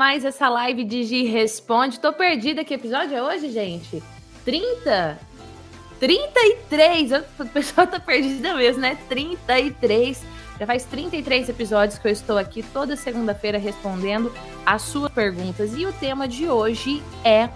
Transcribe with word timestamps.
mais 0.00 0.24
essa 0.24 0.48
live 0.48 0.82
de 0.82 1.04
Gi 1.04 1.24
Responde. 1.24 2.00
Tô 2.00 2.10
perdida. 2.10 2.64
Que 2.64 2.72
episódio 2.72 3.14
é 3.14 3.22
hoje, 3.22 3.50
gente? 3.50 4.02
30? 4.46 5.18
33! 5.98 7.12
O 7.38 7.44
pessoal 7.52 7.86
tá 7.86 8.00
perdida 8.00 8.54
mesmo, 8.54 8.80
né? 8.80 8.96
33. 9.10 10.24
Já 10.58 10.66
faz 10.66 10.86
33 10.86 11.50
episódios 11.50 11.98
que 11.98 12.08
eu 12.08 12.12
estou 12.12 12.38
aqui 12.38 12.62
toda 12.62 12.96
segunda-feira 12.96 13.58
respondendo 13.58 14.32
as 14.64 14.80
suas 14.80 15.12
perguntas. 15.12 15.76
E 15.76 15.84
o 15.84 15.92
tema 15.92 16.26
de 16.26 16.48
hoje 16.48 17.02
é 17.22 17.50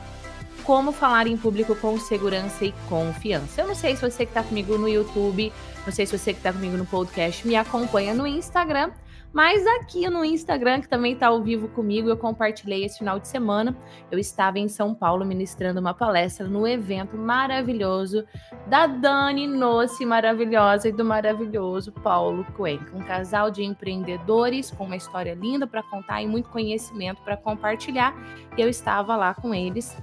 como 0.64 0.92
falar 0.92 1.26
em 1.26 1.38
público 1.38 1.74
com 1.74 1.98
segurança 1.98 2.62
e 2.66 2.74
confiança. 2.90 3.62
Eu 3.62 3.68
não 3.68 3.74
sei 3.74 3.96
se 3.96 4.02
você 4.02 4.26
que 4.26 4.32
está 4.32 4.42
comigo 4.42 4.76
no 4.76 4.86
YouTube, 4.86 5.50
não 5.86 5.92
sei 5.94 6.04
se 6.04 6.18
você 6.18 6.34
que 6.34 6.40
está 6.40 6.52
comigo 6.52 6.76
no 6.76 6.84
podcast 6.84 7.46
me 7.48 7.56
acompanha 7.56 8.12
no 8.12 8.26
Instagram, 8.26 8.90
mas 9.34 9.66
aqui 9.66 10.08
no 10.08 10.24
Instagram, 10.24 10.80
que 10.80 10.88
também 10.88 11.14
está 11.14 11.26
ao 11.26 11.42
vivo 11.42 11.66
comigo, 11.66 12.08
eu 12.08 12.16
compartilhei 12.16 12.84
esse 12.84 12.98
final 12.98 13.18
de 13.18 13.26
semana. 13.26 13.76
Eu 14.08 14.16
estava 14.16 14.60
em 14.60 14.68
São 14.68 14.94
Paulo 14.94 15.24
ministrando 15.24 15.80
uma 15.80 15.92
palestra 15.92 16.46
no 16.46 16.68
evento 16.68 17.16
maravilhoso 17.16 18.24
da 18.68 18.86
Dani 18.86 19.48
Nossi, 19.48 20.06
maravilhosa, 20.06 20.88
e 20.88 20.92
do 20.92 21.04
maravilhoso 21.04 21.90
Paulo 21.90 22.46
Cuenca. 22.56 22.96
Um 22.96 23.02
casal 23.02 23.50
de 23.50 23.64
empreendedores 23.64 24.70
com 24.70 24.84
uma 24.84 24.94
história 24.94 25.34
linda 25.34 25.66
para 25.66 25.82
contar 25.82 26.22
e 26.22 26.28
muito 26.28 26.48
conhecimento 26.48 27.20
para 27.22 27.36
compartilhar. 27.36 28.14
E 28.56 28.60
eu 28.62 28.68
estava 28.68 29.16
lá 29.16 29.34
com 29.34 29.52
eles 29.52 29.96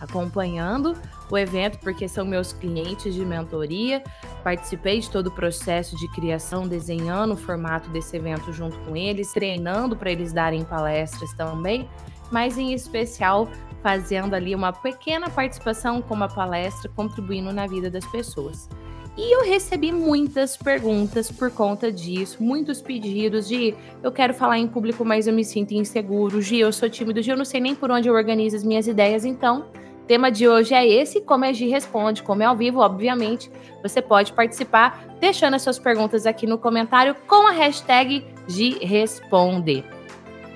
acompanhando 0.00 0.96
o 1.30 1.38
evento, 1.38 1.78
porque 1.78 2.08
são 2.08 2.24
meus 2.24 2.52
clientes 2.52 3.14
de 3.14 3.24
mentoria. 3.24 4.02
Participei 4.42 5.00
de 5.00 5.10
todo 5.10 5.28
o 5.28 5.30
processo 5.30 5.96
de 5.96 6.08
criação, 6.12 6.66
desenhando 6.66 7.34
o 7.34 7.36
formato 7.36 7.88
desse 7.90 8.16
evento 8.16 8.52
junto 8.52 8.78
com 8.80 8.96
eles, 8.96 9.32
treinando 9.32 9.96
para 9.96 10.10
eles 10.10 10.32
darem 10.32 10.64
palestras 10.64 11.32
também, 11.34 11.88
mas 12.30 12.58
em 12.58 12.72
especial 12.72 13.48
fazendo 13.82 14.34
ali 14.34 14.54
uma 14.54 14.72
pequena 14.72 15.30
participação 15.30 16.02
com 16.02 16.14
uma 16.14 16.28
palestra, 16.28 16.90
contribuindo 16.94 17.52
na 17.52 17.66
vida 17.66 17.90
das 17.90 18.06
pessoas. 18.06 18.68
E 19.16 19.34
eu 19.34 19.44
recebi 19.44 19.90
muitas 19.90 20.56
perguntas 20.56 21.30
por 21.30 21.50
conta 21.50 21.90
disso, 21.90 22.42
muitos 22.42 22.80
pedidos 22.80 23.48
de 23.48 23.74
eu 24.02 24.12
quero 24.12 24.32
falar 24.32 24.58
em 24.58 24.68
público, 24.68 25.04
mas 25.04 25.26
eu 25.26 25.34
me 25.34 25.44
sinto 25.44 25.74
inseguro, 25.74 26.40
Gi, 26.40 26.60
eu 26.60 26.72
sou 26.72 26.88
tímido, 26.88 27.20
Gi, 27.20 27.30
eu 27.30 27.36
não 27.36 27.44
sei 27.44 27.60
nem 27.60 27.74
por 27.74 27.90
onde 27.90 28.08
eu 28.08 28.14
organizo 28.14 28.56
as 28.56 28.64
minhas 28.64 28.86
ideias, 28.86 29.24
então 29.24 29.66
tema 30.06 30.30
de 30.30 30.48
hoje 30.48 30.74
é 30.74 30.86
esse, 30.86 31.20
como 31.20 31.44
é 31.44 31.52
Gi 31.52 31.68
Responde, 31.68 32.22
como 32.22 32.42
é 32.42 32.46
ao 32.46 32.56
vivo, 32.56 32.80
obviamente, 32.80 33.50
você 33.82 34.02
pode 34.02 34.32
participar 34.32 35.04
deixando 35.20 35.54
as 35.54 35.62
suas 35.62 35.78
perguntas 35.78 36.26
aqui 36.26 36.46
no 36.46 36.58
comentário 36.58 37.14
com 37.26 37.46
a 37.46 37.52
hashtag 37.52 38.24
Gi 38.48 38.84
Responde. 38.84 39.84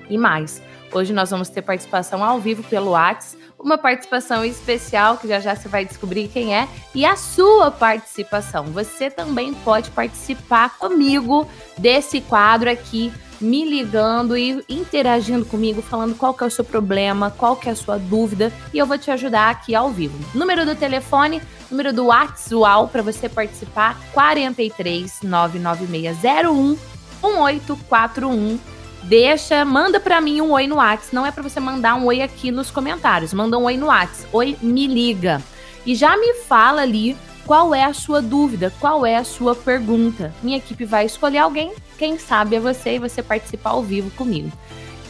E 0.09 0.19
mais, 0.19 0.62
hoje 0.92 1.12
nós 1.12 1.31
vamos 1.31 1.48
ter 1.48 1.62
participação 1.62 2.23
ao 2.23 2.39
vivo 2.39 2.62
pelo 2.64 2.91
WhatsApp, 2.91 3.42
uma 3.59 3.78
participação 3.78 4.45
especial 4.45 5.17
que 5.17 5.27
já 5.27 5.41
já 5.41 5.56
você 5.56 5.69
vai 5.69 5.86
descobrir 5.86 6.29
quem 6.29 6.55
é 6.55 6.69
e 6.95 7.06
a 7.06 7.17
sua 7.17 7.70
participação. 7.70 8.64
Você 8.67 9.11
também 9.11 9.55
pode 9.55 9.91
participar 9.91 10.77
comigo 10.77 11.48
desse 11.79 12.20
quadro 12.20 12.70
aqui 12.70 13.11
me 13.45 13.64
ligando 13.64 14.37
e 14.37 14.64
interagindo 14.69 15.45
comigo, 15.45 15.83
falando 15.83 16.17
qual 16.17 16.33
que 16.33 16.42
é 16.42 16.47
o 16.47 16.50
seu 16.50 16.64
problema, 16.64 17.31
qual 17.31 17.56
que 17.56 17.69
é 17.69 17.73
a 17.73 17.77
sua 17.77 17.98
dúvida, 17.98 18.51
e 18.73 18.78
eu 18.78 18.86
vou 18.86 18.97
te 18.97 19.11
ajudar 19.11 19.51
aqui 19.51 19.75
ao 19.75 19.91
vivo. 19.91 20.19
Número 20.34 20.64
do 20.64 20.75
telefone, 20.75 21.42
número 21.70 21.92
do 21.92 22.06
WhatsApp 22.06 22.91
para 22.91 23.03
você 23.03 23.28
participar, 23.28 24.01
43 24.12 25.20
99601 25.23 26.79
1841. 27.23 28.58
Deixa, 29.02 29.64
manda 29.67 30.01
para 30.01 30.20
mim 30.20 30.40
um 30.40 30.52
oi 30.52 30.67
no 30.67 30.77
WhatsApp. 30.77 31.14
Não 31.14 31.27
é 31.27 31.30
para 31.30 31.42
você 31.42 31.61
mandar 31.61 31.95
um 31.95 32.07
oi 32.07 32.23
aqui 32.23 32.51
nos 32.51 32.70
comentários. 32.70 33.35
Manda 33.35 33.58
um 33.58 33.64
oi 33.64 33.77
no 33.77 33.86
WhatsApp. 33.86 34.29
Oi, 34.33 34.57
me 34.63 34.86
liga. 34.86 35.42
E 35.85 35.95
já 35.95 36.17
me 36.17 36.33
fala 36.35 36.80
ali 36.80 37.14
qual 37.47 37.75
é 37.75 37.85
a 37.85 37.93
sua 37.93 38.23
dúvida, 38.23 38.73
qual 38.81 39.05
é 39.05 39.17
a 39.17 39.25
sua 39.25 39.55
pergunta. 39.55 40.33
Minha 40.43 40.59
equipe 40.59 40.85
vai 40.85 41.07
escolher 41.07 41.39
alguém, 41.39 41.73
quem 41.99 42.19
sabe 42.19 42.57
é 42.57 42.61
você 42.61 42.97
e 42.97 42.99
você 42.99 43.23
participar 43.23 43.71
ao 43.71 43.83
vivo 43.83 44.11
comigo. 44.13 44.51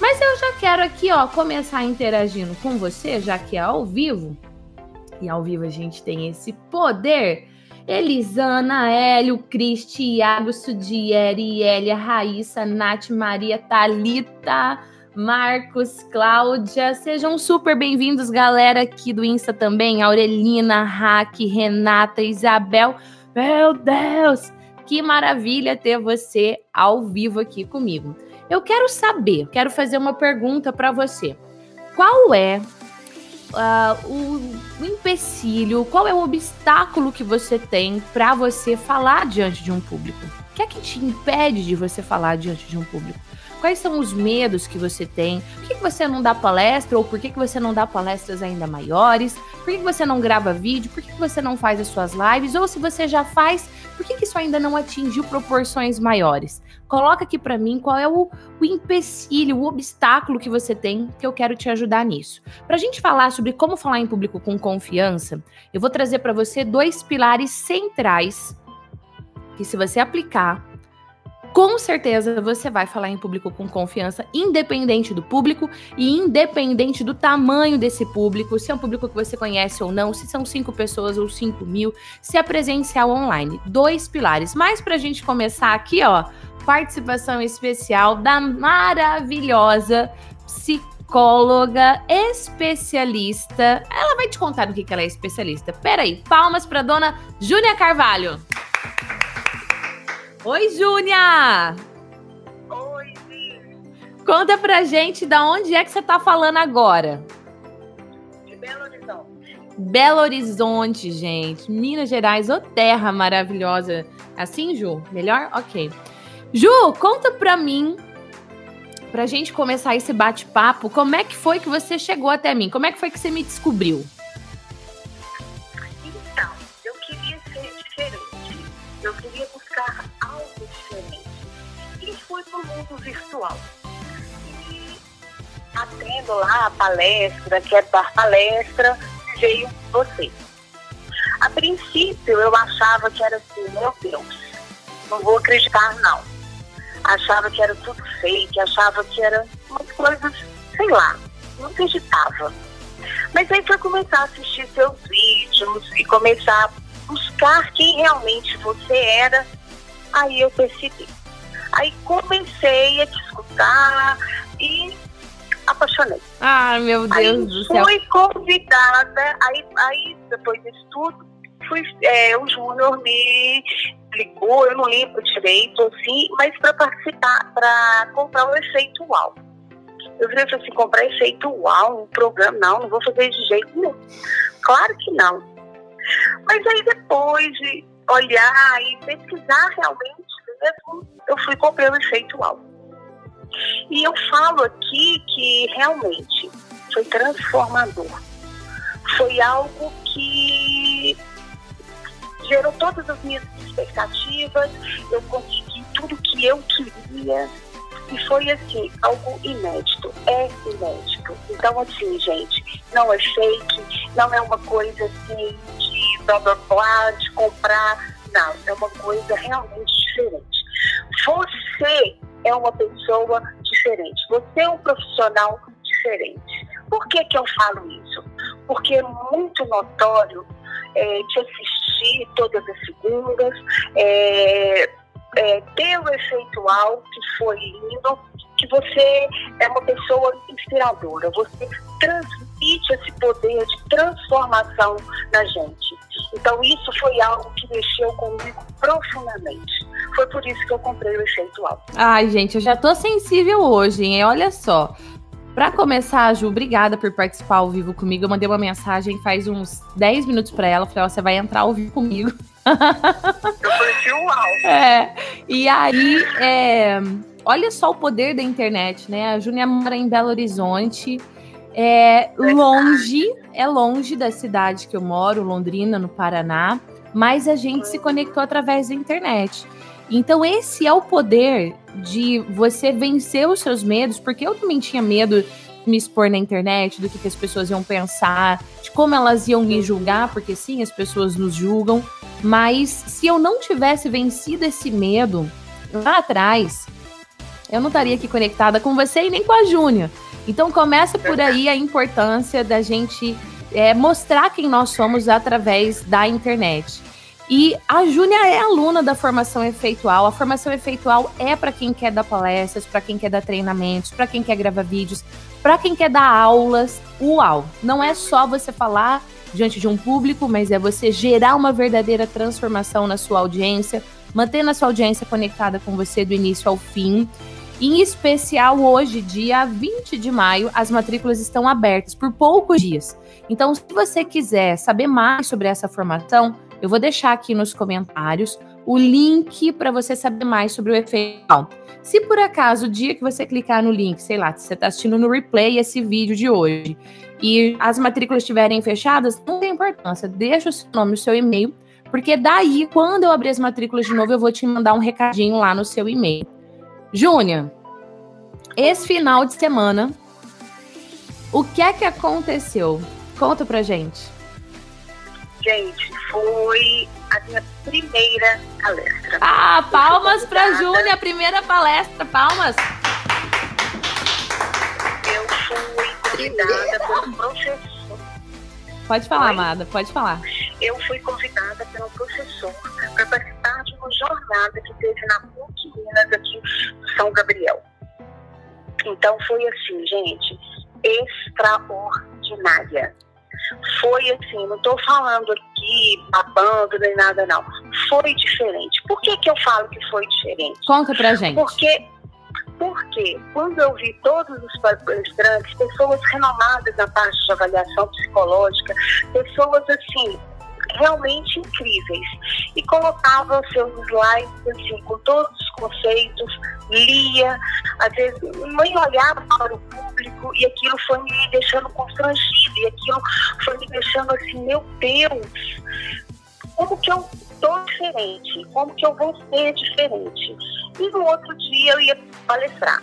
Mas 0.00 0.20
eu 0.20 0.36
já 0.38 0.52
quero 0.54 0.82
aqui, 0.82 1.10
ó, 1.12 1.26
começar 1.26 1.84
interagindo 1.84 2.54
com 2.62 2.76
você, 2.76 3.20
já 3.20 3.38
que 3.38 3.56
é 3.56 3.60
ao 3.60 3.86
vivo. 3.86 4.36
E 5.20 5.28
ao 5.28 5.42
vivo 5.42 5.64
a 5.64 5.70
gente 5.70 6.02
tem 6.02 6.28
esse 6.28 6.52
poder. 6.70 7.48
Elisana, 7.86 8.90
Hélio, 8.90 9.38
Cristi, 9.38 10.16
Iago, 10.16 10.52
Sudieri, 10.52 11.62
Elia, 11.62 11.94
Raíssa, 11.94 12.64
Nath, 12.64 13.10
Maria, 13.10 13.58
Talita, 13.58 14.80
Marcos, 15.16 16.02
Cláudia, 16.10 16.92
sejam 16.92 17.38
super 17.38 17.78
bem-vindos, 17.78 18.30
galera 18.30 18.82
aqui 18.82 19.12
do 19.12 19.24
Insta 19.24 19.52
também, 19.52 20.02
Aurelina, 20.02 20.82
Rack, 20.82 21.46
Renata, 21.46 22.20
Isabel. 22.20 22.96
Meu 23.32 23.74
Deus, 23.74 24.52
que 24.86 25.00
maravilha 25.00 25.76
ter 25.76 26.00
você 26.00 26.58
ao 26.72 27.06
vivo 27.06 27.38
aqui 27.38 27.64
comigo. 27.64 28.16
Eu 28.50 28.60
quero 28.60 28.88
saber, 28.88 29.46
quero 29.52 29.70
fazer 29.70 29.98
uma 29.98 30.14
pergunta 30.14 30.72
para 30.72 30.90
você. 30.90 31.36
Qual 31.94 32.34
é 32.34 32.60
uh, 33.52 34.08
o, 34.08 34.82
o 34.82 34.84
empecilho, 34.84 35.84
qual 35.84 36.08
é 36.08 36.12
o 36.12 36.24
obstáculo 36.24 37.12
que 37.12 37.22
você 37.22 37.56
tem 37.56 38.02
para 38.12 38.34
você 38.34 38.76
falar 38.76 39.26
diante 39.26 39.62
de 39.62 39.70
um 39.70 39.80
público? 39.80 40.18
O 40.50 40.54
que 40.54 40.62
é 40.62 40.66
que 40.66 40.80
te 40.80 40.98
impede 40.98 41.64
de 41.64 41.76
você 41.76 42.02
falar 42.02 42.36
diante 42.36 42.66
de 42.66 42.76
um 42.76 42.84
público? 42.84 43.20
Quais 43.64 43.78
são 43.78 43.98
os 43.98 44.12
medos 44.12 44.66
que 44.66 44.76
você 44.76 45.06
tem? 45.06 45.40
Por 45.40 45.68
que, 45.68 45.74
você 45.76 46.06
não 46.06 46.20
dá 46.20 46.34
palestra? 46.34 46.98
Ou 46.98 47.02
por 47.02 47.18
que, 47.18 47.30
que 47.30 47.38
você 47.38 47.58
não 47.58 47.72
dá 47.72 47.86
palestras 47.86 48.42
ainda 48.42 48.66
maiores? 48.66 49.38
Por 49.52 49.64
que, 49.64 49.78
que 49.78 49.82
você 49.82 50.04
não 50.04 50.20
grava 50.20 50.52
vídeo? 50.52 50.90
Por 50.90 51.02
que, 51.02 51.10
que 51.10 51.18
você 51.18 51.40
não 51.40 51.56
faz 51.56 51.80
as 51.80 51.86
suas 51.86 52.12
lives? 52.12 52.54
Ou 52.54 52.68
se 52.68 52.78
você 52.78 53.08
já 53.08 53.24
faz, 53.24 53.66
por 53.96 54.04
que, 54.04 54.18
que 54.18 54.26
isso 54.26 54.36
ainda 54.36 54.60
não 54.60 54.76
atingiu 54.76 55.24
proporções 55.24 55.98
maiores? 55.98 56.62
Coloca 56.86 57.24
aqui 57.24 57.38
para 57.38 57.56
mim 57.56 57.80
qual 57.80 57.96
é 57.96 58.06
o, 58.06 58.28
o 58.60 58.64
empecilho, 58.66 59.56
o 59.56 59.64
obstáculo 59.64 60.38
que 60.38 60.50
você 60.50 60.74
tem, 60.74 61.08
que 61.18 61.26
eu 61.26 61.32
quero 61.32 61.56
te 61.56 61.70
ajudar 61.70 62.04
nisso. 62.04 62.42
Para 62.66 62.76
a 62.76 62.78
gente 62.78 63.00
falar 63.00 63.32
sobre 63.32 63.54
como 63.54 63.78
falar 63.78 63.98
em 63.98 64.06
público 64.06 64.38
com 64.38 64.58
confiança, 64.58 65.42
eu 65.72 65.80
vou 65.80 65.88
trazer 65.88 66.18
para 66.18 66.34
você 66.34 66.66
dois 66.66 67.02
pilares 67.02 67.50
centrais 67.50 68.54
que, 69.56 69.64
se 69.64 69.74
você 69.74 70.00
aplicar, 70.00 70.73
com 71.54 71.78
certeza 71.78 72.40
você 72.40 72.68
vai 72.68 72.84
falar 72.84 73.08
em 73.08 73.16
público 73.16 73.48
com 73.48 73.68
confiança, 73.68 74.26
independente 74.34 75.14
do 75.14 75.22
público 75.22 75.70
e 75.96 76.10
independente 76.10 77.04
do 77.04 77.14
tamanho 77.14 77.78
desse 77.78 78.04
público, 78.06 78.58
se 78.58 78.72
é 78.72 78.74
um 78.74 78.78
público 78.78 79.08
que 79.08 79.14
você 79.14 79.36
conhece 79.36 79.80
ou 79.82 79.92
não, 79.92 80.12
se 80.12 80.26
são 80.26 80.44
cinco 80.44 80.72
pessoas 80.72 81.16
ou 81.16 81.28
cinco 81.28 81.64
mil, 81.64 81.94
se 82.20 82.36
é 82.36 82.42
presencial 82.42 83.08
ou 83.08 83.16
online. 83.16 83.60
Dois 83.66 84.08
pilares. 84.08 84.52
Mas 84.52 84.80
para 84.80 84.96
a 84.96 84.98
gente 84.98 85.22
começar 85.22 85.74
aqui, 85.74 86.02
ó, 86.02 86.24
participação 86.66 87.40
especial 87.40 88.16
da 88.16 88.40
maravilhosa 88.40 90.10
psicóloga 90.44 92.02
especialista. 92.08 93.84
Ela 93.92 94.16
vai 94.16 94.28
te 94.28 94.40
contar 94.40 94.66
no 94.66 94.74
que, 94.74 94.82
que 94.82 94.92
ela 94.92 95.02
é 95.02 95.06
especialista. 95.06 95.72
Peraí, 95.72 96.20
palmas 96.28 96.66
para 96.66 96.82
dona 96.82 97.16
Júlia 97.40 97.76
Carvalho. 97.76 98.40
Oi, 100.46 100.68
Júnia! 100.76 101.74
Oi, 102.68 103.14
Conta 104.26 104.58
pra 104.58 104.84
gente 104.84 105.24
da 105.24 105.42
onde 105.42 105.74
é 105.74 105.82
que 105.82 105.90
você 105.90 106.02
tá 106.02 106.20
falando 106.20 106.58
agora. 106.58 107.24
De 108.44 108.54
Belo 108.54 108.84
Horizonte. 108.84 109.58
Belo 109.78 110.20
Horizonte, 110.20 111.10
gente. 111.12 111.70
Minas 111.70 112.10
Gerais, 112.10 112.50
ô 112.50 112.60
terra 112.60 113.10
maravilhosa. 113.10 114.06
Assim, 114.36 114.76
Ju? 114.76 115.02
Melhor? 115.12 115.48
Ok. 115.54 115.90
Ju, 116.52 116.92
conta 117.00 117.30
pra 117.32 117.56
mim, 117.56 117.96
pra 119.10 119.24
gente 119.24 119.50
começar 119.50 119.96
esse 119.96 120.12
bate-papo, 120.12 120.90
como 120.90 121.16
é 121.16 121.24
que 121.24 121.34
foi 121.34 121.58
que 121.58 121.70
você 121.70 121.98
chegou 121.98 122.28
até 122.28 122.54
mim? 122.54 122.68
Como 122.68 122.84
é 122.84 122.92
que 122.92 123.00
foi 123.00 123.10
que 123.10 123.18
você 123.18 123.30
me 123.30 123.42
descobriu? 123.42 124.04
Então, 126.04 126.50
eu 126.84 126.92
queria 126.94 127.40
ser 127.50 127.82
diferente. 127.82 128.64
Eu 129.02 129.14
queria 129.14 129.46
buscar 129.54 130.03
fui 132.42 132.62
mundo 132.64 132.96
virtual. 132.98 133.56
E 134.70 134.98
atendo 135.74 136.34
lá 136.34 136.66
a 136.66 136.70
palestra, 136.70 137.60
quero 137.60 137.86
dar 137.92 138.12
palestra, 138.12 138.98
veio 139.38 139.68
você. 139.92 140.30
A 141.40 141.50
princípio 141.50 142.40
eu 142.40 142.54
achava 142.56 143.10
que 143.10 143.22
era 143.22 143.36
assim, 143.36 143.68
meu 143.70 143.94
Deus, 144.00 144.38
não 145.08 145.20
vou 145.20 145.38
acreditar 145.38 145.94
não. 145.96 146.22
Achava 147.04 147.50
que 147.50 147.62
era 147.62 147.74
tudo 147.76 148.02
fake, 148.20 148.58
achava 148.60 149.04
que 149.04 149.22
era 149.22 149.46
umas 149.68 149.92
coisas, 149.92 150.32
sei 150.76 150.88
lá, 150.88 151.16
não 151.58 151.68
acreditava. 151.68 152.52
Mas 153.32 153.50
aí 153.50 153.62
foi 153.66 153.76
começar 153.78 154.20
a 154.20 154.24
assistir 154.24 154.66
seus 154.68 154.98
vídeos 155.02 155.92
e 155.96 156.04
começar 156.04 156.64
a 156.64 156.70
buscar 157.06 157.70
quem 157.72 157.96
realmente 157.96 158.56
você 158.58 158.96
era, 158.96 159.46
aí 160.12 160.40
eu 160.40 160.50
percebi 160.50 161.06
Aí 161.76 161.92
comecei 162.04 163.02
a 163.02 163.06
te 163.06 163.18
escutar 163.24 164.18
e 164.60 164.96
apaixonei. 165.66 166.20
Ah, 166.40 166.78
meu 166.80 167.08
Deus 167.08 167.12
aí 167.16 167.46
do 167.46 167.64
céu. 167.64 167.84
Fui 167.84 168.00
convidada, 168.06 169.36
aí, 169.42 169.64
aí 169.76 170.16
depois 170.30 170.62
disso 170.62 170.86
tudo, 170.90 171.26
fui, 171.68 171.82
é, 172.02 172.36
o 172.36 172.46
Júnior 172.48 173.02
me 173.02 173.64
ligou, 174.14 174.66
eu 174.66 174.76
não 174.76 174.84
lembro 174.84 175.22
direito, 175.22 175.82
assim, 175.82 176.28
mas 176.38 176.56
para 176.58 176.74
participar, 176.74 177.52
para 177.54 178.10
comprar 178.14 178.50
o 178.50 178.56
efeito 178.56 179.04
UAU. 179.08 179.34
Eu 180.20 180.28
falei 180.28 180.44
assim, 180.44 180.70
comprar 180.72 181.04
efeito 181.06 181.48
UAU, 181.48 182.04
um 182.04 182.06
programa, 182.08 182.58
não, 182.58 182.80
não 182.80 182.88
vou 182.88 183.02
fazer 183.02 183.30
de 183.30 183.44
jeito 183.46 183.68
nenhum. 183.74 183.94
Claro 184.62 184.96
que 184.98 185.10
não. 185.12 185.42
Mas 186.46 186.66
aí 186.66 186.84
depois 186.84 187.52
de 187.54 187.84
olhar 188.10 188.82
e 188.82 188.96
pesquisar 189.06 189.70
realmente 189.76 190.23
mesmo, 190.64 191.06
eu 191.28 191.38
fui 191.44 191.56
comprar 191.56 191.92
o 191.92 191.96
efeito 191.96 192.38
UAU. 192.38 192.60
E 193.90 194.02
eu 194.02 194.12
falo 194.30 194.62
aqui 194.62 195.22
que 195.26 195.66
realmente 195.76 196.50
foi 196.92 197.04
transformador. 197.04 198.20
Foi 199.16 199.40
algo 199.40 199.92
que 200.04 201.16
gerou 202.48 202.72
todas 202.72 203.08
as 203.08 203.22
minhas 203.22 203.44
expectativas, 203.66 204.70
eu 205.10 205.20
consegui 205.22 205.84
tudo 205.94 206.16
que 206.16 206.46
eu 206.46 206.62
queria. 206.62 207.48
E 208.12 208.26
foi 208.26 208.50
assim, 208.50 208.90
algo 209.02 209.40
inédito, 209.42 210.12
é 210.26 210.48
inédito. 210.66 211.36
Então, 211.48 211.80
assim, 211.80 212.18
gente, 212.20 212.84
não 212.92 213.12
é 213.12 213.18
fake, 213.18 214.10
não 214.14 214.32
é 214.32 214.40
uma 214.40 214.58
coisa 214.58 215.04
assim 215.04 215.58
de 215.78 216.24
blá 216.24 216.38
blá 216.40 216.54
blá, 216.68 217.10
de 217.12 217.30
comprar. 217.32 218.13
É 218.66 218.72
uma 218.72 218.90
coisa 218.90 219.34
realmente 219.36 219.94
diferente. 220.06 220.64
Você 221.24 222.16
é 222.44 222.54
uma 222.54 222.72
pessoa 222.72 223.40
diferente, 223.62 224.20
você 224.28 224.60
é 224.60 224.68
um 224.68 224.78
profissional 224.78 225.60
diferente. 225.82 226.68
Por 226.90 227.06
que, 227.08 227.24
que 227.24 227.38
eu 227.38 227.44
falo 227.56 227.90
isso? 227.90 228.24
Porque 228.66 228.94
é 228.94 229.02
muito 229.02 229.64
notório 229.66 230.46
é, 230.94 231.18
te 231.28 231.40
assistir 231.40 232.28
todas 232.36 232.62
as 232.68 232.80
segundas, 232.80 233.54
é, 233.96 234.90
é, 235.36 235.60
ter 235.76 235.98
o 235.98 236.08
efeitual, 236.08 237.02
que 237.02 237.36
foi 237.38 237.56
lindo, 237.58 238.18
que 238.58 238.66
você 238.68 239.28
é 239.60 239.68
uma 239.68 239.82
pessoa 239.82 240.32
inspiradora, 240.50 241.30
você 241.30 241.68
transmite 242.00 242.94
esse 242.94 243.12
poder 243.20 243.66
de 243.66 243.84
transformação 243.90 244.96
na 245.32 245.44
gente. 245.44 246.03
Então, 246.34 246.60
isso 246.62 246.90
foi 246.98 247.20
algo 247.20 247.50
que 247.54 247.68
mexeu 247.68 248.12
comigo 248.14 248.66
profundamente. 248.80 249.86
Foi 250.14 250.26
por 250.26 250.44
isso 250.46 250.66
que 250.66 250.72
eu 250.72 250.78
comprei 250.78 251.16
o 251.16 251.22
efeitual. 251.22 251.84
Ai, 251.94 252.28
gente, 252.28 252.56
eu 252.56 252.60
já 252.60 252.76
tô 252.76 252.94
sensível 252.94 253.60
hoje, 253.60 254.04
hein? 254.04 254.24
Olha 254.24 254.50
só. 254.50 254.94
Para 255.54 255.70
começar, 255.70 256.34
Ju, 256.34 256.48
obrigada 256.48 256.96
por 256.96 257.12
participar 257.12 257.58
ao 257.58 257.70
vivo 257.70 257.94
comigo. 257.94 258.24
Eu 258.24 258.28
mandei 258.28 258.48
uma 258.48 258.58
mensagem 258.58 259.22
faz 259.22 259.46
uns 259.46 259.80
10 259.94 260.26
minutos 260.26 260.50
para 260.50 260.66
ela. 260.66 260.84
Falei, 260.84 261.04
ó, 261.04 261.08
você 261.08 261.22
vai 261.22 261.36
entrar 261.36 261.60
ao 261.60 261.72
vivo 261.72 261.92
comigo. 261.92 262.32
Eu 262.66 263.70
falei, 263.70 264.24
uau! 264.24 264.70
É, 264.70 265.14
e 265.48 265.68
aí, 265.68 266.24
é, 266.40 267.00
olha 267.44 267.70
só 267.70 267.90
o 267.90 267.94
poder 267.94 268.34
da 268.34 268.42
internet, 268.42 269.08
né? 269.08 269.34
A 269.34 269.38
Júnia 269.38 269.64
mora 269.64 269.94
em 269.94 270.08
Belo 270.08 270.28
Horizonte. 270.28 271.20
É 271.74 272.30
longe, 272.38 273.24
é 273.52 273.66
longe 273.66 274.14
da 274.14 274.30
cidade 274.30 274.86
que 274.86 274.96
eu 274.96 275.00
moro, 275.00 275.42
Londrina, 275.42 275.98
no 275.98 276.08
Paraná, 276.08 276.80
mas 277.12 277.48
a 277.48 277.56
gente 277.56 277.88
se 277.88 277.98
conectou 277.98 278.42
através 278.42 278.88
da 278.88 278.94
internet. 278.94 279.66
Então, 280.10 280.44
esse 280.44 280.86
é 280.86 280.92
o 280.92 281.02
poder 281.02 281.74
de 281.96 282.38
você 282.50 282.92
vencer 282.92 283.48
os 283.48 283.60
seus 283.60 283.82
medos, 283.82 284.18
porque 284.18 284.46
eu 284.46 284.54
também 284.54 284.78
tinha 284.78 285.02
medo 285.02 285.42
de 285.42 285.90
me 285.90 285.96
expor 285.96 286.30
na 286.30 286.38
internet, 286.38 287.00
do 287.00 287.08
que, 287.08 287.18
que 287.18 287.28
as 287.28 287.34
pessoas 287.34 287.70
iam 287.70 287.82
pensar, 287.82 288.62
de 288.82 288.90
como 288.90 289.14
elas 289.14 289.48
iam 289.48 289.62
me 289.62 289.82
julgar, 289.82 290.32
porque 290.32 290.54
sim, 290.54 290.82
as 290.82 290.90
pessoas 290.90 291.36
nos 291.36 291.54
julgam. 291.54 292.02
Mas 292.42 292.90
se 292.90 293.26
eu 293.26 293.38
não 293.38 293.60
tivesse 293.60 294.08
vencido 294.08 294.64
esse 294.64 294.90
medo 294.90 295.50
lá 295.92 296.18
atrás, 296.18 296.86
eu 297.70 297.80
não 297.80 297.88
estaria 297.88 298.14
aqui 298.14 298.28
conectada 298.28 298.78
com 298.78 298.94
você 298.94 299.24
e 299.24 299.30
nem 299.30 299.42
com 299.42 299.52
a 299.52 299.64
Júnia. 299.64 300.10
Então 300.46 300.70
começa 300.70 301.18
por 301.18 301.40
aí 301.40 301.68
a 301.68 301.76
importância 301.76 302.62
da 302.62 302.82
gente 302.82 303.36
é, 303.72 303.94
mostrar 303.94 304.50
quem 304.50 304.68
nós 304.68 304.90
somos 304.90 305.28
através 305.28 306.02
da 306.02 306.28
internet. 306.28 307.02
E 307.48 307.76
a 307.86 308.06
Júnia 308.06 308.46
é 308.46 308.58
aluna 308.58 309.02
da 309.02 309.14
formação 309.14 309.62
efeitual. 309.62 310.24
A 310.24 310.32
formação 310.32 310.72
efeitual 310.72 311.30
é 311.38 311.54
para 311.54 311.72
quem 311.72 311.92
quer 311.92 312.10
dar 312.10 312.24
palestras, 312.24 312.86
para 312.86 313.00
quem 313.00 313.18
quer 313.18 313.28
dar 313.28 313.42
treinamentos, 313.42 314.10
para 314.10 314.26
quem 314.26 314.42
quer 314.42 314.56
gravar 314.56 314.82
vídeos, 314.82 315.22
para 315.62 315.76
quem 315.76 315.94
quer 315.94 316.08
dar 316.08 316.26
aulas. 316.26 317.02
Uau! 317.20 317.66
Não 317.82 318.02
é 318.02 318.14
só 318.14 318.46
você 318.46 318.72
falar 318.72 319.22
diante 319.52 319.78
de 319.78 319.86
um 319.86 319.96
público, 319.96 320.48
mas 320.48 320.70
é 320.70 320.78
você 320.78 321.12
gerar 321.12 321.54
uma 321.54 321.70
verdadeira 321.70 322.26
transformação 322.26 323.06
na 323.06 323.18
sua 323.18 323.40
audiência, 323.40 324.02
mantendo 324.32 324.70
a 324.70 324.74
sua 324.74 324.88
audiência 324.88 325.26
conectada 325.26 325.78
com 325.78 325.94
você 325.96 326.24
do 326.24 326.32
início 326.32 326.68
ao 326.68 326.78
fim. 326.78 327.28
Em 327.80 328.00
especial 328.00 328.78
hoje, 328.78 329.20
dia 329.20 329.64
20 329.64 330.16
de 330.16 330.30
maio, 330.30 330.70
as 330.72 330.92
matrículas 330.92 331.40
estão 331.40 331.66
abertas 331.66 332.14
por 332.14 332.32
poucos 332.32 332.80
dias. 332.80 333.18
Então, 333.50 333.74
se 333.74 333.82
você 333.92 334.24
quiser 334.24 334.76
saber 334.76 335.08
mais 335.08 335.48
sobre 335.48 335.66
essa 335.66 335.88
formação, 335.88 336.54
eu 336.80 336.88
vou 336.88 337.00
deixar 337.00 337.32
aqui 337.32 337.52
nos 337.52 337.74
comentários 337.74 338.58
o 338.86 338.96
link 338.96 339.72
para 339.72 339.90
você 339.90 340.14
saber 340.14 340.44
mais 340.44 340.70
sobre 340.70 340.92
o 340.92 340.94
efeito. 340.94 341.66
Se 342.00 342.20
por 342.20 342.38
acaso 342.38 342.86
o 342.86 342.88
dia 342.88 343.14
que 343.14 343.22
você 343.22 343.44
clicar 343.44 343.82
no 343.82 343.90
link, 343.90 344.20
sei 344.20 344.36
lá, 344.36 344.52
você 344.52 344.74
está 344.74 344.86
assistindo 344.86 345.18
no 345.18 345.28
replay 345.28 345.78
esse 345.78 346.00
vídeo 346.00 346.36
de 346.36 346.48
hoje 346.48 346.96
e 347.42 347.76
as 347.80 347.98
matrículas 347.98 348.44
estiverem 348.44 348.80
fechadas, 348.82 349.42
não 349.44 349.58
tem 349.58 349.72
importância. 349.72 350.28
Deixa 350.28 350.68
o 350.68 350.72
seu 350.72 350.88
nome 350.94 351.14
o 351.14 351.16
seu 351.16 351.34
e-mail, 351.34 351.74
porque 352.08 352.36
daí, 352.36 352.88
quando 352.92 353.24
eu 353.24 353.32
abrir 353.32 353.48
as 353.48 353.58
matrículas 353.58 354.06
de 354.06 354.14
novo, 354.14 354.32
eu 354.32 354.38
vou 354.38 354.52
te 354.52 354.64
mandar 354.64 354.94
um 354.94 354.98
recadinho 354.98 355.56
lá 355.56 355.74
no 355.74 355.84
seu 355.84 356.08
e-mail. 356.08 356.53
Júnior, 357.14 357.70
esse 358.76 359.06
final 359.06 359.44
de 359.44 359.54
semana, 359.54 360.10
o 361.52 361.62
que 361.62 361.80
é 361.80 361.92
que 361.92 362.04
aconteceu? 362.04 363.00
Conta 363.38 363.64
pra 363.64 363.82
gente. 363.82 364.28
Gente, 365.62 366.10
foi 366.28 367.08
a 367.30 367.40
minha 367.46 367.64
primeira 367.84 368.60
palestra. 368.82 369.38
Ah, 369.40 369.86
palmas 369.92 370.44
pra 370.46 370.72
Júnior, 370.72 371.08
a 371.12 371.16
primeira 371.16 371.62
palestra, 371.62 372.24
palmas. 372.24 372.74
Eu 375.32 375.48
fui 375.68 376.10
convidada 376.32 376.98
pelo 377.06 377.36
professor. 377.36 378.18
Pode 379.06 379.28
falar, 379.28 379.44
Oi? 379.44 379.50
amada, 379.52 379.86
pode 379.86 380.12
falar. 380.12 380.40
Eu 380.80 380.98
fui 381.06 381.20
convidada 381.20 381.86
pelo 381.92 382.10
professor 382.10 382.72
para 383.14 383.26
participar 383.26 383.63
jornada 384.12 384.80
que 384.80 384.94
teve 384.94 385.20
na 385.26 385.40
PUC 385.40 385.92
Minas, 385.96 386.32
aqui 386.32 386.56
em 386.56 386.62
São 387.16 387.30
Gabriel. 387.32 387.82
Então 389.04 389.36
foi 389.46 389.66
assim, 389.68 390.06
gente, 390.06 390.58
extraordinária. 391.02 393.14
Foi 394.00 394.30
assim, 394.30 394.66
não 394.66 394.76
estou 394.76 394.96
falando 395.04 395.52
aqui 395.52 396.24
babando 396.30 396.98
nem 396.98 397.14
nada, 397.16 397.46
não. 397.46 397.62
Foi 398.08 398.34
diferente. 398.34 399.02
Por 399.06 399.20
que, 399.20 399.36
que 399.38 399.50
eu 399.50 399.56
falo 399.58 399.88
que 399.88 400.10
foi 400.10 400.26
diferente? 400.26 400.80
Conta 400.86 401.14
pra 401.14 401.34
gente. 401.34 401.54
Porque 401.54 402.08
porque 402.78 403.40
quando 403.52 403.78
eu 403.78 403.94
vi 403.94 404.12
todos 404.22 404.62
os 404.62 404.80
palestrantes, 404.80 405.74
pessoas 405.74 406.20
renomadas 406.32 406.96
na 406.96 407.06
parte 407.08 407.46
de 407.46 407.52
avaliação 407.52 408.08
psicológica, 408.08 408.94
pessoas 409.32 409.84
assim, 409.88 410.38
realmente 410.98 411.58
incríveis. 411.58 412.26
E 412.76 412.82
colocava 412.84 413.62
seus 413.72 413.92
slides 414.06 414.68
assim, 414.68 415.02
com 415.02 415.18
todos 415.20 415.50
os 415.60 415.70
conceitos, 415.70 416.60
lia, 416.90 417.58
às 418.00 418.12
vezes 418.14 418.40
nem 418.42 418.98
olhava 418.98 419.40
para 419.58 419.74
o 419.74 419.78
público 419.78 420.52
e 420.54 420.66
aquilo 420.66 420.96
foi 421.06 421.22
me 421.22 421.50
deixando 421.50 421.88
constrangido, 421.90 422.76
e 422.76 422.86
aquilo 422.86 423.20
foi 423.64 423.78
me 423.78 423.86
deixando 423.86 424.34
assim, 424.34 424.66
meu 424.66 424.80
Deus, 424.98 425.82
como 426.76 426.96
que 426.98 427.10
eu 427.10 427.28
estou 427.32 427.84
diferente? 427.84 428.64
Como 428.72 428.94
que 428.94 429.06
eu 429.06 429.14
vou 429.14 429.34
ser 429.50 429.72
diferente? 429.74 430.56
E 430.98 431.10
no 431.10 431.24
outro 431.24 431.56
dia 431.56 431.92
eu 431.92 432.00
ia 432.00 432.18
palestrar. 432.46 433.02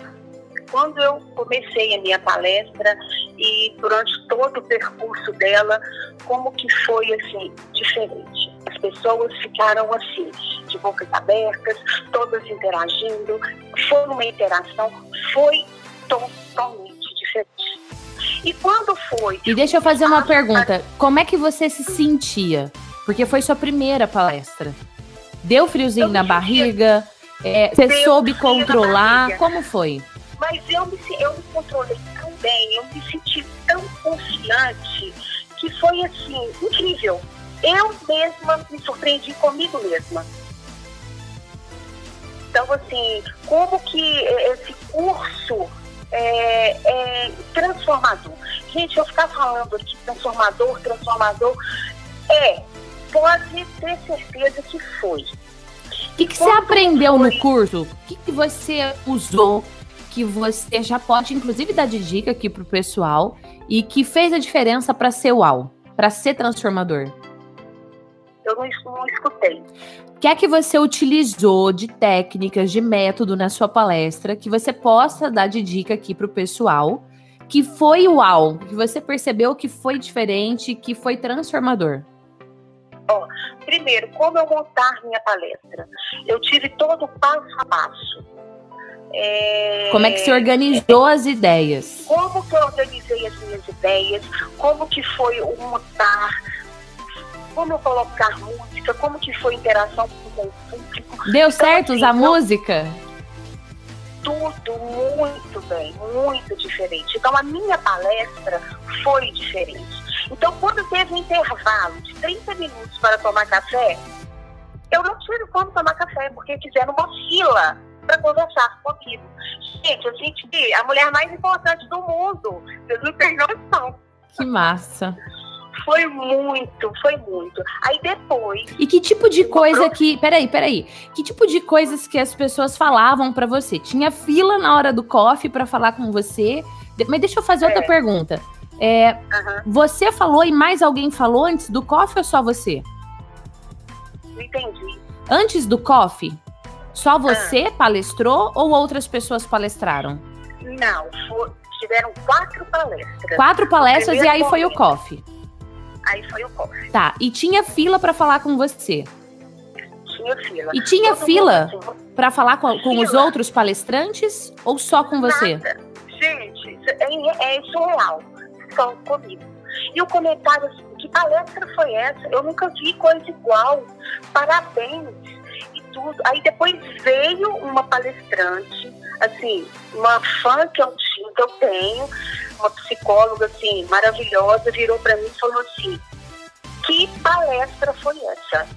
Quando 0.70 1.02
eu 1.02 1.20
comecei 1.36 1.96
a 1.96 2.02
minha 2.02 2.20
palestra 2.20 2.96
e 3.42 3.76
durante 3.80 4.12
todo 4.28 4.60
o 4.60 4.62
percurso 4.62 5.32
dela, 5.34 5.82
como 6.26 6.52
que 6.52 6.72
foi 6.86 7.12
assim, 7.14 7.52
diferente. 7.74 8.52
As 8.70 8.78
pessoas 8.78 9.36
ficaram 9.40 9.92
assim, 9.94 10.30
de 10.68 10.78
bocas 10.78 11.08
abertas, 11.12 11.78
todas 12.12 12.46
interagindo. 12.46 13.40
Foi 13.90 14.06
uma 14.06 14.24
interação, 14.24 14.92
foi 15.34 15.66
totalmente 16.08 17.16
diferente. 17.16 17.82
E 18.46 18.54
quando 18.54 18.96
foi? 18.96 19.42
E 19.46 19.56
deixa 19.56 19.78
eu 19.78 19.82
fazer 19.82 20.06
uma 20.06 20.22
pergunta. 20.22 20.84
Como 20.98 21.20
é 21.20 21.26
que 21.26 21.36
você 21.36 21.68
se 21.70 21.84
sentia? 21.84 22.72
Porque 23.06 23.26
foi 23.26 23.42
sua 23.42 23.56
primeira 23.56 24.08
palestra. 24.08 24.74
Deu 25.44 25.68
friozinho 25.68 26.08
na 26.08 26.24
barriga? 26.24 27.08
É, 27.44 27.72
você 27.74 28.04
soube 28.04 28.36
controlar? 28.36 29.36
Como 29.38 29.64
foi? 29.64 30.04
Mas 30.40 30.62
eu 30.70 30.86
me, 30.86 31.00
eu 31.20 31.34
me 31.34 31.44
controlei 31.54 31.98
bem, 32.42 32.76
eu 32.76 32.86
me 32.86 33.02
senti 33.10 33.46
tão 33.68 33.82
confiante 34.04 35.14
que 35.58 35.70
foi 35.80 36.04
assim, 36.04 36.52
incrível. 36.62 37.22
Eu 37.64 37.96
mesma 38.08 38.66
me 38.70 38.80
surpreendi 38.80 39.34
comigo 39.36 39.80
mesma. 39.84 40.26
Então, 42.50 42.66
assim, 42.74 43.24
como 43.46 43.80
que 43.80 44.02
esse 44.02 44.74
curso 44.92 45.70
é, 46.12 46.72
é 46.72 47.32
transformador? 47.54 48.34
Gente, 48.74 48.98
eu 48.98 49.06
ficar 49.06 49.28
falando 49.30 49.76
aqui 49.76 49.96
transformador, 50.04 50.80
transformador, 50.82 51.56
é, 52.30 52.64
pode 53.12 53.66
ter 53.80 53.98
certeza 54.06 54.62
que 54.64 54.80
foi. 55.00 55.22
O 55.22 56.16
que, 56.18 56.28
que 56.28 56.38
você 56.38 56.50
aprendeu 56.50 57.18
foi... 57.18 57.30
no 57.30 57.40
curso? 57.40 57.82
O 57.84 58.08
que, 58.08 58.16
que 58.16 58.32
você 58.32 58.94
usou 59.06 59.64
que 60.12 60.24
você 60.24 60.84
já 60.84 61.00
pode, 61.00 61.34
inclusive, 61.34 61.74
dar 61.74 61.88
de 61.88 61.98
dica 61.98 62.32
aqui 62.32 62.50
pro 62.50 62.66
pessoal 62.66 63.38
e 63.68 63.82
que 63.82 64.04
fez 64.04 64.34
a 64.34 64.38
diferença 64.38 64.94
para 64.94 65.10
ser 65.10 65.32
uau, 65.32 65.72
para 65.96 66.10
ser 66.10 66.36
transformador? 66.36 67.12
Eu 68.46 68.56
não, 68.56 68.68
não 68.86 69.06
escutei. 69.06 69.64
O 70.10 70.20
que 70.20 70.28
é 70.28 70.36
que 70.36 70.48
você 70.48 70.78
utilizou 70.78 71.72
de 71.72 71.88
técnicas, 71.88 72.72
de 72.72 72.82
método 72.82 73.36
na 73.36 73.50
sua 73.50 73.68
palestra 73.68 74.36
que 74.36 74.50
você 74.50 74.74
possa 74.74 75.32
dar 75.32 75.48
de 75.48 75.62
dica 75.62 75.94
aqui 75.94 76.14
pro 76.14 76.28
pessoal 76.28 77.04
que 77.48 77.64
foi 77.64 78.08
uau, 78.08 78.58
que 78.58 78.74
você 78.74 79.02
percebeu 79.02 79.56
que 79.56 79.68
foi 79.68 79.98
diferente, 79.98 80.76
que 80.76 80.96
foi 80.96 81.18
transformador? 81.18 82.02
Ó, 83.10 83.28
primeiro, 83.66 84.08
como 84.12 84.38
eu 84.38 84.48
montar 84.48 85.02
minha 85.04 85.20
palestra? 85.20 85.88
Eu 86.28 86.40
tive 86.40 86.70
todo 86.70 87.04
o 87.04 87.08
passo 87.20 87.56
a 87.58 87.66
passo. 87.66 88.31
É... 89.14 89.90
Como 89.92 90.06
é 90.06 90.12
que 90.12 90.20
se 90.20 90.32
organizou 90.32 91.06
as 91.06 91.26
ideias? 91.26 92.04
Como 92.06 92.46
que 92.48 92.56
eu 92.56 92.62
organizei 92.62 93.28
as 93.28 93.38
minhas 93.40 93.68
ideias? 93.68 94.24
Como 94.58 94.88
que 94.88 95.04
foi 95.04 95.42
o 95.42 95.56
montar? 95.58 96.42
Como 97.54 97.74
eu 97.74 97.80
colocar 97.80 98.38
música? 98.40 98.94
Como 98.94 99.20
que 99.20 99.34
foi 99.40 99.56
a 99.56 99.58
interação 99.58 100.08
com 100.08 100.42
o 100.44 100.54
público? 100.70 101.24
Deu 101.26 101.48
então, 101.48 101.52
certo 101.52 101.92
assim, 101.92 101.98
usar 101.98 102.14
música? 102.14 102.88
Tudo 104.24 104.78
muito 104.78 105.62
bem, 105.62 105.94
muito 106.14 106.56
diferente. 106.56 107.18
Então 107.18 107.36
a 107.36 107.44
minha 107.44 107.78
palestra 107.78 108.62
foi 109.04 109.32
diferente. 109.32 110.02
Então 110.32 110.56
quando 110.60 110.88
teve 110.90 111.14
um 111.14 111.18
intervalo 111.18 112.00
de 112.02 112.14
30 112.16 112.56
minutos 112.56 112.98
para 113.00 113.18
tomar 113.18 113.46
café, 113.48 113.98
eu 114.92 115.04
não 115.04 115.18
tive 115.20 115.48
como 115.48 115.72
tomar 115.72 115.94
café, 115.96 116.30
porque 116.30 116.58
fizeram 116.60 116.94
uma 116.94 117.08
fila 117.08 117.78
para 118.06 118.18
conversar 118.20 118.82
comigo. 118.84 119.24
Gente, 119.84 120.06
eu 120.06 120.18
senti 120.18 120.74
a 120.74 120.84
mulher 120.84 121.12
mais 121.12 121.32
importante 121.32 121.88
do 121.90 122.02
mundo. 122.02 122.64
Vocês 122.86 123.02
não 123.04 123.14
têm 123.14 123.38
noção. 123.38 123.96
Que 124.38 124.46
massa. 124.46 125.16
Foi 125.86 126.06
muito, 126.06 126.92
foi 127.02 127.18
muito. 127.18 127.62
Aí 127.84 128.00
depois. 128.02 128.62
E 128.78 128.86
que 128.86 129.00
tipo 129.00 129.30
de 129.30 129.46
coisa 129.46 129.90
que. 129.90 130.18
Peraí, 130.18 130.48
peraí. 130.48 130.84
Que 131.16 131.24
tipo 131.24 131.48
de 131.48 131.62
coisas 131.62 132.08
que 132.08 132.20
as 132.20 132.36
pessoas 132.36 132.78
falavam 132.78 133.34
para 133.34 133.46
você? 133.46 133.80
Tinha 133.80 134.12
fila 134.12 134.58
na 134.58 134.76
hora 134.76 134.94
do 134.94 135.04
coffee 135.04 135.50
para 135.50 135.66
falar 135.66 135.94
com 135.94 136.12
você? 136.12 136.64
Mas 137.08 137.20
deixa 137.20 137.40
eu 137.40 137.44
fazer 137.44 137.66
outra 137.66 137.84
é. 137.84 137.88
pergunta. 137.88 138.40
É, 138.80 139.14
uhum. 139.14 139.72
Você 139.74 140.12
falou 140.12 140.44
e 140.44 140.52
mais 140.52 140.82
alguém 140.82 141.10
falou 141.10 141.46
antes 141.46 141.70
do 141.70 141.82
coffee 141.82 142.18
ou 142.18 142.24
só 142.24 142.42
você? 142.42 142.82
Não 144.24 144.42
entendi. 144.42 145.00
Antes 145.30 145.66
do 145.66 145.78
coffee, 145.78 146.34
só 146.94 147.18
você 147.18 147.66
ah. 147.68 147.72
palestrou 147.72 148.52
ou 148.56 148.72
outras 148.72 149.08
pessoas 149.08 149.46
palestraram? 149.46 150.20
Não, 150.62 151.06
for, 151.28 151.56
tiveram 151.80 152.14
quatro 152.26 152.66
palestras. 152.66 153.36
Quatro 153.36 153.70
palestras 153.70 154.22
e 154.22 154.28
aí 154.28 154.44
foi 154.46 154.66
o 154.66 154.72
coffee. 154.72 155.24
Aí 156.06 156.28
foi 156.30 156.44
o 156.44 156.50
coffee. 156.50 156.92
Tá, 156.92 157.14
e 157.20 157.30
tinha 157.30 157.64
fila 157.64 158.00
para 158.00 158.14
falar 158.14 158.42
com 158.42 158.58
você? 158.58 159.04
Tinha 160.06 160.38
fila. 160.38 160.72
E 160.74 160.84
tinha 160.84 161.16
Todo 161.16 161.26
fila 161.26 161.64
assim, 161.64 161.80
para 162.16 162.32
falar 162.32 162.58
com, 162.58 162.78
com 162.80 163.00
os 163.00 163.14
outros 163.14 163.50
palestrantes 163.50 164.54
ou 164.64 164.78
só 164.78 165.04
com 165.04 165.22
você? 165.22 165.58
Nada. 165.58 165.80
Gente, 166.08 166.80
é, 166.88 167.58
é 167.58 167.62
surreal. 167.64 168.22
Só 168.76 168.94
comigo. 169.08 169.42
E 169.96 170.02
o 170.02 170.06
comentário 170.06 170.68
assim, 170.68 170.84
que 171.00 171.08
palestra 171.10 171.68
foi 171.74 171.94
essa? 171.94 172.28
Eu 172.30 172.44
nunca 172.44 172.70
vi 172.70 172.94
coisa 172.94 173.28
igual. 173.28 173.84
Parabéns 174.32 175.08
tudo. 175.92 176.16
Aí 176.26 176.42
depois 176.42 176.76
veio 177.04 177.56
uma 177.58 177.84
palestrante, 177.84 178.94
assim, 179.20 179.68
uma 179.94 180.20
fã 180.42 180.68
que 180.68 180.82
eu 180.82 180.94
tinha, 180.96 181.32
que 181.34 181.42
eu 181.42 181.48
tenho, 181.48 182.10
uma 182.60 182.70
psicóloga, 182.70 183.46
assim, 183.46 183.86
maravilhosa, 183.86 184.72
virou 184.72 185.00
para 185.00 185.16
mim 185.18 185.26
e 185.26 185.40
falou 185.40 185.60
assim, 185.62 186.00
que 186.86 187.08
palestra 187.22 187.94
foi 187.94 188.18
essa? 188.26 188.68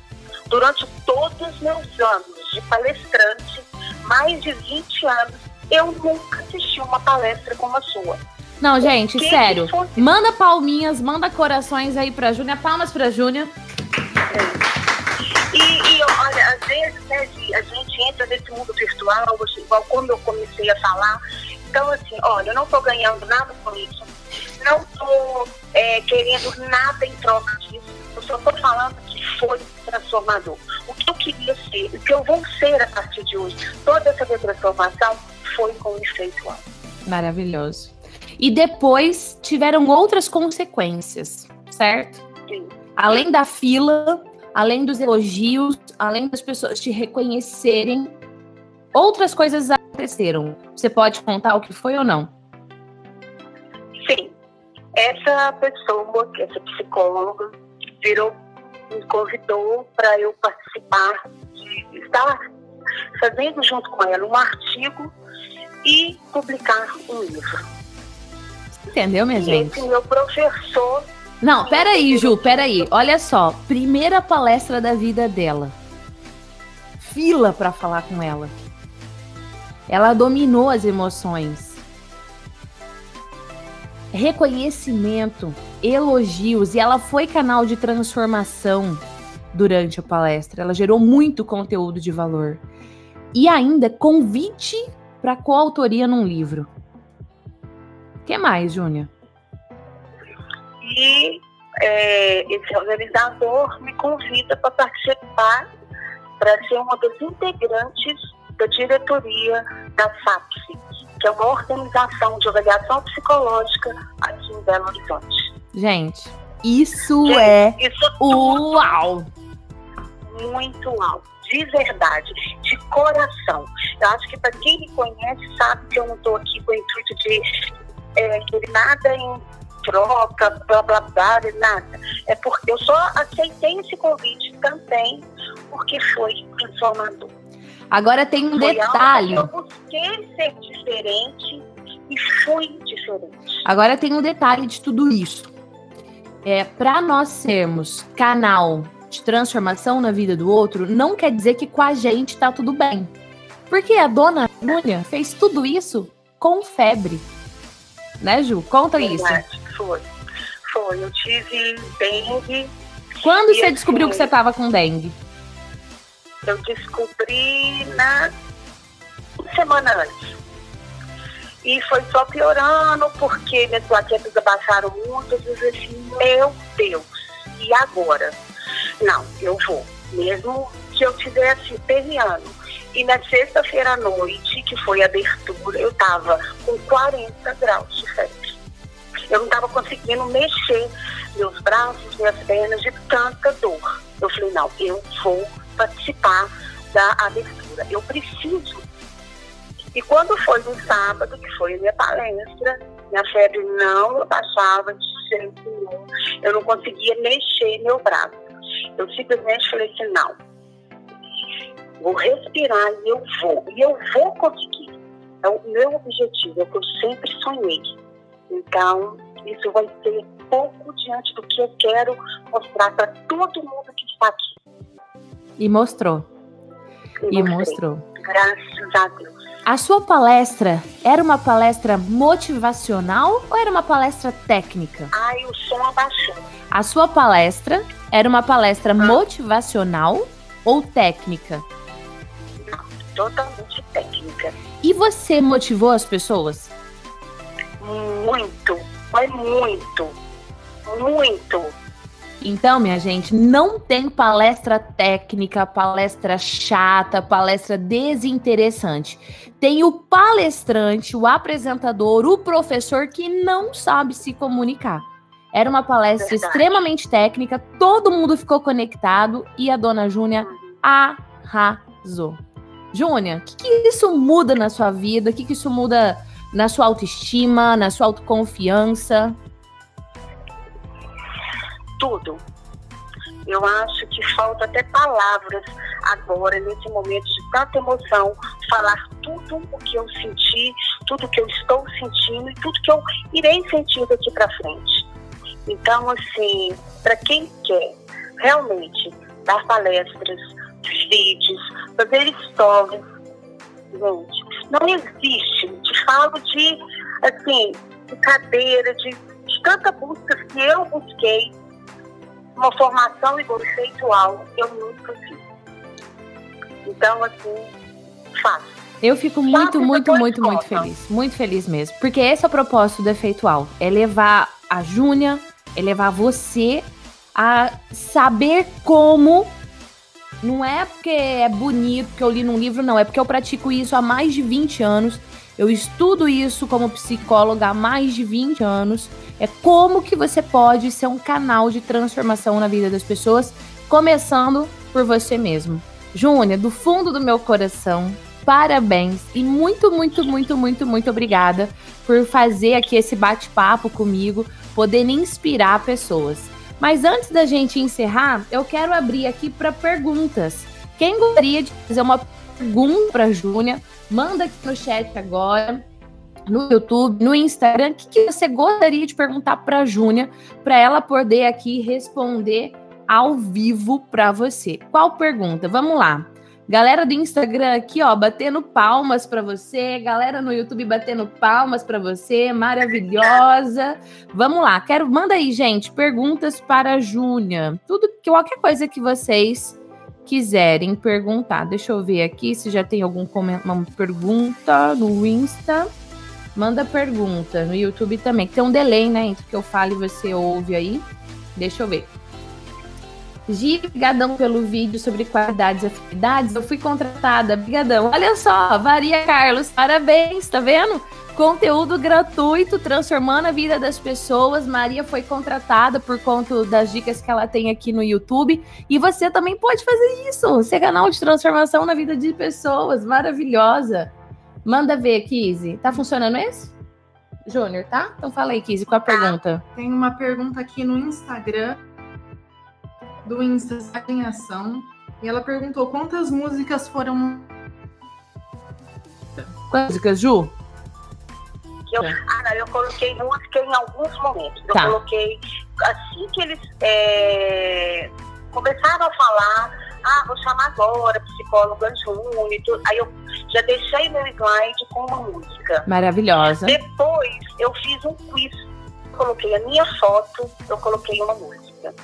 Durante 0.46 0.86
todos 1.06 1.40
os 1.40 1.60
meus 1.60 2.00
anos 2.00 2.50
de 2.52 2.60
palestrante, 2.62 3.62
mais 4.02 4.42
de 4.42 4.52
20 4.52 5.06
anos, 5.06 5.34
eu 5.70 5.92
nunca 5.92 6.40
assisti 6.40 6.80
uma 6.80 7.00
palestra 7.00 7.54
como 7.56 7.76
a 7.76 7.82
sua. 7.82 8.18
Não, 8.60 8.80
gente, 8.80 9.18
sério. 9.28 9.68
Manda 9.96 10.32
palminhas, 10.32 11.00
manda 11.00 11.28
corações 11.28 11.96
aí 11.96 12.10
pra 12.10 12.32
Júnia. 12.32 12.56
Palmas 12.56 12.92
pra 12.92 13.10
Júnia. 13.10 13.48
Às 14.73 14.73
vezes, 16.66 17.02
né, 17.06 17.28
a 17.54 17.62
gente 17.62 18.02
entra 18.02 18.26
nesse 18.26 18.50
mundo 18.50 18.72
virtual, 18.72 19.38
igual 19.56 19.84
como 19.84 20.10
eu 20.10 20.18
comecei 20.18 20.70
a 20.70 20.80
falar. 20.80 21.20
Então, 21.68 21.90
assim, 21.90 22.16
olha, 22.22 22.50
eu 22.50 22.54
não 22.54 22.64
estou 22.64 22.80
ganhando 22.82 23.26
nada 23.26 23.54
com 23.64 23.74
isso. 23.76 24.04
Não 24.64 24.78
estou 24.78 25.48
é, 25.72 26.00
querendo 26.02 26.54
nada 26.68 27.06
em 27.06 27.14
troca 27.16 27.56
disso. 27.58 27.82
Eu 28.16 28.22
só 28.22 28.36
estou 28.36 28.56
falando 28.58 28.94
que 29.06 29.38
foi 29.38 29.60
transformador. 29.84 30.56
O 30.86 30.94
que 30.94 31.10
eu 31.10 31.14
queria 31.14 31.54
ser, 31.54 31.86
o 31.86 32.00
que 32.00 32.14
eu 32.14 32.22
vou 32.22 32.42
ser 32.58 32.80
a 32.80 32.86
partir 32.86 33.24
de 33.24 33.36
hoje, 33.36 33.56
toda 33.84 34.10
essa 34.10 34.38
transformação 34.38 35.16
foi 35.56 35.74
com 35.74 35.96
efeito 35.98 36.48
alto. 36.48 36.62
Maravilhoso. 37.06 37.92
E 38.38 38.50
depois 38.50 39.38
tiveram 39.42 39.86
outras 39.88 40.28
consequências, 40.28 41.46
certo? 41.70 42.22
Sim. 42.48 42.68
Além 42.96 43.30
da 43.30 43.44
fila, 43.44 44.22
além 44.54 44.84
dos 44.84 45.00
elogios, 45.00 45.76
além 45.98 46.28
das 46.28 46.40
pessoas 46.40 46.78
te 46.78 46.90
reconhecerem, 46.90 48.08
outras 48.94 49.34
coisas 49.34 49.70
aconteceram. 49.70 50.56
Você 50.74 50.88
pode 50.88 51.20
contar 51.22 51.56
o 51.56 51.60
que 51.60 51.72
foi 51.72 51.98
ou 51.98 52.04
não? 52.04 52.28
Sim. 54.08 54.30
Essa 54.96 55.52
pessoa, 55.54 56.30
essa 56.38 56.60
psicóloga, 56.60 57.50
virou, 58.02 58.32
me 58.90 59.04
convidou 59.06 59.88
para 59.96 60.20
eu 60.20 60.32
participar 60.34 61.28
de 61.52 61.98
estar 61.98 62.38
fazendo 63.18 63.60
junto 63.62 63.90
com 63.90 64.04
ela 64.04 64.24
um 64.24 64.34
artigo 64.36 65.12
e 65.84 66.16
publicar 66.32 66.86
um 67.08 67.22
livro. 67.22 67.58
Entendeu, 68.86 69.26
minha 69.26 69.40
e 69.40 69.42
gente? 69.42 69.78
Esse 69.78 69.88
meu 69.88 70.02
professor 70.02 71.02
não, 71.42 71.66
peraí, 71.66 72.16
Ju, 72.16 72.36
peraí. 72.36 72.86
Olha 72.90 73.18
só. 73.18 73.54
Primeira 73.66 74.22
palestra 74.22 74.80
da 74.80 74.94
vida 74.94 75.28
dela. 75.28 75.70
Fila 76.98 77.52
para 77.52 77.72
falar 77.72 78.02
com 78.02 78.22
ela. 78.22 78.48
Ela 79.88 80.14
dominou 80.14 80.70
as 80.70 80.84
emoções. 80.84 81.74
Reconhecimento, 84.12 85.54
elogios. 85.82 86.74
E 86.74 86.80
ela 86.80 86.98
foi 86.98 87.26
canal 87.26 87.66
de 87.66 87.76
transformação 87.76 88.98
durante 89.52 90.00
a 90.00 90.02
palestra. 90.02 90.62
Ela 90.62 90.72
gerou 90.72 90.98
muito 90.98 91.44
conteúdo 91.44 92.00
de 92.00 92.10
valor. 92.10 92.58
E 93.34 93.48
ainda 93.48 93.90
convite 93.90 94.76
para 95.20 95.36
coautoria 95.36 96.06
num 96.06 96.26
livro. 96.26 96.66
O 98.16 98.24
que 98.24 98.38
mais, 98.38 98.72
Júnior? 98.72 99.08
E 100.96 101.40
é, 101.80 102.40
esse 102.52 102.76
organizador 102.76 103.80
me 103.82 103.92
convida 103.94 104.56
para 104.56 104.70
participar, 104.70 105.72
para 106.38 106.68
ser 106.68 106.78
uma 106.78 106.96
das 106.96 107.20
integrantes 107.20 108.20
da 108.58 108.66
diretoria 108.66 109.64
da 109.96 110.08
FAPSI, 110.24 110.78
que 111.20 111.26
é 111.26 111.30
uma 111.30 111.46
organização 111.46 112.38
de 112.38 112.48
avaliação 112.48 113.02
psicológica 113.02 114.08
aqui 114.20 114.52
em 114.52 114.62
Belo 114.62 114.86
Horizonte. 114.86 115.54
Gente, 115.74 116.30
isso 116.62 117.26
Gente, 117.26 117.40
é 117.40 117.74
isso 117.80 118.16
uau! 118.20 119.24
Muito 120.40 121.02
alto, 121.02 121.30
de 121.44 121.64
verdade, 121.66 122.32
de 122.62 122.76
coração. 122.88 123.64
Eu 124.00 124.08
acho 124.10 124.28
que 124.28 124.38
para 124.38 124.50
quem 124.52 124.80
me 124.80 124.90
conhece 124.90 125.56
sabe 125.56 125.86
que 125.88 125.98
eu 125.98 126.06
não 126.06 126.14
estou 126.16 126.36
aqui 126.36 126.62
com 126.62 126.72
o 126.72 126.74
intuito 126.74 127.14
de 127.16 127.42
é, 128.16 128.38
nada 128.70 129.16
em 129.16 129.40
troca, 129.84 130.50
blá 130.66 130.82
blá 130.82 131.00
blá, 131.00 131.40
nada. 131.58 132.00
É 132.26 132.34
porque 132.36 132.72
eu 132.72 132.78
só 132.78 132.96
aceitei 133.14 133.78
esse 133.78 133.96
convite 133.96 134.52
também 134.60 135.20
porque 135.70 136.00
foi 136.14 136.46
transformador. 136.58 137.30
Agora 137.90 138.26
tem 138.26 138.46
um 138.46 138.58
foi 138.58 138.74
detalhe. 138.74 139.34
Eu 139.34 139.46
busquei 139.46 140.34
ser 140.36 140.54
diferente 140.60 141.62
E 142.10 142.18
foi 142.44 142.68
diferente. 142.84 143.62
Agora 143.64 143.96
tem 143.96 144.12
um 144.12 144.22
detalhe 144.22 144.66
de 144.66 144.80
tudo 144.80 145.08
isso. 145.10 145.52
É, 146.44 146.64
para 146.64 147.00
nós 147.00 147.28
sermos 147.28 148.02
canal 148.16 148.84
de 149.08 149.22
transformação 149.22 150.00
na 150.00 150.10
vida 150.10 150.36
do 150.36 150.50
outro, 150.50 150.86
não 150.90 151.16
quer 151.16 151.30
dizer 151.30 151.54
que 151.54 151.66
com 151.66 151.80
a 151.80 151.94
gente 151.94 152.36
tá 152.36 152.52
tudo 152.52 152.72
bem. 152.72 153.08
Porque 153.70 153.94
a 153.94 154.06
dona 154.06 154.48
Júlia 154.60 155.02
fez 155.04 155.32
tudo 155.32 155.64
isso 155.64 156.10
com 156.38 156.62
febre. 156.62 157.18
Né, 158.20 158.42
Ju? 158.42 158.62
Conta 158.62 158.98
Verdade, 158.98 159.46
isso. 159.46 159.63
Foi. 159.76 160.00
Foi. 160.72 161.02
Eu 161.02 161.10
tive 161.10 161.74
dengue. 161.98 162.68
Quando 163.22 163.54
você 163.54 163.62
assim- 163.66 163.74
descobriu 163.74 164.08
que 164.08 164.16
você 164.16 164.26
tava 164.26 164.52
com 164.52 164.70
dengue? 164.70 165.12
Eu 166.46 166.58
descobri 166.58 167.84
na 167.96 168.30
semana 169.54 169.94
antes. 170.02 170.36
E 171.64 171.80
foi 171.82 172.02
só 172.12 172.26
piorando, 172.26 173.08
porque 173.18 173.66
minhas 173.68 173.84
plaquetas 173.84 174.36
abaixaram 174.36 174.90
muito. 175.06 175.32
Eu 175.32 175.38
disse 175.40 175.68
assim, 175.68 176.10
meu 176.18 176.54
Deus, 176.76 177.04
e 177.58 177.72
agora? 177.74 178.30
Não, 179.00 179.24
eu 179.40 179.56
vou. 179.66 179.86
Mesmo 180.12 180.70
que 180.92 181.04
eu 181.04 181.16
tivesse 181.16 181.78
perreando. 181.86 182.44
E 182.94 183.02
na 183.04 183.20
sexta-feira 183.24 183.94
à 183.94 183.96
noite, 183.96 184.62
que 184.62 184.76
foi 184.84 185.02
a 185.02 185.06
abertura, 185.06 185.78
eu 185.80 185.92
tava 185.94 186.38
com 186.64 186.78
40 186.80 187.54
graus 187.54 187.96
de 187.96 188.08
febre. 188.12 188.43
Eu 189.30 189.40
não 189.40 189.48
tava 189.48 189.68
conseguindo 189.68 190.24
mexer 190.26 190.88
meus 191.36 191.58
braços, 191.60 192.16
minhas 192.16 192.36
pernas 192.44 192.80
de 192.80 192.92
tanta 193.08 193.52
dor. 193.54 194.02
Eu 194.20 194.30
falei, 194.30 194.50
não, 194.52 194.70
eu 194.80 195.02
vou 195.22 195.46
participar 195.76 196.48
da 196.92 197.16
abertura. 197.20 197.86
Eu 197.90 198.00
preciso. 198.02 198.82
E 199.94 200.02
quando 200.02 200.36
foi 200.38 200.60
no 200.62 200.74
sábado, 200.82 201.38
que 201.38 201.50
foi 201.56 201.74
a 201.74 201.78
minha 201.78 201.92
palestra, 201.92 202.78
minha 203.10 203.24
febre 203.32 203.62
não 203.62 204.22
abaixava 204.22 204.94
de 204.94 205.28
jeito 205.28 205.62
nenhum. 205.64 206.06
Eu 206.42 206.52
não 206.54 206.62
conseguia 206.62 207.14
mexer 207.20 207.78
meu 207.78 207.98
braço. 208.00 208.34
Eu 208.98 209.08
simplesmente 209.12 209.70
falei 209.70 209.92
assim, 209.92 210.12
não. 210.12 210.34
Vou 212.00 212.14
respirar 212.14 212.92
e 213.04 213.08
eu 213.08 213.22
vou. 213.40 213.64
E 213.70 213.80
eu 213.80 213.96
vou 214.12 214.34
conseguir. 214.34 214.98
É 215.42 215.48
o 215.48 215.60
meu 215.66 215.94
objetivo, 215.94 216.60
é 216.60 216.62
o 216.62 216.66
que 216.66 216.76
eu 216.78 216.84
sempre 217.00 217.30
sonhei. 217.42 218.03
Então, 218.54 219.16
isso 219.44 219.72
vai 219.72 219.88
ser 220.02 220.24
pouco 220.48 220.94
diante 220.94 221.34
do 221.34 221.42
que 221.42 221.60
eu 221.60 221.68
quero 221.78 222.16
mostrar 222.50 222.92
para 222.92 223.08
todo 223.28 223.62
mundo 223.62 223.92
que 223.96 224.06
está 224.06 224.28
aqui. 224.28 224.54
E 225.58 225.68
mostrou. 225.68 226.24
E 227.22 227.42
mostrei. 227.42 227.42
mostrou. 227.42 227.98
Graças 228.22 228.94
a 228.94 229.08
Deus. 229.08 229.34
A 229.66 229.76
sua 229.76 230.00
palestra 230.00 230.82
era 231.02 231.22
uma 231.22 231.38
palestra 231.38 231.96
motivacional 231.96 233.42
ou 233.50 233.56
era 233.56 233.70
uma 233.70 233.82
palestra 233.82 234.30
técnica? 234.30 235.08
Ai, 235.10 235.44
o 235.46 235.54
som 235.54 235.82
abaixou. 235.82 236.34
A 236.70 236.82
sua 236.82 237.08
palestra 237.08 237.82
era 238.12 238.28
uma 238.28 238.42
palestra 238.42 238.92
motivacional 238.92 240.28
ou 240.64 240.82
técnica? 240.82 241.62
Totalmente 243.16 243.82
técnica. 243.92 244.52
E 244.82 244.92
você 244.92 245.40
motivou 245.40 245.90
as 245.90 246.04
pessoas? 246.04 246.68
Muito, 247.84 248.78
mas 249.12 249.30
muito, 249.30 250.08
muito. 250.98 251.62
Então, 252.42 252.78
minha 252.78 252.98
gente, 252.98 253.34
não 253.34 253.80
tem 253.80 254.10
palestra 254.10 254.78
técnica, 254.78 255.64
palestra 255.64 256.36
chata, 256.36 257.22
palestra 257.22 257.78
desinteressante. 257.78 259.18
Tem 259.58 259.82
o 259.82 259.92
palestrante, 259.92 261.16
o 261.16 261.26
apresentador, 261.26 262.26
o 262.26 262.36
professor 262.36 263.08
que 263.08 263.42
não 263.42 263.72
sabe 263.72 264.14
se 264.14 264.34
comunicar. 264.34 265.00
Era 265.54 265.70
uma 265.70 265.82
palestra 265.82 266.28
Verdade. 266.28 266.52
extremamente 266.52 267.08
técnica, 267.08 267.58
todo 267.78 268.10
mundo 268.10 268.36
ficou 268.36 268.60
conectado 268.60 269.46
e 269.56 269.70
a 269.70 269.76
dona 269.76 270.10
Júnia 270.10 270.46
arrasou. 270.82 272.36
Júnia, 272.92 273.38
o 273.38 273.40
que, 273.40 273.56
que 273.56 273.88
isso 273.88 274.14
muda 274.16 274.54
na 274.54 274.68
sua 274.68 274.90
vida? 274.90 275.30
O 275.30 275.32
que, 275.32 275.44
que 275.44 275.54
isso 275.54 275.70
muda 275.70 276.18
na 276.54 276.68
sua 276.68 276.86
autoestima, 276.86 277.76
na 277.76 277.90
sua 277.90 278.06
autoconfiança? 278.06 279.34
Tudo. 281.98 282.38
Eu 283.46 283.62
acho 283.64 284.06
que 284.06 284.34
falta 284.34 284.64
até 284.64 284.82
palavras 284.84 285.64
agora, 286.04 286.58
nesse 286.60 286.88
momento 286.90 287.24
de 287.24 287.50
tanta 287.52 287.78
emoção, 287.78 288.34
falar 288.70 289.08
tudo 289.22 289.56
o 289.70 289.78
que 289.78 289.96
eu 289.96 290.08
senti, 290.10 290.72
tudo 291.06 291.26
o 291.26 291.28
que 291.28 291.40
eu 291.40 291.46
estou 291.46 291.84
sentindo 291.98 292.50
e 292.50 292.54
tudo 292.54 292.80
que 292.82 292.90
eu 292.90 293.02
irei 293.34 293.68
sentir 293.68 294.06
daqui 294.06 294.30
para 294.30 294.48
frente. 294.56 295.06
Então, 295.68 296.08
assim, 296.10 296.74
para 297.02 297.16
quem 297.16 297.50
quer 297.64 297.94
realmente 298.38 299.10
dar 299.44 299.64
palestras, 299.66 300.40
vídeos, 301.10 301.60
fazer 301.96 302.34
stories, 302.52 303.04
gente, 303.92 304.70
não 304.70 304.88
existe. 304.88 305.73
Falo 306.06 306.32
de, 306.40 306.78
assim, 307.22 307.72
de 308.06 308.16
cadeira, 308.16 308.94
de, 308.94 309.10
de 309.10 309.62
tanta 309.62 309.92
busca 309.92 310.36
que 310.46 310.60
eu 310.60 310.84
busquei, 310.86 311.52
uma 312.56 312.70
formação 312.76 313.38
igual 313.40 314.44
eu 314.56 314.68
nunca 314.74 315.12
fiz. 315.14 315.38
Então, 316.86 317.24
assim, 317.24 317.54
faço. 318.42 318.74
Eu 319.02 319.16
fico 319.16 319.42
muito, 319.42 319.80
muito, 319.80 320.14
muito, 320.14 320.42
muito 320.42 320.64
feliz. 320.64 321.06
Muito 321.10 321.34
feliz 321.34 321.68
mesmo. 321.68 321.96
Porque 322.00 322.20
esse 322.20 322.44
é 322.44 322.48
o 322.48 322.50
propósito 322.50 323.02
do 323.02 323.10
Efeitual. 323.10 323.68
É 323.78 323.90
levar 323.90 324.48
a 324.70 324.82
Júnia, 324.82 325.38
é 325.76 325.82
levar 325.82 326.10
você 326.10 326.82
a 327.34 327.72
saber 327.92 328.66
como. 328.84 329.46
Não 330.42 330.64
é 330.64 330.84
porque 330.84 331.10
é 331.10 331.48
bonito, 331.48 332.08
que 332.16 332.22
eu 332.22 332.30
li 332.30 332.42
num 332.42 332.58
livro, 332.58 332.82
não. 332.82 332.98
É 332.98 333.04
porque 333.04 333.18
eu 333.18 333.24
pratico 333.24 333.72
isso 333.72 333.96
há 333.96 334.02
mais 334.02 334.32
de 334.32 334.42
20 334.42 334.82
anos. 334.82 335.20
Eu 335.56 335.70
estudo 335.70 336.28
isso 336.28 336.66
como 336.66 336.90
psicóloga 336.90 337.68
há 337.68 337.74
mais 337.74 338.14
de 338.14 338.24
20 338.24 338.62
anos. 338.64 339.08
É 339.38 339.46
como 339.46 340.02
que 340.02 340.16
você 340.16 340.42
pode 340.42 340.90
ser 340.90 341.06
um 341.06 341.18
canal 341.18 341.70
de 341.70 341.80
transformação 341.80 342.58
na 342.58 342.68
vida 342.68 342.90
das 342.90 343.02
pessoas, 343.02 343.52
começando 343.88 344.68
por 344.92 345.04
você 345.04 345.38
mesmo. 345.38 345.80
Júnia, 346.14 346.58
do 346.58 346.70
fundo 346.70 347.12
do 347.12 347.20
meu 347.20 347.38
coração, 347.38 348.14
parabéns 348.44 349.20
e 349.34 349.42
muito, 349.42 349.90
muito, 349.90 350.24
muito, 350.24 350.56
muito, 350.56 350.86
muito 350.86 351.10
obrigada 351.10 351.68
por 352.06 352.24
fazer 352.26 352.74
aqui 352.74 352.96
esse 352.96 353.16
bate-papo 353.16 353.88
comigo, 353.88 354.46
poder 354.74 355.08
inspirar 355.08 355.84
pessoas. 355.84 356.38
Mas 356.80 357.04
antes 357.04 357.30
da 357.30 357.46
gente 357.46 357.80
encerrar, 357.80 358.44
eu 358.50 358.64
quero 358.64 358.92
abrir 358.92 359.26
aqui 359.26 359.48
para 359.48 359.72
perguntas. 359.72 360.64
Quem 360.98 361.18
gostaria 361.18 361.62
de 361.62 361.72
fazer 361.88 362.00
uma 362.00 362.20
pergunta 362.58 363.12
para 363.12 363.32
Júnia, 363.32 363.80
manda 364.10 364.44
aqui 364.44 364.54
no 364.64 364.76
chat 364.76 365.10
agora, 365.18 365.84
no 366.48 366.70
YouTube, 366.70 367.22
no 367.24 367.34
Instagram, 367.34 367.90
o 367.90 367.94
que, 367.94 368.08
que 368.08 368.24
você 368.30 368.48
gostaria 368.48 369.06
de 369.06 369.14
perguntar 369.14 369.58
para 369.58 369.84
Júnia, 369.84 370.30
para 370.62 370.76
ela 370.76 371.00
poder 371.00 371.46
aqui 371.46 371.80
responder 371.80 372.72
ao 373.08 373.34
vivo 373.34 374.00
para 374.10 374.32
você. 374.32 374.78
Qual 374.90 375.12
pergunta? 375.12 375.68
Vamos 375.68 375.98
lá. 375.98 376.26
Galera 376.66 377.04
do 377.04 377.12
Instagram 377.12 377.74
aqui, 377.74 378.02
ó, 378.02 378.16
batendo 378.16 378.62
palmas 378.62 379.26
para 379.26 379.42
você. 379.42 379.98
Galera 379.98 380.40
no 380.40 380.50
YouTube 380.50 380.86
batendo 380.86 381.26
palmas 381.26 381.82
para 381.82 381.98
você. 381.98 382.54
Maravilhosa. 382.54 383.98
Vamos 384.32 384.62
lá. 384.62 384.80
Quero 384.80 385.06
manda 385.10 385.34
aí, 385.34 385.52
gente, 385.52 385.92
perguntas 385.92 386.62
para 386.62 386.94
a 386.94 387.00
Júnia. 387.00 387.78
Tudo 387.86 388.08
qualquer 388.24 388.58
coisa 388.60 388.88
que 388.88 388.98
vocês 388.98 389.78
quiserem 390.24 390.94
perguntar. 390.94 391.64
Deixa 391.64 391.92
eu 391.92 392.04
ver 392.04 392.22
aqui 392.22 392.54
se 392.54 392.70
já 392.70 392.82
tem 392.82 393.02
algum 393.02 393.26
uma 393.64 393.86
pergunta 393.96 394.94
no 394.94 395.26
Insta. 395.26 395.86
Manda 396.56 396.84
pergunta 396.84 397.64
no 397.64 397.74
YouTube 397.74 398.18
também. 398.18 398.46
Tem 398.46 398.62
um 398.62 398.70
delay, 398.70 399.08
né, 399.08 399.26
entre 399.26 399.44
que 399.44 399.54
eu 399.54 399.62
falo 399.62 399.92
e 399.92 400.08
você 400.08 400.32
ouve 400.32 400.74
aí. 400.74 401.02
Deixa 401.56 401.82
eu 401.82 401.88
ver. 401.88 402.06
Gi, 403.48 403.78
brigadão 403.78 404.36
pelo 404.36 404.62
vídeo 404.62 404.98
sobre 404.98 405.24
qualidades 405.24 405.82
e 405.82 405.86
afinidades. 405.86 406.54
Eu 406.54 406.62
fui 406.62 406.78
contratada, 406.78 407.56
brigadão. 407.56 408.10
Olha 408.12 408.34
só, 408.36 408.78
Maria 408.78 409.24
Carlos, 409.24 409.68
parabéns, 409.68 410.48
tá 410.48 410.60
vendo? 410.60 411.02
Conteúdo 411.36 411.98
gratuito, 411.98 412.78
transformando 412.78 413.46
a 413.46 413.50
vida 413.50 413.78
das 413.78 413.98
pessoas. 413.98 414.68
Maria 414.68 415.02
foi 415.02 415.20
contratada 415.20 415.98
por 415.98 416.16
conta 416.20 416.64
das 416.64 416.92
dicas 416.92 417.20
que 417.20 417.28
ela 417.28 417.48
tem 417.48 417.70
aqui 417.70 417.92
no 417.92 418.04
YouTube. 418.04 418.64
E 418.88 418.98
você 419.00 419.28
também 419.28 419.56
pode 419.58 419.84
fazer 419.84 420.28
isso. 420.28 420.62
Ser 420.62 420.78
canal 420.78 421.10
de 421.10 421.18
transformação 421.18 421.84
na 421.84 421.92
vida 421.92 422.16
de 422.16 422.32
pessoas. 422.32 423.04
Maravilhosa. 423.04 424.12
Manda 424.64 424.96
ver, 424.96 425.22
Kizzy. 425.22 425.76
Tá 425.82 425.92
funcionando 425.92 426.36
esse? 426.36 426.72
Júnior, 427.48 427.84
tá? 427.84 428.14
Então 428.16 428.30
fala 428.30 428.52
aí, 428.52 428.62
Kizzy, 428.62 428.86
qual 428.86 428.98
a 428.98 429.04
pergunta? 429.04 429.62
Tem 429.74 429.92
uma 429.92 430.12
pergunta 430.12 430.60
aqui 430.60 430.84
no 430.84 430.96
Instagram, 430.96 431.76
do 433.26 433.42
Insta 433.42 433.80
em 434.08 434.24
Ação. 434.24 434.80
E 435.20 435.28
ela 435.28 435.40
perguntou 435.40 435.88
quantas 435.88 436.30
músicas 436.30 436.86
foram. 436.86 437.40
Quantas 439.70 439.88
músicas, 439.88 440.20
Ju? 440.20 440.48
Eu, 441.94 442.02
ah, 442.04 442.42
não, 442.44 442.52
eu 442.56 442.66
coloquei 442.68 443.14
música 443.14 443.58
em 443.60 443.74
alguns 443.74 444.12
momentos. 444.22 444.62
Eu 444.68 444.74
Tá. 444.74 444.86
coloquei, 444.86 445.38
assim 445.82 446.26
que 446.32 446.42
eles 446.42 446.58
é, 446.80 448.10
começaram 448.50 449.06
a 449.06 449.14
falar, 449.14 449.78
ah, 450.04 450.24
vou 450.26 450.36
chamar 450.38 450.66
agora, 450.66 451.20
psicóloga 451.20 451.92
Júnior. 452.04 452.82
Aí 452.88 452.98
eu 452.98 453.08
já 453.52 453.60
deixei 453.62 454.08
meu 454.08 454.26
slide 454.26 454.86
com 454.92 455.06
uma 455.06 455.16
música. 455.30 455.84
Maravilhosa. 455.86 456.66
Depois 456.66 457.38
eu 457.58 457.72
fiz 457.74 458.04
um 458.04 458.14
quiz, 458.14 458.52
coloquei 459.16 459.54
a 459.54 459.60
minha 459.60 459.84
foto, 459.98 460.50
eu 460.68 460.78
coloquei 460.78 461.20
uma 461.22 461.34
música. 461.34 461.94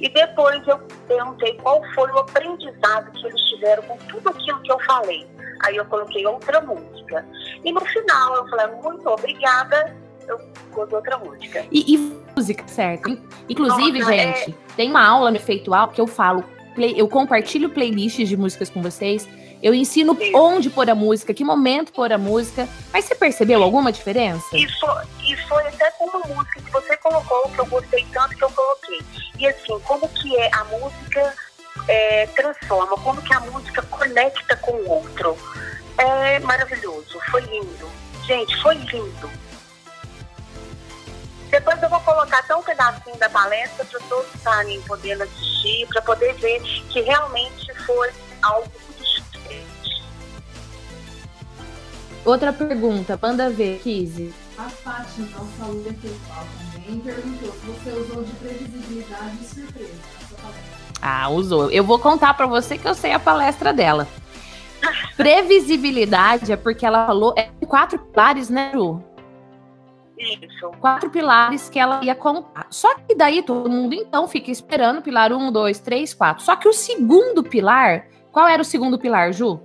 E 0.00 0.08
depois 0.10 0.66
eu 0.68 0.78
perguntei 1.08 1.54
qual 1.58 1.82
foi 1.94 2.10
o 2.12 2.18
aprendizado 2.18 3.10
que 3.12 3.26
eles 3.26 3.40
tiveram 3.42 3.82
com 3.84 3.96
tudo 4.08 4.28
aquilo 4.30 4.60
que 4.60 4.70
eu 4.72 4.78
falei. 4.84 5.26
Aí 5.64 5.76
eu 5.76 5.84
coloquei 5.86 6.26
outra 6.26 6.60
música. 6.60 7.24
E 7.64 7.72
no 7.72 7.80
final 7.84 8.36
eu 8.36 8.48
falei, 8.48 8.66
muito 8.82 9.08
obrigada, 9.08 9.96
eu 10.26 10.38
pus 10.72 10.92
outra 10.92 11.18
música. 11.18 11.64
E, 11.70 11.94
e 11.94 11.98
música, 12.36 12.66
certo? 12.68 13.08
In- 13.10 13.20
Inclusive, 13.48 13.98
Nossa, 14.00 14.14
é- 14.14 14.34
gente, 14.34 14.56
tem 14.76 14.90
uma 14.90 15.04
aula 15.06 15.30
no 15.30 15.36
Efeitual 15.36 15.88
que 15.88 16.00
eu 16.00 16.06
falo, 16.06 16.44
play- 16.74 16.94
eu 16.96 17.08
compartilho 17.08 17.70
playlists 17.70 18.28
de 18.28 18.36
músicas 18.36 18.70
com 18.70 18.80
vocês. 18.82 19.26
Eu 19.60 19.74
ensino 19.74 20.16
Isso. 20.20 20.36
onde 20.36 20.70
pôr 20.70 20.88
a 20.88 20.94
música, 20.94 21.34
que 21.34 21.42
momento 21.42 21.92
pôr 21.92 22.12
a 22.12 22.18
música. 22.18 22.68
Mas 22.92 23.06
você 23.06 23.14
percebeu 23.16 23.60
alguma 23.60 23.90
diferença? 23.90 24.44
Foi, 24.50 25.04
e 25.24 25.36
foi 25.48 25.66
até 25.66 25.90
com 25.98 26.04
uma 26.04 26.20
música 26.20 26.60
que 26.62 26.70
você 26.70 26.96
colocou, 26.98 27.48
que 27.50 27.58
eu 27.58 27.66
gostei 27.66 28.06
tanto 28.12 28.36
que 28.36 28.44
eu 28.44 28.50
coloquei. 28.52 29.00
E 29.36 29.48
assim, 29.48 29.76
como 29.80 30.08
que 30.10 30.36
é 30.36 30.48
a 30.54 30.62
música 30.66 31.34
é, 31.88 32.26
transforma, 32.26 32.96
como 32.98 33.22
que 33.22 33.32
a 33.32 33.40
música 33.40 33.82
conecta 33.82 34.54
com 34.56 34.72
o 34.72 34.90
outro. 34.90 35.36
É 35.96 36.38
maravilhoso, 36.40 37.18
foi 37.30 37.40
lindo. 37.40 37.90
Gente, 38.24 38.54
foi 38.62 38.74
lindo. 38.74 39.30
Depois 41.50 41.82
eu 41.82 41.88
vou 41.88 42.00
colocar 42.00 42.38
até 42.40 42.54
um 42.54 42.62
pedacinho 42.62 43.16
da 43.16 43.28
palestra 43.30 43.84
para 43.84 44.00
todos 44.00 44.34
estarem 44.34 44.80
podendo 44.82 45.22
assistir, 45.24 45.86
para 45.88 46.02
poder 46.02 46.34
ver 46.34 46.60
que 46.60 47.00
realmente 47.00 47.74
foi 47.86 48.10
algo 48.42 48.70
diferente. 48.98 50.04
Outra 52.24 52.52
pergunta, 52.52 53.18
manda 53.20 53.48
ver, 53.48 53.80
Kizzy. 53.80 54.34
A 54.58 54.68
Fátima, 54.68 55.28
nossa 55.38 55.64
aluna 55.64 55.88
efeitual 55.88 56.46
também, 56.74 57.00
perguntou 57.00 57.52
se 57.52 57.66
você 57.66 57.90
usou 57.92 58.24
de 58.24 58.32
previsibilidade 58.32 59.38
e 59.40 59.46
surpresa 59.46 59.94
na 59.94 60.28
sua 60.28 60.38
palestra. 60.38 60.77
Ah, 61.00 61.28
usou. 61.28 61.70
Eu 61.70 61.84
vou 61.84 61.98
contar 61.98 62.34
pra 62.34 62.46
você 62.46 62.76
que 62.76 62.86
eu 62.86 62.94
sei 62.94 63.12
a 63.12 63.18
palestra 63.18 63.72
dela. 63.72 64.06
Previsibilidade 65.16 66.52
é 66.52 66.56
porque 66.56 66.86
ela 66.86 67.06
falou 67.06 67.34
é 67.36 67.50
quatro 67.66 67.98
pilares, 67.98 68.48
né, 68.48 68.70
Ju? 68.72 69.02
Isso. 70.16 70.70
Quatro 70.80 71.10
pilares 71.10 71.68
que 71.68 71.78
ela 71.78 72.00
ia 72.04 72.14
contar. 72.14 72.66
Só 72.70 72.92
que 72.96 73.14
daí 73.14 73.42
todo 73.42 73.70
mundo 73.70 73.94
então 73.94 74.26
fica 74.26 74.50
esperando 74.50 75.02
pilar 75.02 75.32
um, 75.32 75.52
dois, 75.52 75.78
três, 75.78 76.12
quatro. 76.12 76.44
Só 76.44 76.56
que 76.56 76.68
o 76.68 76.72
segundo 76.72 77.42
pilar, 77.42 78.06
qual 78.32 78.48
era 78.48 78.60
o 78.60 78.64
segundo 78.64 78.98
pilar, 78.98 79.32
Ju? 79.32 79.60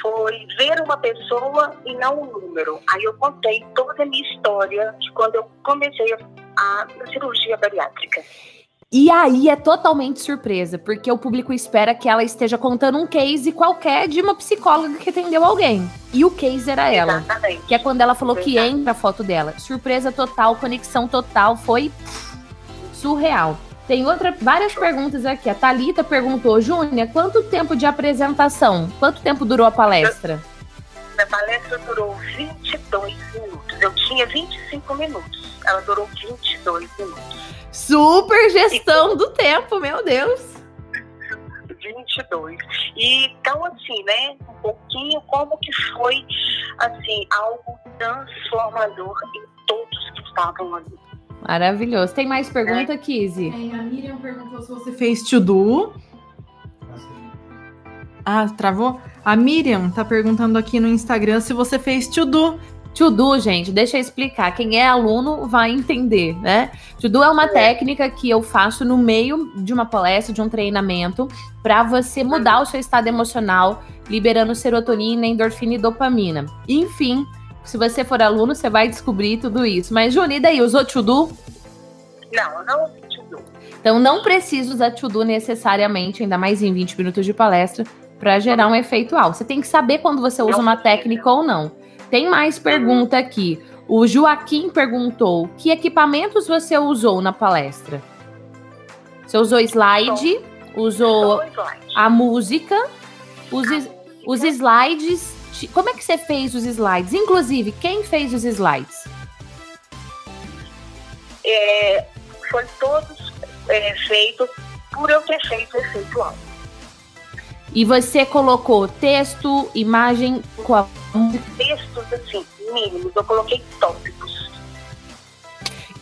foi 0.00 0.46
ver 0.58 0.80
uma 0.82 0.96
pessoa 0.96 1.74
e 1.84 1.94
não 1.96 2.22
um 2.22 2.40
número. 2.40 2.80
Aí 2.92 3.02
eu 3.04 3.14
contei 3.14 3.64
toda 3.74 4.02
a 4.02 4.06
minha 4.06 4.34
história 4.34 4.94
de 4.98 5.10
quando 5.12 5.36
eu 5.36 5.50
comecei 5.62 6.12
a, 6.14 6.18
a 6.56 7.06
cirurgia 7.06 7.56
bariátrica. 7.56 8.22
E 8.92 9.08
aí 9.08 9.48
é 9.48 9.54
totalmente 9.54 10.20
surpresa, 10.20 10.76
porque 10.76 11.12
o 11.12 11.16
público 11.16 11.52
espera 11.52 11.94
que 11.94 12.08
ela 12.08 12.24
esteja 12.24 12.58
contando 12.58 12.98
um 12.98 13.06
case 13.06 13.52
qualquer 13.52 14.08
de 14.08 14.20
uma 14.20 14.34
psicóloga 14.34 14.98
que 14.98 15.10
atendeu 15.10 15.44
alguém. 15.44 15.88
E 16.12 16.24
o 16.24 16.30
case 16.32 16.68
era 16.68 16.92
ela. 16.92 17.18
Exatamente. 17.18 17.62
Que 17.66 17.74
é 17.76 17.78
quando 17.78 18.00
ela 18.00 18.16
falou 18.16 18.34
que 18.34 18.54
Verdade. 18.54 18.74
entra 18.74 18.90
a 18.90 18.94
foto 18.94 19.22
dela. 19.22 19.54
Surpresa 19.60 20.10
total, 20.10 20.56
conexão 20.56 21.06
total, 21.06 21.56
foi 21.56 21.92
surreal. 22.92 23.56
Tem 23.86 24.04
outra, 24.04 24.34
várias 24.40 24.74
perguntas 24.74 25.24
aqui. 25.24 25.48
A 25.48 25.54
Thalita 25.54 26.02
perguntou, 26.02 26.60
Júnia, 26.60 27.06
quanto 27.06 27.44
tempo 27.44 27.76
de 27.76 27.86
apresentação? 27.86 28.90
Quanto 28.98 29.20
tempo 29.20 29.44
durou 29.44 29.68
a 29.68 29.70
palestra? 29.70 30.42
Minha 31.14 31.26
palestra 31.28 31.78
durou 31.78 32.12
22 32.36 33.16
minutos. 33.34 33.80
Eu 33.80 33.94
tinha 33.94 34.26
25 34.26 34.94
minutos. 34.96 35.49
Ela 35.66 35.80
durou 35.82 36.06
22 36.06 36.88
minutos. 36.98 37.40
Super 37.72 38.50
gestão 38.50 39.16
do 39.16 39.30
tempo, 39.30 39.78
meu 39.78 40.04
Deus. 40.04 40.60
22. 41.80 42.58
E 42.96 43.26
então, 43.26 43.64
assim, 43.64 44.02
né? 44.04 44.36
Um 44.48 44.54
pouquinho 44.60 45.20
como 45.22 45.56
que 45.58 45.72
foi, 45.92 46.24
assim, 46.78 47.26
algo 47.30 47.78
transformador 47.98 49.14
em 49.36 49.66
todos 49.66 50.10
que 50.14 50.22
estavam 50.22 50.74
ali. 50.74 50.98
Maravilhoso. 51.46 52.14
Tem 52.14 52.26
mais 52.26 52.50
pergunta, 52.50 52.96
Kizzy? 52.96 53.50
Tem, 53.50 53.74
a 53.74 53.82
Miriam 53.82 54.18
perguntou 54.18 54.62
se 54.62 54.68
você 54.68 54.92
fez 54.92 55.22
to-do. 55.22 55.94
Ah, 58.24 58.46
travou? 58.48 59.00
A 59.24 59.34
Miriam 59.34 59.90
tá 59.90 60.04
perguntando 60.04 60.58
aqui 60.58 60.78
no 60.78 60.86
Instagram 60.86 61.40
se 61.40 61.52
você 61.54 61.78
fez 61.78 62.06
to-do. 62.08 62.60
To-do, 62.94 63.38
gente, 63.38 63.70
deixa 63.70 63.96
eu 63.96 64.00
explicar. 64.00 64.54
Quem 64.54 64.78
é 64.78 64.86
aluno 64.86 65.46
vai 65.46 65.70
entender, 65.70 66.36
né? 66.40 66.70
To-do 67.00 67.22
é 67.22 67.30
uma 67.30 67.44
É. 67.44 67.48
técnica 67.48 68.10
que 68.10 68.28
eu 68.28 68.42
faço 68.42 68.84
no 68.84 68.98
meio 68.98 69.52
de 69.56 69.72
uma 69.72 69.86
palestra, 69.86 70.34
de 70.34 70.42
um 70.42 70.48
treinamento, 70.48 71.28
para 71.62 71.82
você 71.82 72.24
mudar 72.24 72.60
o 72.60 72.66
seu 72.66 72.80
estado 72.80 73.06
emocional, 73.06 73.82
liberando 74.08 74.54
serotonina, 74.54 75.26
endorfina 75.26 75.74
e 75.74 75.78
dopamina. 75.78 76.46
Enfim, 76.68 77.24
se 77.64 77.78
você 77.78 78.04
for 78.04 78.20
aluno, 78.20 78.54
você 78.54 78.68
vai 78.68 78.88
descobrir 78.88 79.38
tudo 79.38 79.64
isso. 79.64 79.94
Mas, 79.94 80.12
Juni, 80.12 80.36
e 80.36 80.40
daí? 80.40 80.60
Usou? 80.60 80.84
Não, 82.32 82.58
eu 82.58 82.64
não 82.64 82.90
tudo. 83.14 83.42
Então, 83.80 83.98
não 83.98 84.22
precisa 84.22 84.74
usar 84.74 84.90
to-do 84.90 85.24
necessariamente, 85.24 86.22
ainda 86.22 86.36
mais 86.36 86.62
em 86.62 86.72
20 86.72 86.98
minutos 86.98 87.24
de 87.24 87.32
palestra, 87.32 87.84
para 88.18 88.38
gerar 88.38 88.66
um 88.68 88.74
efeito 88.74 89.16
alto. 89.16 89.38
Você 89.38 89.44
tem 89.44 89.60
que 89.60 89.66
saber 89.66 89.98
quando 89.98 90.20
você 90.20 90.42
usa 90.42 90.52
Não 90.52 90.60
uma 90.60 90.76
técnica 90.76 91.30
ou 91.30 91.42
não. 91.42 91.72
Tem 92.10 92.28
mais 92.28 92.58
pergunta 92.58 93.18
aqui. 93.18 93.62
O 93.88 94.06
Joaquim 94.06 94.70
perguntou: 94.70 95.48
que 95.56 95.70
equipamentos 95.70 96.46
você 96.46 96.76
usou 96.76 97.20
na 97.20 97.32
palestra? 97.32 98.02
Você 99.26 99.38
usou 99.38 99.60
slide, 99.60 100.40
usou 100.76 101.40
a 101.94 102.10
música, 102.10 102.76
os, 103.50 103.68
os 104.26 104.42
slides. 104.42 105.38
Como 105.72 105.90
é 105.90 105.94
que 105.94 106.02
você 106.02 106.18
fez 106.18 106.54
os 106.54 106.64
slides? 106.64 107.12
Inclusive, 107.12 107.72
quem 107.72 108.02
fez 108.02 108.32
os 108.32 108.44
slides? 108.44 109.04
é, 111.44 112.04
foi 112.50 112.64
todos 112.78 113.32
é, 113.68 113.94
feitos 114.06 114.48
por 114.92 115.10
eu 115.10 115.20
ter 115.22 115.40
feito 115.46 115.76
efeito. 115.76 116.34
E 117.72 117.84
você 117.84 118.26
colocou 118.26 118.88
texto, 118.88 119.70
imagem 119.74 120.42
música. 120.56 120.99
Textos 121.56 122.12
assim, 122.12 122.46
mínimos, 122.72 123.12
eu 123.14 123.24
coloquei 123.24 123.62
tópicos. 123.80 124.50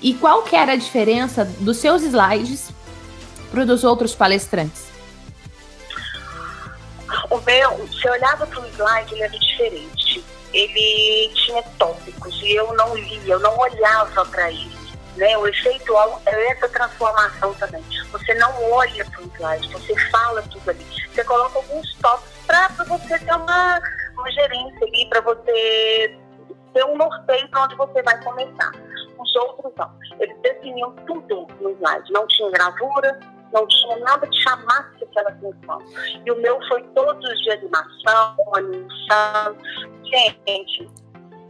E 0.01 0.15
qual 0.15 0.43
que 0.43 0.55
era 0.55 0.73
a 0.73 0.77
diferença 0.77 1.45
dos 1.45 1.79
seus 1.79 2.03
slides 2.03 2.71
para 3.51 3.65
dos 3.65 3.85
outros 3.85 4.15
palestrantes? 4.15 4.87
O 7.31 7.41
meu, 7.41 7.89
se 7.89 8.07
eu 8.07 8.13
olhava 8.13 8.47
para 8.47 8.61
o 8.61 8.67
slide, 8.69 9.15
ele 9.15 9.23
era 9.23 9.39
diferente. 9.39 10.25
Ele 10.53 11.31
tinha 11.35 11.63
tópicos 11.79 12.41
e 12.43 12.55
eu 12.55 12.73
não 12.75 12.95
lia, 12.97 13.33
eu 13.35 13.41
não 13.41 13.57
olhava 13.59 14.25
para 14.27 14.51
ele. 14.51 14.79
Né? 15.17 15.37
O 15.37 15.47
efeito 15.47 15.95
é 16.27 16.53
essa 16.53 16.69
transformação 16.69 17.53
também. 17.55 17.83
Você 18.13 18.35
não 18.35 18.71
olha 18.71 19.05
para 19.05 19.23
o 19.23 19.31
slide, 19.35 19.69
você 19.73 19.95
fala 20.11 20.43
tudo 20.43 20.71
ali. 20.71 20.87
Você 21.13 21.25
coloca 21.25 21.59
alguns 21.59 21.95
tópicos 21.97 22.39
para 22.47 22.69
você 22.85 23.19
ter 23.19 23.35
uma, 23.35 23.81
uma 24.19 24.31
gerência 24.31 24.87
ali, 24.87 25.09
para 25.09 25.21
você 25.21 26.19
ter 26.75 26.85
um 26.85 26.97
norteio 26.97 27.49
para 27.51 27.65
onde 27.65 27.77
você 27.77 28.03
vai 28.03 28.23
começar. 28.23 28.73
Os 29.19 29.37
outros 29.37 29.73
não. 29.77 29.91
Eles 30.21 30.37
definiam 30.43 30.93
tudo 31.07 31.47
no 31.61 31.71
slide. 31.71 32.13
Não 32.13 32.27
tinha 32.27 32.51
gravura, 32.51 33.21
não 33.53 33.67
tinha 33.67 33.97
nada 33.99 34.27
que 34.27 34.37
chamasse 34.41 35.05
aquela 35.05 35.31
atenção. 35.31 35.79
E 36.25 36.31
o 36.31 36.37
meu 36.37 36.59
foi 36.69 36.83
todos 36.95 37.43
de 37.43 37.51
animação, 37.51 38.37
animação. 38.55 39.57
Gente, 40.05 40.91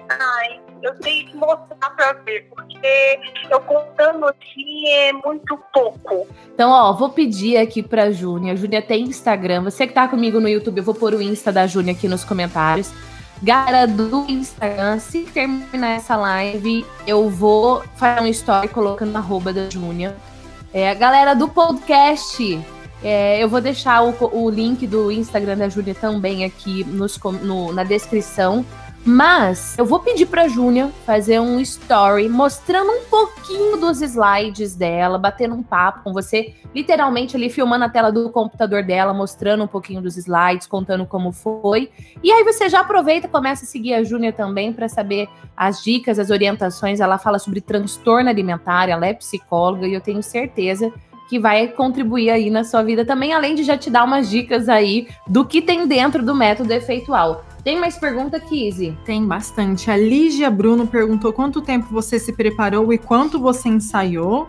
ai, 0.08 0.60
eu 0.82 0.94
tenho 1.00 1.26
que 1.28 1.36
mostrar 1.36 1.90
pra 1.96 2.12
ver, 2.24 2.48
porque 2.54 3.20
eu 3.50 3.60
contando 3.60 4.26
aqui 4.26 4.88
é 4.88 5.12
muito 5.12 5.58
pouco. 5.72 6.26
Então, 6.54 6.70
ó, 6.70 6.92
vou 6.92 7.10
pedir 7.10 7.56
aqui 7.56 7.82
pra 7.82 8.10
Júnia. 8.10 8.56
Júnia 8.56 8.82
tem 8.82 9.04
Instagram. 9.04 9.62
Você 9.62 9.86
que 9.86 9.92
tá 9.92 10.08
comigo 10.08 10.40
no 10.40 10.48
YouTube, 10.48 10.78
eu 10.78 10.84
vou 10.84 10.94
pôr 10.94 11.14
o 11.14 11.22
Insta 11.22 11.52
da 11.52 11.66
Júnia 11.66 11.92
aqui 11.92 12.08
nos 12.08 12.24
comentários. 12.24 12.92
Galera 13.42 13.86
do 13.86 14.24
Instagram, 14.28 14.98
se 14.98 15.20
terminar 15.20 15.90
essa 15.90 16.16
live, 16.16 16.84
eu 17.06 17.30
vou 17.30 17.82
fazer 17.94 18.20
um 18.20 18.26
story 18.26 18.66
colocando 18.68 19.14
a 19.14 19.20
arroba 19.20 19.52
da 19.52 19.70
Júnia. 19.70 20.16
É, 20.74 20.90
a 20.90 20.94
galera 20.94 21.34
do 21.34 21.48
podcast, 21.48 22.60
é, 23.02 23.42
eu 23.42 23.48
vou 23.48 23.60
deixar 23.60 24.02
o, 24.02 24.12
o 24.32 24.50
link 24.50 24.86
do 24.88 25.12
Instagram 25.12 25.56
da 25.56 25.68
Júlia 25.68 25.94
também 25.94 26.44
aqui 26.44 26.82
nos 26.84 27.16
no- 27.42 27.72
na 27.72 27.84
descrição. 27.84 28.66
Mas 29.10 29.74
eu 29.78 29.86
vou 29.86 30.00
pedir 30.00 30.26
pra 30.26 30.48
Júnia 30.48 30.92
fazer 31.06 31.40
um 31.40 31.58
story 31.60 32.28
mostrando 32.28 32.90
um 32.90 33.04
pouquinho 33.04 33.78
dos 33.78 34.02
slides 34.02 34.74
dela, 34.74 35.16
batendo 35.16 35.54
um 35.54 35.62
papo 35.62 36.04
com 36.04 36.12
você, 36.12 36.54
literalmente 36.74 37.34
ali 37.34 37.48
filmando 37.48 37.86
a 37.86 37.88
tela 37.88 38.12
do 38.12 38.28
computador 38.28 38.82
dela, 38.82 39.14
mostrando 39.14 39.64
um 39.64 39.66
pouquinho 39.66 40.02
dos 40.02 40.18
slides, 40.18 40.66
contando 40.66 41.06
como 41.06 41.32
foi. 41.32 41.90
E 42.22 42.30
aí 42.30 42.44
você 42.44 42.68
já 42.68 42.80
aproveita 42.80 43.26
começa 43.28 43.64
a 43.64 43.66
seguir 43.66 43.94
a 43.94 44.04
Júnia 44.04 44.30
também 44.30 44.74
para 44.74 44.90
saber 44.90 45.26
as 45.56 45.82
dicas, 45.82 46.18
as 46.18 46.28
orientações. 46.28 47.00
Ela 47.00 47.16
fala 47.16 47.38
sobre 47.38 47.62
transtorno 47.62 48.28
alimentar, 48.28 48.90
ela 48.90 49.06
é 49.06 49.14
psicóloga 49.14 49.86
e 49.86 49.94
eu 49.94 50.02
tenho 50.02 50.22
certeza 50.22 50.92
que 51.30 51.38
vai 51.38 51.68
contribuir 51.68 52.28
aí 52.28 52.50
na 52.50 52.62
sua 52.62 52.82
vida 52.82 53.06
também, 53.06 53.32
além 53.32 53.54
de 53.54 53.62
já 53.62 53.78
te 53.78 53.88
dar 53.88 54.04
umas 54.04 54.28
dicas 54.28 54.68
aí 54.68 55.08
do 55.26 55.46
que 55.46 55.62
tem 55.62 55.86
dentro 55.86 56.22
do 56.22 56.34
método 56.34 56.74
efeitual. 56.74 57.44
Tem 57.68 57.78
mais 57.78 57.98
pergunta, 57.98 58.40
Kizzy? 58.40 58.96
Tem 59.04 59.26
bastante. 59.26 59.90
A 59.90 59.96
Lígia 59.98 60.50
Bruno 60.50 60.86
perguntou 60.86 61.34
quanto 61.34 61.60
tempo 61.60 61.86
você 61.90 62.18
se 62.18 62.32
preparou 62.32 62.90
e 62.94 62.96
quanto 62.96 63.38
você 63.38 63.68
ensaiou. 63.68 64.48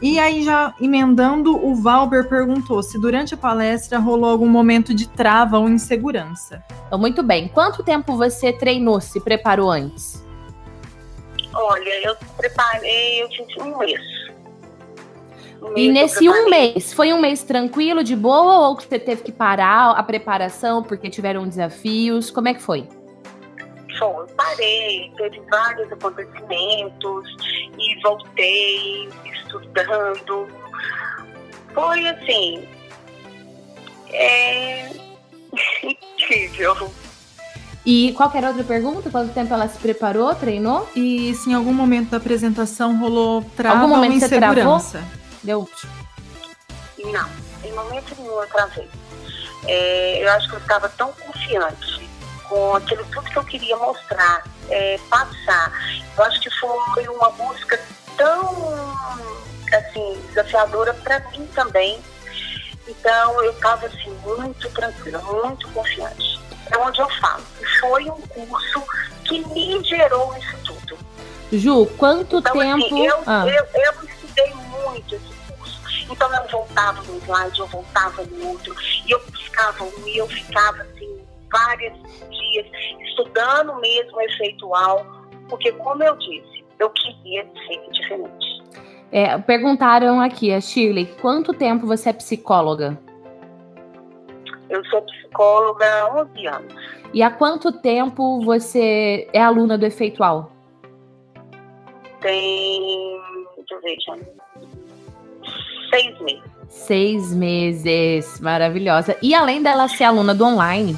E 0.00 0.18
aí, 0.18 0.42
já 0.42 0.74
emendando, 0.80 1.54
o 1.54 1.74
Valber 1.74 2.26
perguntou 2.26 2.82
se 2.82 2.98
durante 2.98 3.34
a 3.34 3.36
palestra 3.36 3.98
rolou 3.98 4.30
algum 4.30 4.48
momento 4.48 4.94
de 4.94 5.06
trava 5.06 5.58
ou 5.58 5.68
insegurança. 5.68 6.64
Então, 6.86 6.98
muito 6.98 7.22
bem. 7.22 7.46
Quanto 7.48 7.82
tempo 7.82 8.16
você 8.16 8.50
treinou, 8.54 9.02
se 9.02 9.20
preparou 9.20 9.70
antes? 9.70 10.24
Olha, 11.52 12.06
eu 12.06 12.16
preparei, 12.38 13.22
eu 13.22 13.28
tive 13.28 13.60
um 13.60 13.76
mês. 13.76 14.00
E 15.74 15.90
nesse 15.90 16.28
um 16.28 16.48
mês, 16.48 16.92
foi 16.92 17.12
um 17.12 17.20
mês 17.20 17.42
tranquilo, 17.42 18.04
de 18.04 18.14
boa, 18.14 18.68
ou 18.68 18.76
você 18.76 18.98
teve 18.98 19.22
que 19.22 19.32
parar 19.32 19.90
a 19.90 20.02
preparação 20.02 20.82
porque 20.82 21.10
tiveram 21.10 21.46
desafios? 21.46 22.30
Como 22.30 22.48
é 22.48 22.54
que 22.54 22.62
foi? 22.62 22.88
Foi, 23.98 24.26
parei, 24.36 25.10
teve 25.16 25.40
vários 25.50 25.90
acontecimentos 25.90 27.36
e 27.78 28.02
voltei 28.02 29.08
estudando. 29.24 30.46
Foi 31.74 32.08
assim. 32.08 32.68
É 34.12 34.90
incrível. 35.82 36.90
E 37.86 38.12
qual 38.16 38.30
era 38.34 38.48
a 38.48 38.50
outra 38.50 38.64
pergunta? 38.64 39.08
Quanto 39.10 39.32
tempo 39.32 39.54
ela 39.54 39.68
se 39.68 39.78
preparou, 39.78 40.34
treinou? 40.34 40.88
E 40.96 41.32
se 41.34 41.50
em 41.50 41.54
algum 41.54 41.72
momento 41.72 42.10
da 42.10 42.16
apresentação 42.16 42.98
rolou 42.98 43.44
trava 43.56 43.82
algum 43.82 43.94
momento 43.94 44.10
ou 44.10 44.16
insegurança? 44.16 45.04
Deu. 45.46 45.70
Não, 46.98 47.30
em 47.62 47.72
momento 47.72 48.16
nenhum 48.18 48.42
eu 48.42 48.48
travei. 48.48 48.90
É, 49.68 50.24
eu 50.24 50.30
acho 50.32 50.48
que 50.48 50.56
eu 50.56 50.58
estava 50.58 50.88
tão 50.88 51.12
confiante 51.12 52.10
com 52.48 52.74
aquilo 52.74 53.04
tudo 53.12 53.30
que 53.30 53.36
eu 53.36 53.44
queria 53.44 53.76
mostrar, 53.76 54.42
é, 54.68 54.98
passar. 55.08 55.72
Eu 56.16 56.24
acho 56.24 56.40
que 56.40 56.50
foi 56.50 57.06
uma 57.08 57.30
busca 57.30 57.80
tão 58.16 58.96
assim, 59.72 60.20
desafiadora 60.28 60.92
para 60.94 61.20
mim 61.30 61.46
também. 61.54 62.00
Então 62.88 63.44
eu 63.44 63.52
estava 63.52 63.86
assim, 63.86 64.10
muito 64.24 64.68
tranquila, 64.70 65.20
muito 65.20 65.68
confiante. 65.68 66.40
É 66.72 66.78
onde 66.78 67.00
eu 67.00 67.08
falo. 67.20 67.44
Foi 67.80 68.10
um 68.10 68.20
curso 68.22 68.82
que 69.24 69.46
me 69.46 69.84
gerou 69.84 70.36
isso 70.36 70.56
tudo. 70.64 70.98
Ju, 71.52 71.86
quanto 71.96 72.38
então, 72.38 72.60
assim, 72.60 72.80
tempo. 72.80 72.86
Assim, 72.86 73.06
eu, 73.06 73.22
ah. 73.26 73.44
eu, 73.46 73.64
eu 73.80 73.92
estudei 74.08 74.52
muito 74.54 75.14
então 76.10 76.34
eu 76.34 76.48
voltava 76.48 77.02
no 77.02 77.18
slide, 77.18 77.58
eu 77.58 77.66
voltava 77.66 78.22
no 78.24 78.48
outro, 78.48 78.74
e 79.06 79.10
eu 79.10 79.20
buscava 79.26 79.84
um, 79.84 80.08
e 80.08 80.18
eu 80.18 80.26
ficava 80.26 80.82
assim, 80.82 81.20
vários 81.50 81.94
dias, 82.30 82.66
estudando 83.00 83.74
mesmo 83.80 84.16
o 84.16 84.20
efeitual, 84.20 85.06
porque 85.48 85.72
como 85.72 86.02
eu 86.02 86.16
disse, 86.16 86.64
eu 86.78 86.90
queria 86.90 87.44
ser 87.44 87.90
diferente. 87.90 88.56
É, 89.12 89.38
perguntaram 89.38 90.20
aqui, 90.20 90.52
a 90.52 90.60
Shirley, 90.60 91.06
quanto 91.20 91.54
tempo 91.54 91.86
você 91.86 92.10
é 92.10 92.12
psicóloga? 92.12 92.98
Eu 94.68 94.84
sou 94.86 95.00
psicóloga 95.02 95.86
há 95.86 96.22
11 96.22 96.46
anos. 96.46 96.74
E 97.14 97.22
há 97.22 97.30
quanto 97.30 97.72
tempo 97.72 98.44
você 98.44 99.28
é 99.32 99.40
aluna 99.40 99.78
do 99.78 99.86
Efeitual? 99.86 100.50
Tem, 102.20 103.20
deixa 103.56 103.74
eu 103.74 103.80
ver, 103.80 103.96
já, 104.04 104.16
seis 105.90 106.20
meses. 106.20 106.42
Seis 106.68 107.32
meses, 107.32 108.40
maravilhosa. 108.40 109.16
E 109.22 109.34
além 109.34 109.62
dela 109.62 109.88
ser 109.88 110.04
aluna 110.04 110.34
do 110.34 110.44
online, 110.44 110.96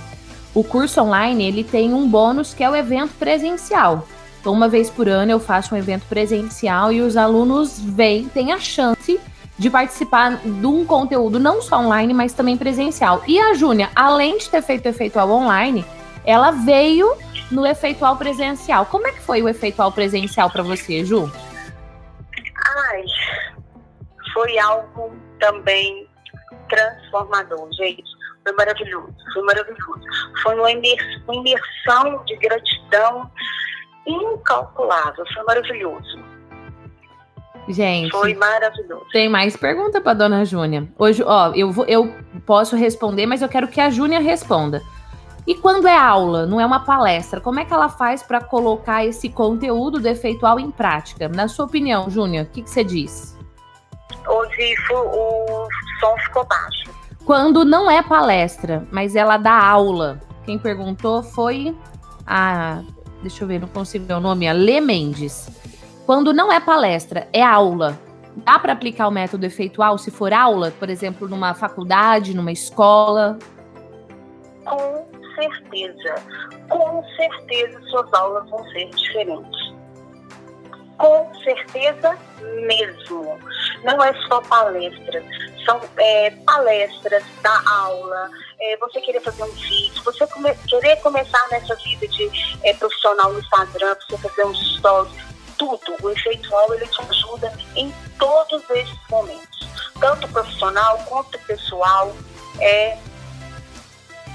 o 0.54 0.64
curso 0.64 1.00
online 1.02 1.44
ele 1.44 1.62
tem 1.62 1.92
um 1.92 2.08
bônus 2.08 2.54
que 2.54 2.64
é 2.64 2.70
o 2.70 2.74
evento 2.74 3.12
presencial. 3.18 4.06
Então, 4.40 4.52
uma 4.52 4.68
vez 4.68 4.88
por 4.88 5.08
ano 5.08 5.30
eu 5.30 5.40
faço 5.40 5.74
um 5.74 5.78
evento 5.78 6.06
presencial 6.08 6.92
e 6.92 7.00
os 7.00 7.16
alunos 7.16 7.78
vêm, 7.78 8.28
têm 8.28 8.52
a 8.52 8.58
chance 8.58 9.20
de 9.58 9.68
participar 9.68 10.36
de 10.36 10.66
um 10.66 10.84
conteúdo 10.84 11.40
não 11.40 11.60
só 11.60 11.80
online, 11.80 12.14
mas 12.14 12.32
também 12.32 12.56
presencial. 12.56 13.22
E 13.26 13.38
a 13.38 13.54
Júnia, 13.54 13.90
além 13.94 14.38
de 14.38 14.48
ter 14.48 14.62
feito 14.62 14.86
o 14.86 14.88
efeitual 14.88 15.30
online, 15.30 15.84
ela 16.24 16.50
veio 16.52 17.14
no 17.50 17.66
efeitual 17.66 18.16
presencial. 18.16 18.86
Como 18.86 19.06
é 19.06 19.12
que 19.12 19.20
foi 19.20 19.42
o 19.42 19.48
efeitual 19.48 19.90
presencial 19.90 20.48
para 20.48 20.62
você, 20.62 21.04
Ju? 21.04 21.30
Ai, 22.90 23.04
foi 24.32 24.58
algo 24.58 25.12
também 25.40 26.08
transformador, 26.68 27.68
gente. 27.72 28.04
Foi 28.44 28.52
maravilhoso, 28.52 29.14
foi 29.32 29.42
maravilhoso. 29.42 30.02
Foi 30.42 30.54
uma 30.54 30.70
imersão 30.70 32.24
de 32.24 32.36
gratidão 32.36 33.30
incalculável, 34.06 35.24
foi 35.34 35.42
maravilhoso. 35.44 36.18
Gente, 37.68 38.10
foi 38.10 38.34
maravilhoso. 38.34 39.04
Tem 39.12 39.28
mais 39.28 39.54
pergunta 39.54 40.00
para 40.00 40.14
dona 40.14 40.44
Júnia. 40.44 40.88
Hoje, 40.98 41.22
ó, 41.22 41.52
eu 41.54 41.70
vou, 41.70 41.84
eu 41.84 42.14
posso 42.46 42.74
responder, 42.74 43.26
mas 43.26 43.42
eu 43.42 43.48
quero 43.48 43.68
que 43.68 43.80
a 43.80 43.90
Júnia 43.90 44.20
responda. 44.20 44.82
E 45.46 45.54
quando 45.54 45.86
é 45.86 45.96
aula, 45.96 46.46
não 46.46 46.60
é 46.60 46.66
uma 46.66 46.80
palestra, 46.80 47.40
como 47.40 47.60
é 47.60 47.64
que 47.64 47.72
ela 47.72 47.88
faz 47.88 48.22
para 48.22 48.40
colocar 48.40 49.04
esse 49.04 49.28
conteúdo 49.28 49.98
do 49.98 50.08
efeitual 50.08 50.58
em 50.58 50.70
prática? 50.70 51.28
Na 51.28 51.48
sua 51.48 51.66
opinião, 51.66 52.08
Júnia, 52.10 52.42
o 52.42 52.46
que, 52.46 52.62
que 52.62 52.70
você 52.70 52.84
diz? 52.84 53.37
Hoje 54.28 54.74
o 54.90 55.68
som 56.00 56.16
ficou 56.18 56.46
baixo. 56.46 56.90
Quando 57.24 57.64
não 57.64 57.90
é 57.90 58.02
palestra, 58.02 58.86
mas 58.90 59.14
ela 59.14 59.36
dá 59.36 59.52
aula. 59.52 60.18
Quem 60.44 60.58
perguntou 60.58 61.22
foi 61.22 61.76
a. 62.26 62.82
Deixa 63.20 63.44
eu 63.44 63.48
ver, 63.48 63.60
não 63.60 63.68
consigo 63.68 64.06
ver 64.06 64.14
o 64.14 64.20
nome, 64.20 64.48
a 64.48 64.52
Lê 64.52 64.80
Mendes. 64.80 65.50
Quando 66.06 66.32
não 66.32 66.50
é 66.50 66.58
palestra, 66.58 67.28
é 67.32 67.42
aula. 67.42 67.98
Dá 68.36 68.58
para 68.58 68.72
aplicar 68.72 69.08
o 69.08 69.10
método 69.10 69.44
efeitual 69.44 69.98
se 69.98 70.10
for 70.10 70.32
aula, 70.32 70.70
por 70.78 70.88
exemplo, 70.88 71.28
numa 71.28 71.52
faculdade, 71.54 72.34
numa 72.34 72.52
escola? 72.52 73.38
Com 74.64 75.06
certeza. 75.34 76.14
Com 76.68 77.04
certeza 77.16 77.80
suas 77.90 78.12
aulas 78.14 78.48
vão 78.48 78.64
ser 78.70 78.88
diferentes. 78.90 79.74
Com 80.98 81.32
certeza 81.42 82.18
mesmo. 82.66 83.38
Não 83.84 84.02
é 84.02 84.12
só 84.26 84.40
palestra, 84.42 85.22
são 85.64 85.80
é, 85.96 86.30
palestras 86.30 87.22
da 87.42 87.62
aula, 87.70 88.30
é, 88.60 88.76
você 88.78 89.00
querer 89.00 89.20
fazer 89.20 89.42
um 89.44 89.52
vídeo, 89.52 90.02
você 90.04 90.26
come, 90.26 90.52
querer 90.66 90.96
começar 90.96 91.46
nessa 91.50 91.74
vida 91.76 92.08
de 92.08 92.30
é, 92.64 92.74
profissional 92.74 93.32
no 93.32 93.38
Instagram, 93.38 93.94
você 94.08 94.28
fazer 94.28 94.44
um 94.44 94.54
stories, 94.54 95.12
tudo. 95.56 95.96
O 96.02 96.10
efeitual 96.10 96.74
ele 96.74 96.86
te 96.86 97.00
ajuda 97.02 97.52
em 97.76 97.92
todos 98.18 98.68
esses 98.70 98.98
momentos, 99.10 99.68
tanto 100.00 100.26
profissional 100.28 100.98
quanto 101.06 101.38
pessoal. 101.46 102.14
É 102.60 102.98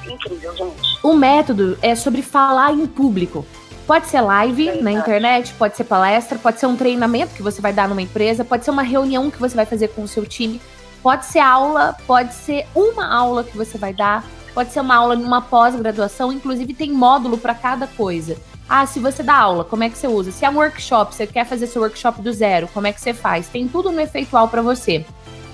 incrível, 0.07 0.55
gente. 0.55 0.99
O 1.03 1.13
método 1.13 1.77
é 1.81 1.95
sobre 1.95 2.21
falar 2.21 2.71
em 2.71 2.85
público. 2.85 3.45
Pode 3.85 4.07
ser 4.07 4.21
live 4.21 4.69
é 4.69 4.81
na 4.81 4.91
internet, 4.93 5.53
pode 5.55 5.75
ser 5.75 5.83
palestra, 5.83 6.39
pode 6.39 6.57
ser 6.57 6.67
um 6.67 6.75
treinamento 6.75 7.35
que 7.35 7.43
você 7.43 7.61
vai 7.61 7.73
dar 7.73 7.89
numa 7.89 8.01
empresa, 8.01 8.45
pode 8.45 8.63
ser 8.63 8.71
uma 8.71 8.81
reunião 8.81 9.29
que 9.29 9.39
você 9.39 9.55
vai 9.55 9.65
fazer 9.65 9.89
com 9.89 10.03
o 10.03 10.07
seu 10.07 10.25
time, 10.25 10.61
pode 11.01 11.25
ser 11.25 11.39
aula, 11.39 11.93
pode 12.07 12.33
ser 12.33 12.65
uma 12.73 13.13
aula 13.13 13.43
que 13.43 13.57
você 13.57 13.77
vai 13.77 13.93
dar, 13.93 14.23
pode 14.53 14.71
ser 14.71 14.79
uma 14.79 14.95
aula 14.95 15.17
numa 15.17 15.41
pós-graduação, 15.41 16.31
inclusive 16.31 16.73
tem 16.73 16.93
módulo 16.93 17.37
para 17.37 17.53
cada 17.53 17.85
coisa. 17.85 18.37
Ah, 18.69 18.85
se 18.85 19.01
você 19.01 19.21
dá 19.21 19.35
aula, 19.35 19.65
como 19.65 19.83
é 19.83 19.89
que 19.89 19.97
você 19.97 20.07
usa? 20.07 20.31
Se 20.31 20.45
é 20.45 20.49
um 20.49 20.55
workshop, 20.55 21.13
você 21.13 21.27
quer 21.27 21.45
fazer 21.45 21.67
seu 21.67 21.81
workshop 21.81 22.21
do 22.21 22.31
zero, 22.31 22.69
como 22.73 22.87
é 22.87 22.93
que 22.93 23.01
você 23.01 23.13
faz? 23.13 23.49
Tem 23.49 23.67
tudo 23.67 23.91
no 23.91 23.99
efeitual 23.99 24.47
para 24.47 24.61
você. 24.61 25.05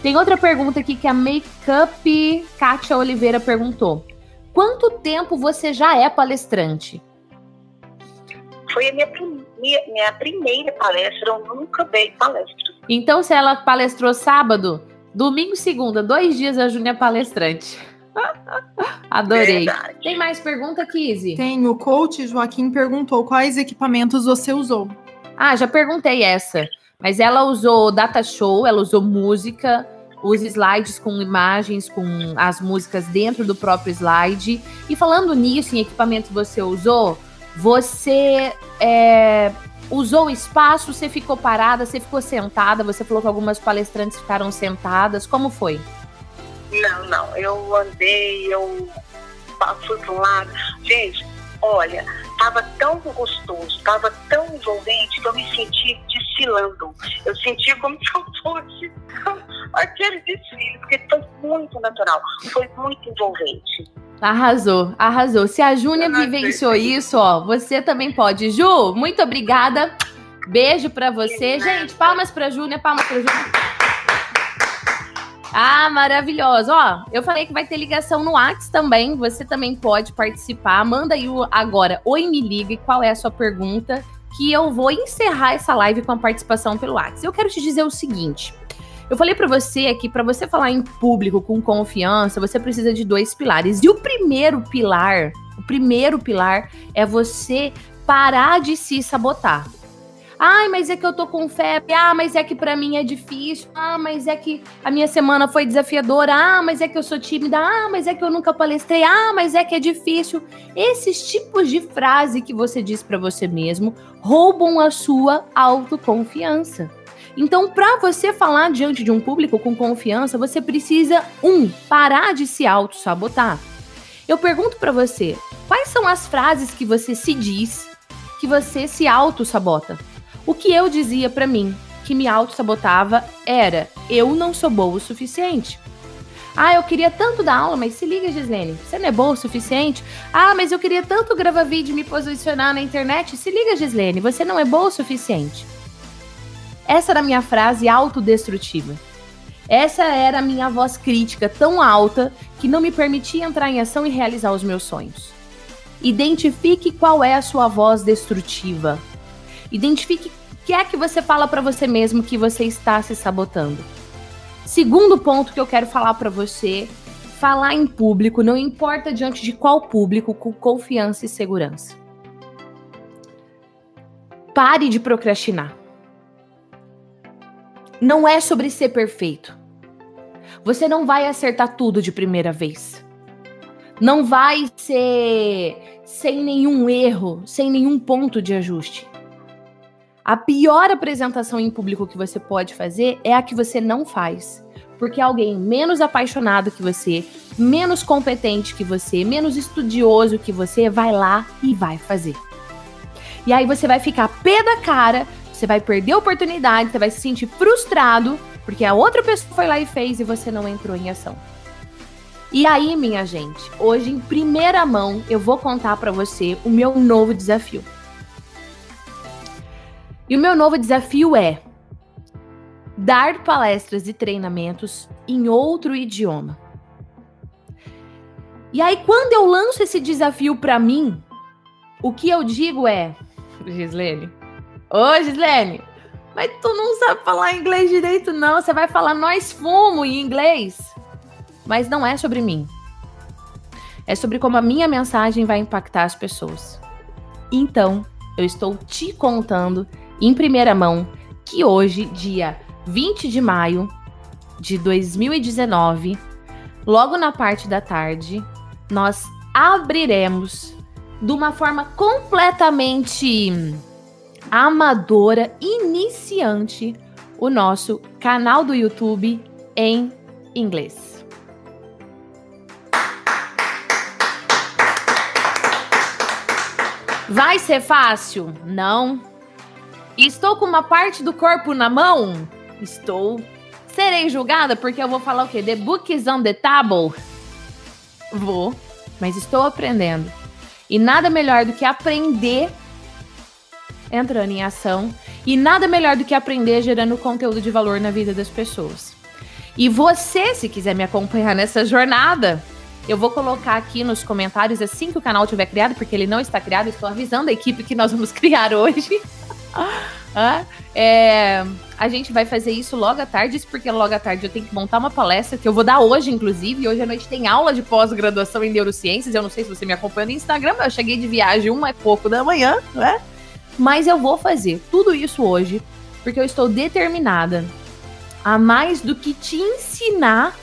Tem 0.04 0.16
outra 0.16 0.38
pergunta 0.38 0.80
aqui 0.80 0.96
que 0.96 1.08
a 1.08 1.14
Makeup 1.14 2.48
Kátia 2.60 2.96
Oliveira 2.96 3.40
perguntou. 3.40 4.06
Quanto 4.54 4.92
tempo 4.92 5.36
você 5.36 5.74
já 5.74 5.98
é 5.98 6.08
palestrante? 6.10 7.02
Foi 8.74 8.90
a 8.90 8.94
minha, 8.94 9.08
minha, 9.60 9.82
minha 9.88 10.14
primeira 10.14 10.72
palestra, 10.74 11.30
eu 11.30 11.56
nunca 11.56 11.84
dei 11.86 12.12
palestra. 12.12 12.74
Então, 12.88 13.24
se 13.24 13.34
ela 13.34 13.56
palestrou 13.56 14.14
sábado, 14.14 14.82
domingo 15.14 15.54
e 15.54 15.58
segunda, 15.58 16.02
dois 16.04 16.38
dias 16.38 16.58
a 16.58 16.68
Júnia 16.68 16.92
é 16.92 16.96
palestrante. 16.96 17.78
Adorei. 19.10 19.66
Verdade. 19.66 19.96
Tem 20.02 20.18
mais 20.18 20.40
pergunta, 20.40 20.86
Kizzy? 20.86 21.36
Tem. 21.36 21.68
O 21.68 21.76
coach 21.76 22.28
Joaquim 22.28 22.70
perguntou 22.72 23.26
quais 23.26 23.58
equipamentos 23.58 24.26
você 24.26 24.54
usou. 24.54 24.88
Ah, 25.38 25.56
já 25.56 25.68
perguntei 25.68 26.24
essa. 26.24 26.68
Mas 27.02 27.20
ela 27.20 27.44
usou 27.44 27.92
data 27.92 28.22
show, 28.22 28.68
ela 28.68 28.82
usou 28.82 29.02
música, 29.02 29.88
os 30.22 30.42
slides 30.42 31.00
com 31.00 31.22
imagens, 31.22 31.88
com 31.88 32.04
as 32.36 32.60
músicas 32.60 33.08
dentro 33.08 33.46
do 33.46 33.56
próprio 33.56 33.92
slide. 33.92 34.62
E 34.90 34.96
falando 34.96 35.34
nisso, 35.34 35.76
em 35.76 35.80
equipamento 35.80 36.34
você 36.34 36.62
usou, 36.62 37.18
você 37.56 38.54
é, 38.80 39.52
usou 39.90 40.26
o 40.26 40.30
espaço, 40.30 40.94
você 40.94 41.10
ficou 41.10 41.36
parada, 41.36 41.86
você 41.86 42.00
ficou 42.00 42.22
sentada, 42.22 42.84
você 42.84 43.04
falou 43.04 43.22
que 43.22 43.28
algumas 43.28 43.60
palestrantes 43.60 44.20
ficaram 44.20 44.52
sentadas. 44.52 45.26
Como 45.26 45.50
foi? 45.50 45.80
Não, 46.72 47.08
não. 47.08 47.38
Eu 47.38 47.76
andei, 47.76 48.54
eu 48.54 48.88
fui 49.86 49.98
para 49.98 50.12
um 50.12 50.20
lado. 50.20 50.52
Gente, 50.84 51.26
olha, 51.62 52.06
estava 52.32 52.64
tão 52.78 53.00
gostoso, 53.00 53.78
estava 53.78 54.12
tão 54.30 54.46
envolvente 54.56 55.20
que 55.22 55.28
eu 55.28 55.34
me 55.34 55.50
senti 55.56 56.00
desfilando. 56.40 56.96
Eu 57.26 57.36
senti 57.36 57.76
como 57.76 57.98
se 57.98 58.12
eu 58.16 58.26
fosse 58.42 58.92
aquele 59.74 60.22
desfile, 60.22 60.80
porque 60.80 61.02
foi 61.10 61.22
muito 61.42 61.80
natural, 61.80 62.22
foi 62.52 62.70
muito 62.78 63.10
envolvente. 63.10 63.84
Arrasou, 64.22 64.94
arrasou. 64.98 65.48
Se 65.48 65.62
a 65.62 65.76
Júnia 65.76 66.10
vivenciou 66.10 66.76
isso, 66.76 67.18
ó, 67.18 67.46
você 67.46 67.82
também 67.82 68.12
pode. 68.12 68.52
Ju, 68.52 68.94
muito 68.94 69.22
obrigada. 69.22 69.96
Beijo 70.48 70.90
para 70.90 71.10
você. 71.12 71.60
Gente, 71.60 71.94
palmas 71.94 72.32
para 72.32 72.50
Júnia, 72.50 72.80
palmas 72.80 73.06
para 73.06 73.18
Júnia. 73.18 73.70
Ah, 75.54 75.90
maravilhosa. 75.90 76.74
Ó, 76.74 77.06
eu 77.14 77.24
falei 77.24 77.46
que 77.46 77.54
vai 77.54 77.66
ter 77.66 77.78
ligação 77.78 78.24
no 78.24 78.34
Whats 78.34 78.70
também. 78.70 79.16
Você 79.16 79.46
também 79.46 79.76
pode 79.76 80.12
participar. 80.12 80.84
Manda 80.84 81.16
aí 81.16 81.28
agora, 81.50 82.02
oi, 82.04 82.28
me 82.28 82.42
liga 82.42 82.76
qual 82.86 83.02
é 83.02 83.10
a 83.10 83.16
sua 83.16 83.32
pergunta, 83.32 84.04
que 84.40 84.54
eu 84.54 84.72
vou 84.72 84.90
encerrar 84.90 85.56
essa 85.56 85.76
live 85.76 86.02
com 86.02 86.14
a 86.14 86.18
participação 86.18 86.78
pelo 86.78 86.94
Whats. 86.94 87.26
Eu 87.26 87.34
quero 87.34 87.50
te 87.50 87.60
dizer 87.60 87.84
o 87.84 87.92
seguinte. 87.92 88.54
Eu 89.10 89.18
falei 89.18 89.36
para 89.36 89.46
você 89.48 89.94
que 89.96 90.08
para 90.08 90.24
você 90.24 90.48
falar 90.48 90.72
em 90.72 90.82
público 90.82 91.42
com 91.42 91.62
confiança, 91.62 92.40
você 92.40 92.58
precisa 92.58 92.94
de 92.94 93.04
dois 93.04 93.34
pilares. 93.34 93.84
E 93.84 93.90
o 93.90 93.96
primeiro 93.96 94.62
pilar, 94.62 95.34
o 95.58 95.64
primeiro 95.64 96.18
pilar 96.18 96.72
é 96.94 97.06
você 97.06 97.74
parar 98.06 98.62
de 98.62 98.78
se 98.78 99.04
sabotar. 99.04 99.68
Ai, 100.42 100.70
mas 100.70 100.90
é 100.90 100.96
que 100.96 101.06
eu 101.06 101.12
tô 101.12 101.28
com 101.28 101.50
febre. 101.50 101.94
Ah, 101.94 102.14
mas 102.14 102.34
é 102.34 102.42
que 102.46 102.56
para 102.56 102.74
mim 102.74 102.96
é 102.96 103.04
difícil. 103.04 103.70
Ah, 103.76 103.98
mas 103.98 104.26
é 104.26 104.38
que 104.38 104.64
a 104.82 104.90
minha 104.90 105.06
semana 105.06 105.50
foi 105.50 105.66
desafiadora. 105.66 106.34
Ah, 106.34 106.62
mas 106.62 106.80
é 106.80 106.88
que 106.88 106.98
eu 106.98 107.04
sou 107.04 107.20
tímida. 107.20 107.58
Ah, 107.58 107.90
mas 107.92 108.08
é 108.08 108.14
que 108.14 108.24
eu 108.24 108.32
nunca 108.32 108.54
palestrei. 108.54 109.04
Ah, 109.04 109.34
mas 109.36 109.54
é 109.54 109.66
que 109.66 109.76
é 109.76 109.80
difícil. 109.82 110.42
Esses 110.74 111.30
tipos 111.30 111.70
de 111.70 111.82
frase 111.82 112.42
que 112.42 112.54
você 112.54 112.82
diz 112.82 113.04
para 113.04 113.18
você 113.18 113.50
mesmo 113.50 113.94
roubam 114.22 114.80
a 114.80 114.90
sua 114.90 115.44
autoconfiança. 115.54 116.90
Então, 117.36 117.70
para 117.70 117.98
você 117.98 118.32
falar 118.32 118.72
diante 118.72 119.04
de 119.04 119.12
um 119.12 119.20
público 119.20 119.60
com 119.60 119.76
confiança, 119.76 120.38
você 120.38 120.62
precisa 120.62 121.22
um 121.44 121.68
parar 121.90 122.34
de 122.34 122.48
se 122.48 122.66
auto-sabotar. 122.66 123.60
Eu 124.26 124.38
pergunto 124.38 124.78
para 124.78 124.92
você, 124.94 125.38
quais 125.68 125.90
são 125.90 126.08
as 126.08 126.28
frases 126.28 126.72
que 126.72 126.86
você 126.86 127.14
se 127.14 127.34
diz 127.34 127.90
que 128.40 128.48
você 128.48 128.88
se 128.88 129.06
auto-sabota? 129.06 129.98
O 130.46 130.54
que 130.54 130.74
eu 130.74 130.90
dizia 130.90 131.30
para 131.30 131.48
mim, 131.48 131.76
que 132.06 132.16
me 132.16 132.28
auto-sabotava, 132.28 133.24
era: 133.46 133.90
eu 134.10 134.36
não 134.36 134.54
sou 134.54 134.70
boa 134.70 134.96
o 134.96 135.00
suficiente. 135.00 135.80
Ah, 136.56 136.74
eu 136.74 136.84
queria 136.84 137.10
tanto 137.10 137.44
dar 137.44 137.56
aula, 137.56 137.78
mas 137.78 137.94
se 137.94 138.06
liga, 138.06 138.32
Gislene, 138.32 138.74
você 138.74 139.00
não 139.00 139.08
é 139.08 139.12
boa 139.12 139.30
o 139.30 139.36
suficiente? 139.36 140.04
Ah, 140.34 140.54
mas 140.56 140.72
eu 140.72 140.80
queria 140.80 141.04
tanto 141.04 141.36
gravar 141.36 141.64
vídeo 141.64 141.94
e 141.94 141.96
me 141.96 142.04
posicionar 142.04 142.74
na 142.74 142.82
internet. 142.82 143.38
Se 143.38 143.50
liga, 143.50 143.78
Gislene, 143.78 144.20
você 144.20 144.44
não 144.44 144.60
é 144.60 144.66
boa 144.66 144.88
o 144.88 144.92
suficiente. 144.92 145.66
Essa 146.88 147.12
era 147.12 147.20
a 147.20 147.24
minha 147.24 147.42
frase 147.42 147.88
autodestrutiva. 147.88 148.96
Essa 149.70 150.04
era 150.04 150.40
a 150.40 150.42
minha 150.42 150.68
voz 150.70 150.98
crítica 150.98 151.48
tão 151.48 151.80
alta 151.80 152.34
que 152.60 152.68
não 152.68 152.82
me 152.82 152.92
permitia 152.92 153.46
entrar 153.46 153.70
em 153.70 153.80
ação 153.80 154.06
e 154.06 154.10
realizar 154.10 154.52
os 154.52 154.64
meus 154.64 154.82
sonhos. 154.82 155.30
Identifique 156.02 156.92
qual 156.92 157.24
é 157.24 157.36
a 157.36 157.42
sua 157.42 157.68
voz 157.68 158.02
destrutiva. 158.02 158.98
Identifique 159.72 160.32
que 160.70 160.74
é 160.74 160.86
que 160.86 160.96
você 160.96 161.20
fala 161.20 161.48
para 161.48 161.62
você 161.62 161.88
mesmo 161.88 162.22
que 162.22 162.38
você 162.38 162.64
está 162.64 163.02
se 163.02 163.16
sabotando? 163.16 163.84
Segundo 164.68 165.18
ponto 165.18 165.52
que 165.52 165.60
eu 165.60 165.66
quero 165.66 165.88
falar 165.88 166.14
para 166.14 166.30
você, 166.30 166.88
falar 167.40 167.74
em 167.74 167.88
público, 167.88 168.44
não 168.44 168.56
importa 168.56 169.12
diante 169.12 169.42
de 169.42 169.52
qual 169.52 169.88
público, 169.88 170.32
com 170.32 170.54
confiança 170.54 171.26
e 171.26 171.28
segurança. 171.28 171.98
Pare 174.54 174.90
de 174.90 175.00
procrastinar. 175.00 175.76
Não 178.00 178.28
é 178.28 178.40
sobre 178.40 178.70
ser 178.70 178.90
perfeito. 178.90 179.58
Você 180.64 180.88
não 180.88 181.04
vai 181.04 181.26
acertar 181.26 181.76
tudo 181.76 182.00
de 182.00 182.12
primeira 182.12 182.52
vez. 182.52 183.04
Não 184.00 184.24
vai 184.24 184.70
ser 184.76 186.02
sem 186.06 186.44
nenhum 186.44 186.88
erro, 186.88 187.42
sem 187.44 187.72
nenhum 187.72 187.98
ponto 187.98 188.40
de 188.40 188.54
ajuste. 188.54 189.09
A 190.30 190.38
pior 190.38 190.92
apresentação 190.92 191.60
em 191.60 191.72
público 191.72 192.06
que 192.06 192.16
você 192.16 192.40
pode 192.40 192.76
fazer 192.76 193.20
é 193.24 193.34
a 193.34 193.42
que 193.42 193.56
você 193.56 193.82
não 193.82 194.06
faz. 194.06 194.64
Porque 195.00 195.20
alguém 195.20 195.58
menos 195.58 196.02
apaixonado 196.02 196.70
que 196.70 196.84
você, 196.84 197.26
menos 197.58 198.04
competente 198.04 198.76
que 198.76 198.84
você, 198.84 199.26
menos 199.26 199.58
estudioso 199.58 200.38
que 200.38 200.52
você, 200.52 200.88
vai 200.88 201.12
lá 201.12 201.48
e 201.64 201.74
vai 201.74 201.98
fazer. 201.98 202.36
E 203.48 203.52
aí 203.52 203.66
você 203.66 203.88
vai 203.88 204.00
ficar 204.00 204.28
pé 204.44 204.62
da 204.62 204.78
cara, 204.78 205.26
você 205.52 205.66
vai 205.66 205.82
perder 205.82 206.12
a 206.12 206.20
oportunidade, 206.20 206.92
você 206.92 207.00
vai 207.00 207.10
se 207.10 207.22
sentir 207.22 207.48
frustrado, 207.48 208.40
porque 208.66 208.86
a 208.86 208.94
outra 208.94 209.24
pessoa 209.24 209.56
foi 209.56 209.66
lá 209.66 209.80
e 209.80 209.88
fez 209.88 210.20
e 210.20 210.24
você 210.24 210.52
não 210.52 210.68
entrou 210.68 210.96
em 210.96 211.10
ação. 211.10 211.36
E 212.52 212.68
aí, 212.68 212.96
minha 212.96 213.26
gente, 213.26 213.64
hoje 213.80 214.12
em 214.12 214.20
primeira 214.20 214.86
mão 214.86 215.24
eu 215.28 215.40
vou 215.40 215.58
contar 215.58 215.98
para 215.98 216.12
você 216.12 216.56
o 216.64 216.70
meu 216.70 217.00
novo 217.00 217.34
desafio. 217.34 217.84
E 220.30 220.36
o 220.36 220.40
meu 220.40 220.56
novo 220.56 220.78
desafio 220.78 221.36
é 221.36 221.62
dar 222.98 223.44
palestras 223.44 224.08
e 224.08 224.14
treinamentos 224.14 225.10
em 225.28 225.50
outro 225.50 225.96
idioma. 225.96 226.58
E 228.72 228.82
aí, 228.82 228.98
quando 229.06 229.34
eu 229.34 229.46
lanço 229.46 229.82
esse 229.82 230.00
desafio 230.00 230.56
para 230.56 230.78
mim, 230.78 231.24
o 232.04 232.14
que 232.14 232.30
eu 232.30 232.44
digo 232.44 232.88
é: 232.88 233.16
Gislene, 233.66 234.30
ô 234.90 235.24
Gislene, 235.24 235.82
mas 236.36 236.52
tu 236.62 236.74
não 236.74 236.96
sabe 236.98 237.24
falar 237.24 237.56
inglês 237.56 237.90
direito, 237.90 238.32
não. 238.32 238.62
Você 238.62 238.74
vai 238.74 238.88
falar 238.88 239.16
nós 239.16 239.52
fumo 239.52 240.06
em 240.06 240.22
inglês. 240.22 240.78
Mas 241.66 241.90
não 241.90 242.06
é 242.06 242.16
sobre 242.18 242.42
mim. 242.42 242.68
É 244.06 244.16
sobre 244.16 244.40
como 244.40 244.58
a 244.58 244.62
minha 244.62 244.88
mensagem 244.88 245.46
vai 245.46 245.60
impactar 245.60 246.04
as 246.04 246.16
pessoas. 246.16 246.80
Então, 247.52 248.06
eu 248.38 248.46
estou 248.46 248.76
te 248.76 249.12
contando 249.14 249.88
em 250.22 250.34
primeira 250.34 250.76
mão 250.76 251.08
que 251.46 251.64
hoje, 251.64 252.06
dia 252.06 252.60
20 252.86 253.28
de 253.28 253.42
maio 253.42 253.90
de 254.60 254.78
2019, 254.78 256.18
logo 256.86 257.18
na 257.18 257.32
parte 257.32 257.68
da 257.68 257.80
tarde, 257.80 258.44
nós 258.92 259.24
abriremos 259.54 260.76
de 261.22 261.32
uma 261.32 261.52
forma 261.52 261.86
completamente 261.96 263.52
amadora, 264.52 265.56
iniciante, 265.60 266.96
o 267.38 267.50
nosso 267.50 268.02
canal 268.20 268.64
do 268.64 268.74
YouTube 268.76 269.42
em 269.76 270.12
inglês. 270.56 271.26
Vai 277.30 277.60
ser 277.60 277.80
fácil? 277.80 278.52
Não. 278.66 279.29
Estou 280.26 280.58
com 280.58 280.66
uma 280.66 280.84
parte 280.84 281.24
do 281.24 281.32
corpo 281.32 281.74
na 281.74 281.90
mão? 281.90 282.46
Estou. 282.82 283.42
Serei 283.88 284.28
julgada 284.28 284.76
porque 284.76 285.02
eu 285.02 285.08
vou 285.08 285.22
falar 285.22 285.46
o 285.46 285.48
quê? 285.48 285.64
The 285.64 285.78
book 285.78 286.14
is 286.14 286.28
on 286.28 286.44
the 286.44 286.54
table? 286.54 287.14
Vou, 288.34 288.76
mas 289.18 289.38
estou 289.38 289.62
aprendendo. 289.62 290.30
E 290.90 291.00
nada 291.00 291.30
melhor 291.30 291.64
do 291.64 291.72
que 291.72 291.86
aprender 291.86 292.70
entrando 294.12 294.52
em 294.52 294.62
ação. 294.62 295.10
E 295.46 295.56
nada 295.56 295.88
melhor 295.88 296.18
do 296.18 296.26
que 296.26 296.34
aprender 296.34 296.82
gerando 296.82 297.18
conteúdo 297.18 297.62
de 297.62 297.72
valor 297.72 298.02
na 298.02 298.12
vida 298.12 298.34
das 298.34 298.50
pessoas. 298.50 299.14
E 299.78 299.88
você, 299.88 300.54
se 300.54 300.68
quiser 300.68 300.94
me 300.94 301.04
acompanhar 301.04 301.56
nessa 301.56 301.86
jornada, 301.86 302.62
eu 303.08 303.16
vou 303.16 303.32
colocar 303.32 303.78
aqui 303.78 304.04
nos 304.04 304.22
comentários 304.22 304.82
assim 304.82 305.14
que 305.14 305.18
o 305.18 305.22
canal 305.22 305.48
tiver 305.48 305.68
criado, 305.68 305.96
porque 305.96 306.14
ele 306.14 306.28
não 306.28 306.42
está 306.42 306.60
criado. 306.60 306.90
Estou 306.90 307.08
avisando 307.08 307.50
a 307.50 307.54
equipe 307.54 307.84
que 307.84 307.96
nós 307.96 308.12
vamos 308.12 308.34
criar 308.34 308.74
hoje. 308.74 309.22
É, 310.96 311.66
a 311.98 312.08
gente 312.08 312.32
vai 312.32 312.46
fazer 312.46 312.72
isso 312.72 312.96
logo 312.96 313.22
à 313.22 313.26
tarde, 313.26 313.60
porque 313.70 313.92
logo 313.92 314.14
à 314.14 314.20
tarde 314.20 314.46
eu 314.46 314.50
tenho 314.50 314.66
que 314.66 314.74
montar 314.74 314.98
uma 314.98 315.10
palestra 315.10 315.58
que 315.58 315.68
eu 315.68 315.74
vou 315.74 315.84
dar 315.84 316.00
hoje, 316.00 316.32
inclusive. 316.32 316.88
Hoje 316.88 317.02
à 317.02 317.06
noite 317.06 317.28
tem 317.28 317.48
aula 317.48 317.74
de 317.74 317.82
pós-graduação 317.82 318.64
em 318.64 318.72
neurociências. 318.72 319.34
Eu 319.36 319.42
não 319.42 319.50
sei 319.50 319.64
se 319.64 319.70
você 319.70 319.86
me 319.86 319.94
acompanha 319.94 320.28
no 320.28 320.32
Instagram, 320.32 320.76
mas 320.78 320.86
eu 320.86 320.92
cheguei 320.92 321.18
de 321.18 321.28
viagem 321.28 321.70
uma 321.70 321.90
e 321.90 321.94
pouco 321.94 322.30
da 322.30 322.44
manhã, 322.44 322.78
né? 322.94 323.20
Mas 323.78 324.08
eu 324.08 324.18
vou 324.18 324.38
fazer 324.38 324.82
tudo 324.92 325.14
isso 325.14 325.44
hoje, 325.44 325.82
porque 326.24 326.40
eu 326.40 326.44
estou 326.44 326.68
determinada 326.68 327.66
a 328.44 328.58
mais 328.58 329.02
do 329.02 329.16
que 329.16 329.34
te 329.34 329.58
ensinar 329.58 330.58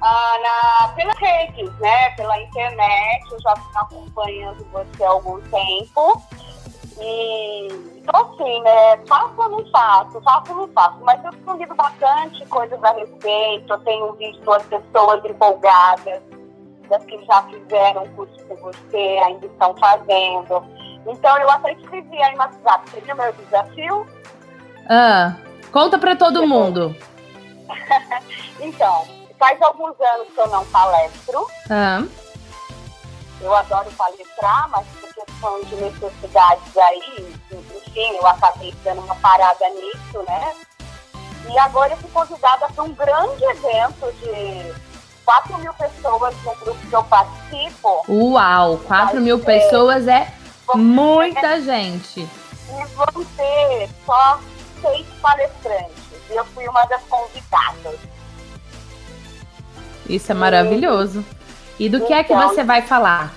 Ah, 0.00 0.36
na, 0.42 0.88
pelas 0.94 1.18
redes, 1.18 1.72
né? 1.80 2.10
Pela 2.10 2.40
internet, 2.40 3.32
eu 3.32 3.40
já 3.40 3.52
estou 3.54 3.82
acompanhando 3.82 4.64
você 4.72 5.04
há 5.04 5.08
algum 5.08 5.40
tempo. 5.42 6.22
E 7.00 7.97
então 8.08 8.32
assim, 8.32 8.62
né? 8.62 8.96
Faço 9.06 9.34
ou 9.36 9.48
não 9.50 9.70
faço, 9.70 10.20
faço 10.22 10.52
ou 10.52 10.66
não 10.66 10.68
faço, 10.68 10.98
mas 11.02 11.22
eu 11.22 11.30
tenho 11.30 11.56
lido 11.58 11.74
bastante 11.74 12.46
coisas 12.46 12.82
a 12.82 12.92
respeito, 12.92 13.72
eu 13.72 13.78
tenho 13.80 14.12
visto 14.14 14.50
as 14.50 14.62
pessoas 14.64 15.22
empolgadas, 15.26 16.22
das 16.88 17.04
que 17.04 17.22
já 17.26 17.42
fizeram 17.42 18.06
curso 18.16 18.46
com 18.46 18.56
você, 18.56 19.20
ainda 19.24 19.44
estão 19.44 19.76
fazendo. 19.76 20.64
Então 21.06 21.36
eu 21.38 21.50
até 21.50 21.72
escrevi 21.74 22.22
aí 22.22 22.32
no 22.32 22.38
WhatsApp, 22.38 22.90
você 22.90 23.00
viu 23.02 23.14
meu 23.14 23.32
desafio? 23.32 24.06
Ah, 24.88 25.36
conta 25.70 25.98
para 25.98 26.16
todo 26.16 26.46
mundo. 26.46 26.96
então, 28.58 29.04
faz 29.38 29.60
alguns 29.60 30.00
anos 30.00 30.28
que 30.34 30.40
eu 30.40 30.48
não 30.48 30.64
palestro. 30.66 31.46
Ah. 31.68 32.02
Eu 33.40 33.54
adoro 33.54 33.90
palestrar, 33.92 34.68
mas 34.70 34.86
questão 35.24 35.60
de 35.64 35.76
necessidades 35.76 36.76
aí, 36.76 37.36
enfim, 37.52 38.16
eu 38.16 38.26
acabei 38.26 38.74
dando 38.84 39.00
uma 39.02 39.14
parada 39.16 39.68
nisso, 39.70 40.22
né? 40.26 40.54
E 41.50 41.58
agora 41.58 41.92
eu 41.92 41.96
fui 41.96 42.10
convidada 42.10 42.68
para 42.68 42.84
um 42.84 42.92
grande 42.92 43.44
evento 43.44 44.12
de 44.20 44.74
4 45.24 45.58
mil 45.58 45.72
pessoas 45.74 46.34
no 46.44 46.54
grupo 46.56 46.86
que 46.86 46.92
eu 46.92 47.04
participo. 47.04 48.04
Uau, 48.08 48.78
4 48.86 49.20
mil 49.20 49.38
pessoas 49.38 50.06
é 50.06 50.32
muita 50.74 51.60
gente. 51.62 52.20
E 52.20 52.84
vão 52.94 53.24
ter 53.36 53.88
só 54.04 54.40
seis 54.82 55.06
palestrantes. 55.22 56.04
E 56.30 56.36
eu 56.36 56.44
fui 56.46 56.68
uma 56.68 56.84
das 56.84 57.02
convidadas. 57.04 57.98
Isso 60.08 60.32
é 60.32 60.34
maravilhoso. 60.34 61.24
E 61.78 61.88
do 61.88 62.00
que 62.00 62.06
então, 62.06 62.16
é 62.18 62.24
que 62.24 62.32
então, 62.32 62.48
você 62.48 62.64
vai 62.64 62.82
falar? 62.82 63.32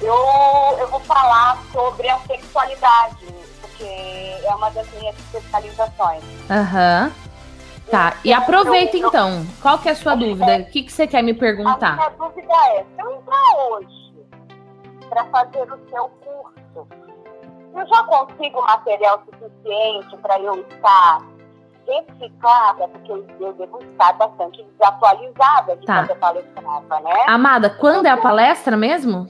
Eu, 0.00 0.78
eu 0.78 0.88
vou 0.88 1.00
falar 1.00 1.58
sobre 1.72 2.08
a 2.08 2.18
sexualidade, 2.20 3.26
porque 3.60 3.84
é 3.84 4.54
uma 4.54 4.70
das 4.70 4.90
minhas 4.94 5.18
especializações. 5.18 6.22
Aham. 6.50 7.12
Uhum. 7.14 7.30
Tá, 7.90 8.14
e 8.24 8.32
aproveita 8.32 8.96
eu, 8.96 9.08
então. 9.08 9.44
Qual 9.60 9.78
que 9.78 9.88
é 9.88 9.92
a 9.92 9.96
sua 9.96 10.14
dúvida? 10.14 10.58
O 10.58 10.64
que, 10.66 10.84
que 10.84 10.92
você 10.92 11.08
quer 11.08 11.22
me 11.22 11.34
perguntar? 11.34 11.94
A 11.94 11.96
minha 11.96 12.10
dúvida 12.10 12.54
é, 12.68 12.84
se 12.84 13.02
eu 13.02 13.10
entrar 13.16 13.66
hoje 13.68 14.14
para 15.08 15.24
fazer 15.24 15.62
o 15.62 15.90
seu 15.90 16.08
curso, 16.08 16.88
eu 17.74 17.86
já 17.88 18.02
consigo 18.04 18.62
material 18.62 19.20
suficiente 19.24 20.16
para 20.18 20.38
eu 20.38 20.60
estar 20.60 21.22
certificada, 21.84 22.86
porque 22.86 23.10
eu 23.10 23.52
devo 23.54 23.82
estar 23.82 24.12
bastante 24.12 24.62
desatualizada 24.62 25.76
de 25.76 25.86
tá. 25.86 25.98
quando 25.98 26.10
eu 26.10 26.16
palestrava, 26.16 27.00
né? 27.00 27.24
Amada, 27.26 27.70
quando 27.70 28.06
é 28.06 28.10
a 28.10 28.16
palestra 28.16 28.76
mesmo? 28.76 29.28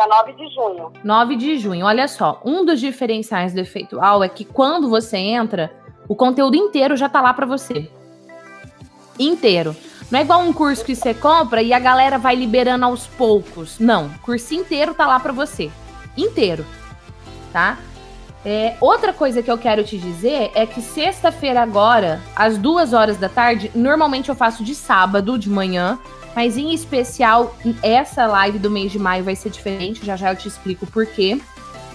Dia 0.00 0.06
9 0.06 0.32
de 0.32 0.54
junho. 0.54 0.92
9 1.04 1.36
de 1.36 1.58
junho. 1.58 1.86
Olha 1.86 2.08
só, 2.08 2.40
um 2.44 2.64
dos 2.64 2.80
diferenciais 2.80 3.52
do 3.52 3.60
efeitual 3.60 4.24
é 4.24 4.28
que 4.28 4.44
quando 4.44 4.88
você 4.88 5.18
entra, 5.18 5.70
o 6.08 6.14
conteúdo 6.14 6.56
inteiro 6.56 6.96
já 6.96 7.08
tá 7.08 7.20
lá 7.20 7.34
para 7.34 7.44
você. 7.44 7.90
Inteiro. 9.18 9.76
Não 10.10 10.18
é 10.18 10.22
igual 10.22 10.40
um 10.40 10.52
curso 10.52 10.84
que 10.84 10.94
você 10.94 11.12
compra 11.12 11.62
e 11.62 11.72
a 11.72 11.78
galera 11.78 12.18
vai 12.18 12.34
liberando 12.34 12.84
aos 12.84 13.06
poucos. 13.06 13.78
Não, 13.78 14.06
o 14.06 14.18
curso 14.20 14.54
inteiro 14.54 14.94
tá 14.94 15.06
lá 15.06 15.20
para 15.20 15.32
você. 15.32 15.70
Inteiro. 16.16 16.64
Tá? 17.52 17.78
É, 18.44 18.76
outra 18.80 19.12
coisa 19.12 19.42
que 19.42 19.50
eu 19.50 19.58
quero 19.58 19.84
te 19.84 19.98
dizer 19.98 20.50
é 20.54 20.64
que 20.64 20.80
sexta-feira 20.80 21.60
agora, 21.60 22.20
às 22.34 22.56
duas 22.56 22.94
horas 22.94 23.18
da 23.18 23.28
tarde, 23.28 23.70
normalmente 23.74 24.30
eu 24.30 24.34
faço 24.34 24.64
de 24.64 24.74
sábado 24.74 25.38
de 25.38 25.50
manhã, 25.50 25.98
mas 26.34 26.56
em 26.56 26.72
especial, 26.72 27.54
essa 27.82 28.26
live 28.26 28.58
do 28.58 28.70
mês 28.70 28.92
de 28.92 28.98
maio 28.98 29.24
vai 29.24 29.34
ser 29.34 29.50
diferente, 29.50 30.04
já 30.04 30.16
já 30.16 30.32
eu 30.32 30.36
te 30.36 30.48
explico 30.48 30.86
por 30.86 31.06
quê. 31.06 31.40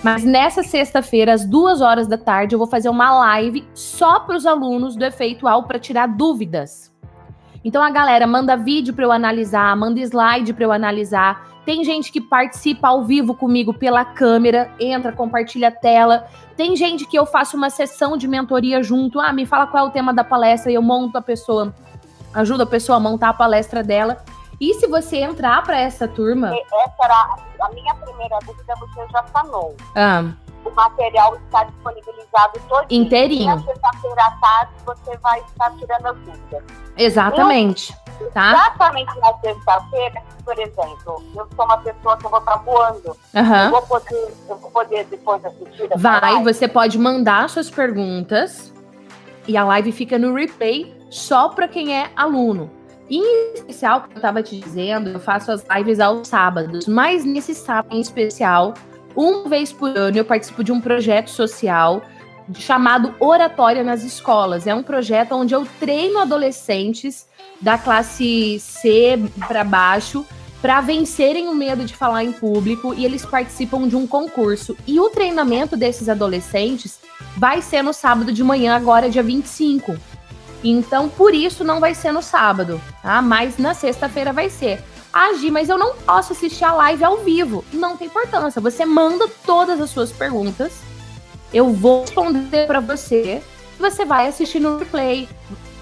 Mas 0.04 0.24
nessa 0.24 0.62
sexta-feira, 0.62 1.34
às 1.34 1.46
duas 1.46 1.82
horas 1.82 2.06
da 2.06 2.18
tarde, 2.18 2.54
eu 2.54 2.60
vou 2.60 2.68
fazer 2.68 2.90
uma 2.90 3.18
live 3.20 3.68
só 3.74 4.20
para 4.20 4.36
os 4.36 4.46
alunos 4.46 4.96
do 4.96 5.04
Efeitual 5.04 5.64
para 5.64 5.80
tirar 5.80 6.08
dúvidas. 6.08 6.94
Então 7.64 7.82
a 7.82 7.90
galera 7.90 8.28
manda 8.28 8.56
vídeo 8.56 8.94
para 8.94 9.04
eu 9.04 9.12
analisar, 9.12 9.76
manda 9.76 10.00
slide 10.00 10.54
para 10.54 10.64
eu 10.64 10.72
analisar. 10.72 11.48
Tem 11.66 11.84
gente 11.84 12.12
que 12.12 12.22
participa 12.22 12.90
ao 12.90 13.04
vivo 13.04 13.34
comigo 13.34 13.74
pela 13.74 14.06
câmera, 14.06 14.72
entra, 14.80 15.12
compartilha 15.12 15.70
a 15.70 15.72
tela. 15.72 16.28
Tem 16.56 16.76
gente 16.76 17.08
que 17.08 17.18
eu 17.18 17.26
faço 17.26 17.58
uma 17.58 17.72
sessão 17.72 18.16
de 18.16 18.28
mentoria 18.28 18.84
junto. 18.84 19.20
Ah, 19.20 19.34
me 19.34 19.48
fala 19.48 19.66
qual 19.66 19.88
é 19.88 19.90
o 19.90 19.92
tema 19.92 20.14
da 20.14 20.24
palestra 20.24 20.72
e 20.72 20.76
eu 20.76 20.84
monto 20.84 21.18
a 21.18 21.22
pessoa 21.24 21.74
ajuda 22.36 22.64
a 22.64 22.68
pessoa 22.68 22.98
a 22.98 23.00
montar 23.00 23.30
a 23.30 23.34
palestra 23.34 23.82
dela. 23.82 24.24
E 24.60 24.74
se 24.76 24.88
você 24.88 25.18
entrar 25.18 25.64
para 25.64 25.80
essa 25.80 26.08
turma. 26.08 26.54
Essa 26.56 26.96
era 27.04 27.36
a 27.62 27.70
minha 27.74 27.96
primeira 27.96 28.38
dúvida, 28.46 28.74
você 28.80 29.08
já 29.12 29.26
sanou. 29.34 29.76
Ah. 29.96 30.32
o 30.64 30.72
material 30.72 31.36
está 31.36 31.64
disponibilizado 31.64 32.60
todo 32.68 32.86
Inteirinho. 32.90 33.44
E 33.44 33.56
na 33.56 33.60
sexta-feira 33.60 34.24
à 34.24 34.32
tarde 34.32 34.72
você 34.86 35.18
vai 35.18 35.40
estar 35.42 35.72
tirando 35.78 36.06
as 36.08 36.18
dúvidas. 36.18 36.64
Exatamente. 36.98 37.96
Tá? 38.34 38.52
Exatamente 38.52 39.20
na 39.20 39.34
sexta-feira, 39.40 40.22
por 40.44 40.58
exemplo, 40.58 41.24
eu 41.36 41.48
sou 41.56 41.66
uma 41.66 41.78
pessoa 41.80 42.18
que 42.18 42.26
eu 42.26 42.30
vou 42.30 42.40
estar 42.40 42.56
voando. 42.58 43.18
Aham. 43.36 43.66
Eu, 43.66 43.72
vou 43.72 43.82
poder, 43.82 44.34
eu 44.50 44.58
vou 44.58 44.72
poder 44.72 45.04
depois 45.06 45.44
assistir 45.46 45.90
Vai, 45.98 46.34
live? 46.34 46.44
você 46.44 46.68
pode 46.68 46.98
mandar 46.98 47.50
suas 47.50 47.70
perguntas 47.70 48.74
e 49.48 49.58
a 49.58 49.66
live 49.66 49.92
fica 49.92 50.18
no 50.18 50.34
replay 50.34 50.96
só 51.16 51.48
para 51.48 51.68
quem 51.68 51.96
é 51.96 52.10
aluno. 52.16 52.70
Em 53.10 53.54
especial, 53.54 54.02
como 54.02 54.14
eu 54.14 54.18
estava 54.18 54.44
te 54.44 54.60
dizendo, 54.60 55.12
eu 55.12 55.20
faço 55.20 55.52
as 55.52 55.64
lives 55.76 56.00
aos 56.00 56.28
sábados, 56.28 56.88
mas 56.88 57.24
nesse 57.24 57.54
sábado 57.54 57.96
em 57.96 58.02
especial, 58.02 58.74
uma 59.16 59.48
vez 59.48 59.72
por 59.72 59.96
ano, 59.96 60.18
eu 60.18 60.26
participo 60.26 60.64
de 60.64 60.72
um 60.72 60.82
projeto 60.82 61.30
social 61.30 62.02
chamado 62.56 63.16
Oratória 63.20 63.84
nas 63.84 64.04
Escolas. 64.04 64.68
É 64.68 64.76
um 64.76 64.84
projeto 64.84 65.34
onde 65.34 65.56
eu 65.56 65.66
treino 65.80 66.20
adolescentes 66.20 67.28
da 67.62 67.78
classe 67.78 68.60
C 68.60 69.18
para 69.48 69.64
baixo 69.64 70.26
para 70.62 70.82
vencerem 70.82 71.48
o 71.48 71.54
medo 71.54 71.86
de 71.86 71.96
falar 71.96 72.24
em 72.24 72.32
público 72.32 72.94
e 72.94 73.06
eles 73.06 73.24
participam 73.24 73.88
de 73.88 73.96
um 73.96 74.08
concurso. 74.08 74.76
E 74.86 75.00
o 75.00 75.10
treinamento 75.10 75.78
desses 75.78 76.10
adolescentes 76.10 77.00
vai 77.38 77.62
ser 77.62 77.84
no 77.84 77.94
sábado 77.94 78.34
de 78.34 78.44
manhã, 78.44 78.76
agora 78.76 79.10
dia 79.10 79.24
25. 79.24 79.96
Então, 80.68 81.08
por 81.08 81.36
isso 81.36 81.64
não 81.64 81.80
vai 81.80 81.94
ser 81.94 82.12
no 82.12 82.24
sábado, 82.24 82.82
tá? 83.04 83.22
Mas 83.22 83.60
na 83.60 83.76
sexta-feira 83.76 84.34
vai 84.34 84.50
ser. 84.50 84.84
Ah, 85.14 85.32
Gi, 85.34 85.52
mas 85.52 85.70
eu 85.70 85.78
não 85.78 85.96
posso 85.96 86.34
assistir 86.34 86.66
a 86.66 86.74
live 86.74 87.04
ao 87.04 87.18
vivo. 87.18 87.64
Não 87.72 87.96
tem 87.96 88.08
importância. 88.08 88.60
Você 88.60 88.84
manda 88.84 89.28
todas 89.46 89.80
as 89.80 89.92
suas 89.92 90.12
perguntas. 90.12 90.74
Eu 91.54 91.72
vou 91.72 92.02
responder 92.02 92.66
para 92.66 92.80
você. 92.80 93.44
Você 93.80 94.04
vai 94.04 94.28
assistir 94.28 94.60
no 94.60 94.80
replay. 94.80 95.30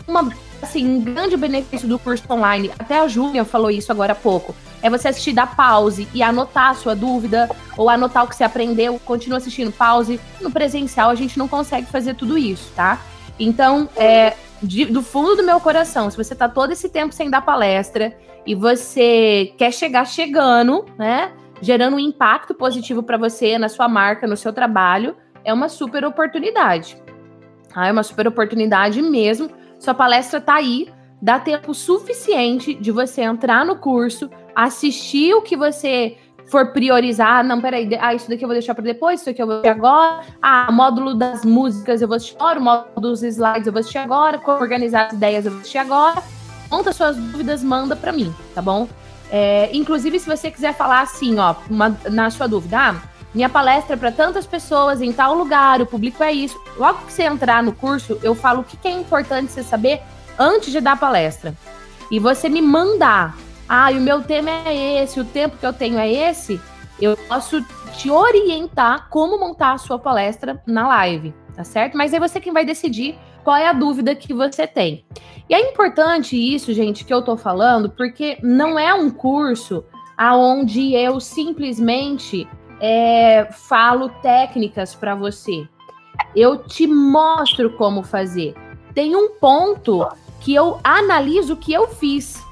Uma, 0.06 0.30
assim, 0.62 0.86
um 0.86 1.02
grande 1.02 1.38
benefício 1.38 1.88
do 1.88 1.98
curso 1.98 2.24
online, 2.30 2.70
até 2.78 3.00
a 3.00 3.08
Júlia 3.08 3.46
falou 3.46 3.72
isso 3.72 3.90
agora 3.90 4.12
há 4.12 4.16
pouco, 4.16 4.54
é 4.82 4.90
você 4.90 5.08
assistir, 5.08 5.32
dar 5.32 5.56
pause 5.56 6.08
e 6.14 6.22
anotar 6.22 6.72
a 6.72 6.76
sua 6.76 6.94
dúvida, 6.94 7.50
ou 7.78 7.90
anotar 7.90 8.26
o 8.26 8.28
que 8.28 8.36
você 8.36 8.44
aprendeu, 8.44 9.00
continua 9.06 9.38
assistindo, 9.38 9.72
pause. 9.72 10.20
No 10.42 10.52
presencial 10.52 11.10
a 11.10 11.16
gente 11.16 11.40
não 11.40 11.48
consegue 11.48 11.88
fazer 11.88 12.16
tudo 12.16 12.38
isso, 12.38 12.70
tá? 12.76 13.00
Então, 13.40 13.90
é, 13.96 14.34
de- 14.64 14.86
do 14.86 15.02
fundo 15.02 15.36
do 15.36 15.44
meu 15.44 15.60
coração, 15.60 16.10
se 16.10 16.18
você 16.18 16.34
tá 16.34 16.48
todo 16.48 16.72
esse 16.72 16.90
tempo 16.90 17.14
sem 17.14 17.30
dar 17.30 17.42
palestra 17.42 18.16
e 18.46 18.56
você 18.56 19.54
quer 19.58 19.72
chegar 19.72 20.06
chegando, 20.06 20.86
né? 20.98 21.32
Gerando 21.62 21.96
um 21.96 22.00
impacto 22.00 22.54
positivo 22.54 23.04
para 23.04 23.18
você, 23.18 23.58
na 23.58 23.70
sua 23.70 23.88
marca, 23.88 24.28
no 24.28 24.36
seu 24.36 24.52
trabalho, 24.52 25.16
é 25.46 25.54
uma 25.54 25.70
super 25.70 26.04
oportunidade. 26.06 26.98
Ah, 27.76 27.88
é 27.88 27.92
uma 27.92 28.04
super 28.04 28.28
oportunidade 28.28 29.02
mesmo. 29.02 29.50
Sua 29.80 29.94
palestra 29.94 30.40
tá 30.40 30.56
aí, 30.56 30.88
dá 31.22 31.40
tempo 31.40 31.74
suficiente 31.74 32.74
de 32.74 32.92
você 32.92 33.22
entrar 33.22 33.66
no 33.66 33.78
curso, 33.78 34.30
assistir 34.56 35.34
o 35.34 35.42
que 35.42 35.56
você 35.58 36.18
for 36.48 36.68
priorizar. 36.72 37.44
Não, 37.44 37.60
peraí, 37.60 37.90
ah, 38.00 38.14
isso 38.14 38.30
daqui 38.30 38.44
eu 38.44 38.48
vou 38.48 38.56
deixar 38.56 38.76
para 38.76 38.84
depois, 38.84 39.22
isso 39.22 39.30
aqui 39.30 39.42
eu 39.42 39.48
vou 39.48 39.56
assistir 39.58 39.70
agora. 39.70 40.22
Ah, 40.42 40.72
módulo 40.72 41.14
das 41.16 41.44
músicas 41.44 42.02
eu 42.02 42.08
vou 42.08 42.18
assistir 42.18 42.36
agora, 42.36 42.60
o 42.60 42.64
módulo 42.64 43.02
dos 43.02 43.24
slides 43.24 43.68
eu 43.68 43.74
vou 43.74 43.80
assistir 43.80 43.98
agora, 43.98 44.38
como 44.38 44.60
organizar 44.60 45.08
as 45.08 45.14
ideias 45.14 45.46
eu 45.46 45.52
vou 45.52 45.62
assistir 45.62 45.78
agora. 45.80 46.22
Conta 46.70 46.92
suas 46.92 47.16
dúvidas, 47.16 47.64
manda 47.64 47.96
para 47.96 48.12
mim, 48.12 48.34
tá 48.56 48.62
bom? 48.62 48.88
É, 49.32 49.70
inclusive, 49.74 50.20
se 50.20 50.28
você 50.28 50.52
quiser 50.52 50.74
falar 50.76 51.02
assim, 51.02 51.40
ó, 51.40 51.56
uma- 51.70 51.98
na 52.10 52.30
sua 52.30 52.48
dúvida, 52.48 52.78
ah, 52.78 52.96
minha 53.34 53.50
palestra 53.50 53.96
é 53.96 53.98
para 53.98 54.12
tantas 54.12 54.46
pessoas 54.46 55.02
em 55.02 55.12
tal 55.12 55.34
lugar, 55.34 55.82
o 55.82 55.88
público 55.88 56.24
é 56.24 56.32
isso. 56.32 56.56
Logo 56.78 57.00
que 57.06 57.12
você 57.14 57.24
entrar 57.24 57.64
no 57.64 57.74
curso, 57.74 58.20
eu 58.22 58.36
falo 58.36 58.62
o 58.62 58.64
que, 58.64 58.78
que 58.78 58.88
é 58.88 58.92
importante 58.92 59.52
você 59.52 59.64
saber 59.64 60.02
antes 60.38 60.72
de 60.72 60.80
dar 60.80 60.92
a 60.92 60.96
palestra. 60.98 61.54
E 62.12 62.20
você 62.20 62.48
me 62.48 62.62
mandar, 62.62 63.36
ah, 63.68 63.90
o 63.92 64.02
meu 64.02 64.22
tema 64.22 64.50
é 64.50 65.04
esse, 65.04 65.20
o 65.20 65.26
tempo 65.26 65.58
que 65.58 65.66
eu 65.66 65.74
tenho 65.74 65.98
é 65.98 66.12
esse, 66.12 66.60
eu 67.02 67.18
posso 67.28 67.64
te 67.98 68.10
orientar 68.10 69.10
como 69.10 69.40
montar 69.40 69.74
a 69.74 69.78
sua 69.78 70.00
palestra 70.00 70.62
na 70.66 70.88
live, 70.88 71.34
tá 71.56 71.64
certo? 71.64 71.98
Mas 71.98 72.14
é 72.14 72.20
você 72.20 72.40
quem 72.40 72.54
vai 72.54 72.66
decidir 72.66 73.18
qual 73.44 73.58
é 73.58 73.68
a 73.68 73.74
dúvida 73.74 74.16
que 74.16 74.34
você 74.34 74.66
tem. 74.66 75.06
E 75.50 75.54
é 75.54 75.72
importante 75.72 76.36
isso, 76.36 76.74
gente, 76.74 77.04
que 77.04 77.14
eu 77.14 77.22
tô 77.22 77.36
falando, 77.36 77.90
porque 77.90 78.38
não 78.42 78.80
é 78.80 78.94
um 78.94 79.10
curso 79.10 79.84
aonde 80.18 80.94
eu 80.94 81.20
simplesmente 81.20 82.48
é, 82.80 83.48
falo 83.52 84.10
técnicas 84.22 84.96
para 84.96 85.16
você. 85.16 85.68
Eu 86.36 86.58
te 86.58 86.88
mostro 86.88 87.72
como 87.78 88.04
fazer. 88.04 88.56
Tem 88.94 89.16
um 89.16 89.32
ponto 89.40 90.08
que 90.40 90.54
eu 90.54 90.80
analiso 90.84 91.54
o 91.54 91.58
que 91.58 91.74
eu 91.74 91.88
fiz. 91.88 92.43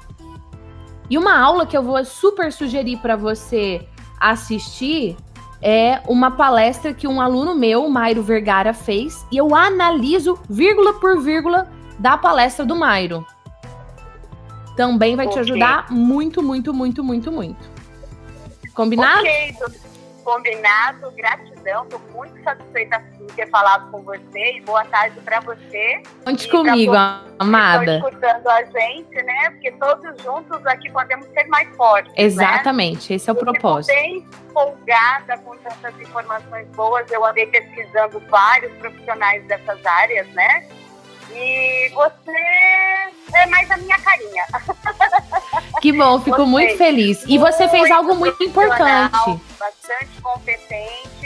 E 1.12 1.18
uma 1.18 1.38
aula 1.38 1.66
que 1.66 1.76
eu 1.76 1.82
vou 1.82 2.02
super 2.06 2.50
sugerir 2.50 2.96
para 2.96 3.16
você 3.16 3.86
assistir 4.18 5.14
é 5.60 6.00
uma 6.08 6.30
palestra 6.30 6.94
que 6.94 7.06
um 7.06 7.20
aluno 7.20 7.54
meu, 7.54 7.86
Mairo 7.86 8.22
Vergara, 8.22 8.72
fez. 8.72 9.26
E 9.30 9.36
eu 9.36 9.54
analiso 9.54 10.40
vírgula 10.48 10.94
por 10.94 11.20
vírgula 11.20 11.70
da 11.98 12.16
palestra 12.16 12.64
do 12.64 12.74
Mairo. 12.74 13.26
Também 14.74 15.14
vai 15.14 15.26
te 15.26 15.32
Ok. 15.32 15.42
ajudar 15.42 15.90
muito, 15.90 16.42
muito, 16.42 16.72
muito, 16.72 17.04
muito, 17.04 17.30
muito. 17.30 17.70
Combinado? 18.72 19.20
Ok, 19.20 19.54
combinado, 20.24 21.10
gratidão. 21.14 21.51
Estou 21.70 22.00
muito 22.12 22.42
satisfeita 22.42 23.02
em 23.20 23.26
ter 23.28 23.48
falado 23.50 23.90
com 23.90 24.02
você 24.02 24.56
e 24.56 24.60
boa 24.62 24.84
tarde 24.86 25.20
para 25.20 25.40
você. 25.40 26.02
Conte 26.24 26.46
E 26.46 26.50
comigo, 26.50 26.94
amada. 27.38 27.96
Escutando 27.96 28.48
a 28.48 28.64
gente, 28.64 29.22
né? 29.22 29.50
Porque 29.50 29.70
todos 29.72 30.22
juntos 30.22 30.66
aqui 30.66 30.90
podemos 30.90 31.26
ser 31.28 31.44
mais 31.48 31.68
fortes. 31.76 32.12
Né? 32.12 32.24
Exatamente, 32.24 33.14
esse 33.14 33.28
é 33.28 33.32
o 33.32 33.36
fico 33.36 33.52
propósito. 33.52 33.94
bem 33.94 34.26
empolgada 34.48 35.38
com 35.38 35.56
tantas 35.58 36.00
informações 36.00 36.66
boas. 36.68 37.10
Eu 37.10 37.24
andei 37.24 37.46
pesquisando 37.46 38.20
vários 38.28 38.72
profissionais 38.78 39.44
dessas 39.46 39.84
áreas, 39.84 40.26
né? 40.28 40.66
E 41.34 41.88
você 41.94 42.36
é 43.34 43.46
mais 43.46 43.70
a 43.70 43.76
minha 43.78 43.98
carinha. 43.98 44.44
Que 45.80 45.90
bom, 45.90 46.20
fico 46.20 46.36
Gostei. 46.36 46.52
muito 46.52 46.76
feliz. 46.78 47.24
E 47.26 47.38
você 47.38 47.68
fez 47.68 47.90
algo 47.90 48.14
muito 48.14 48.40
importante. 48.44 49.40
Bastante 49.58 50.20
competente. 50.22 51.21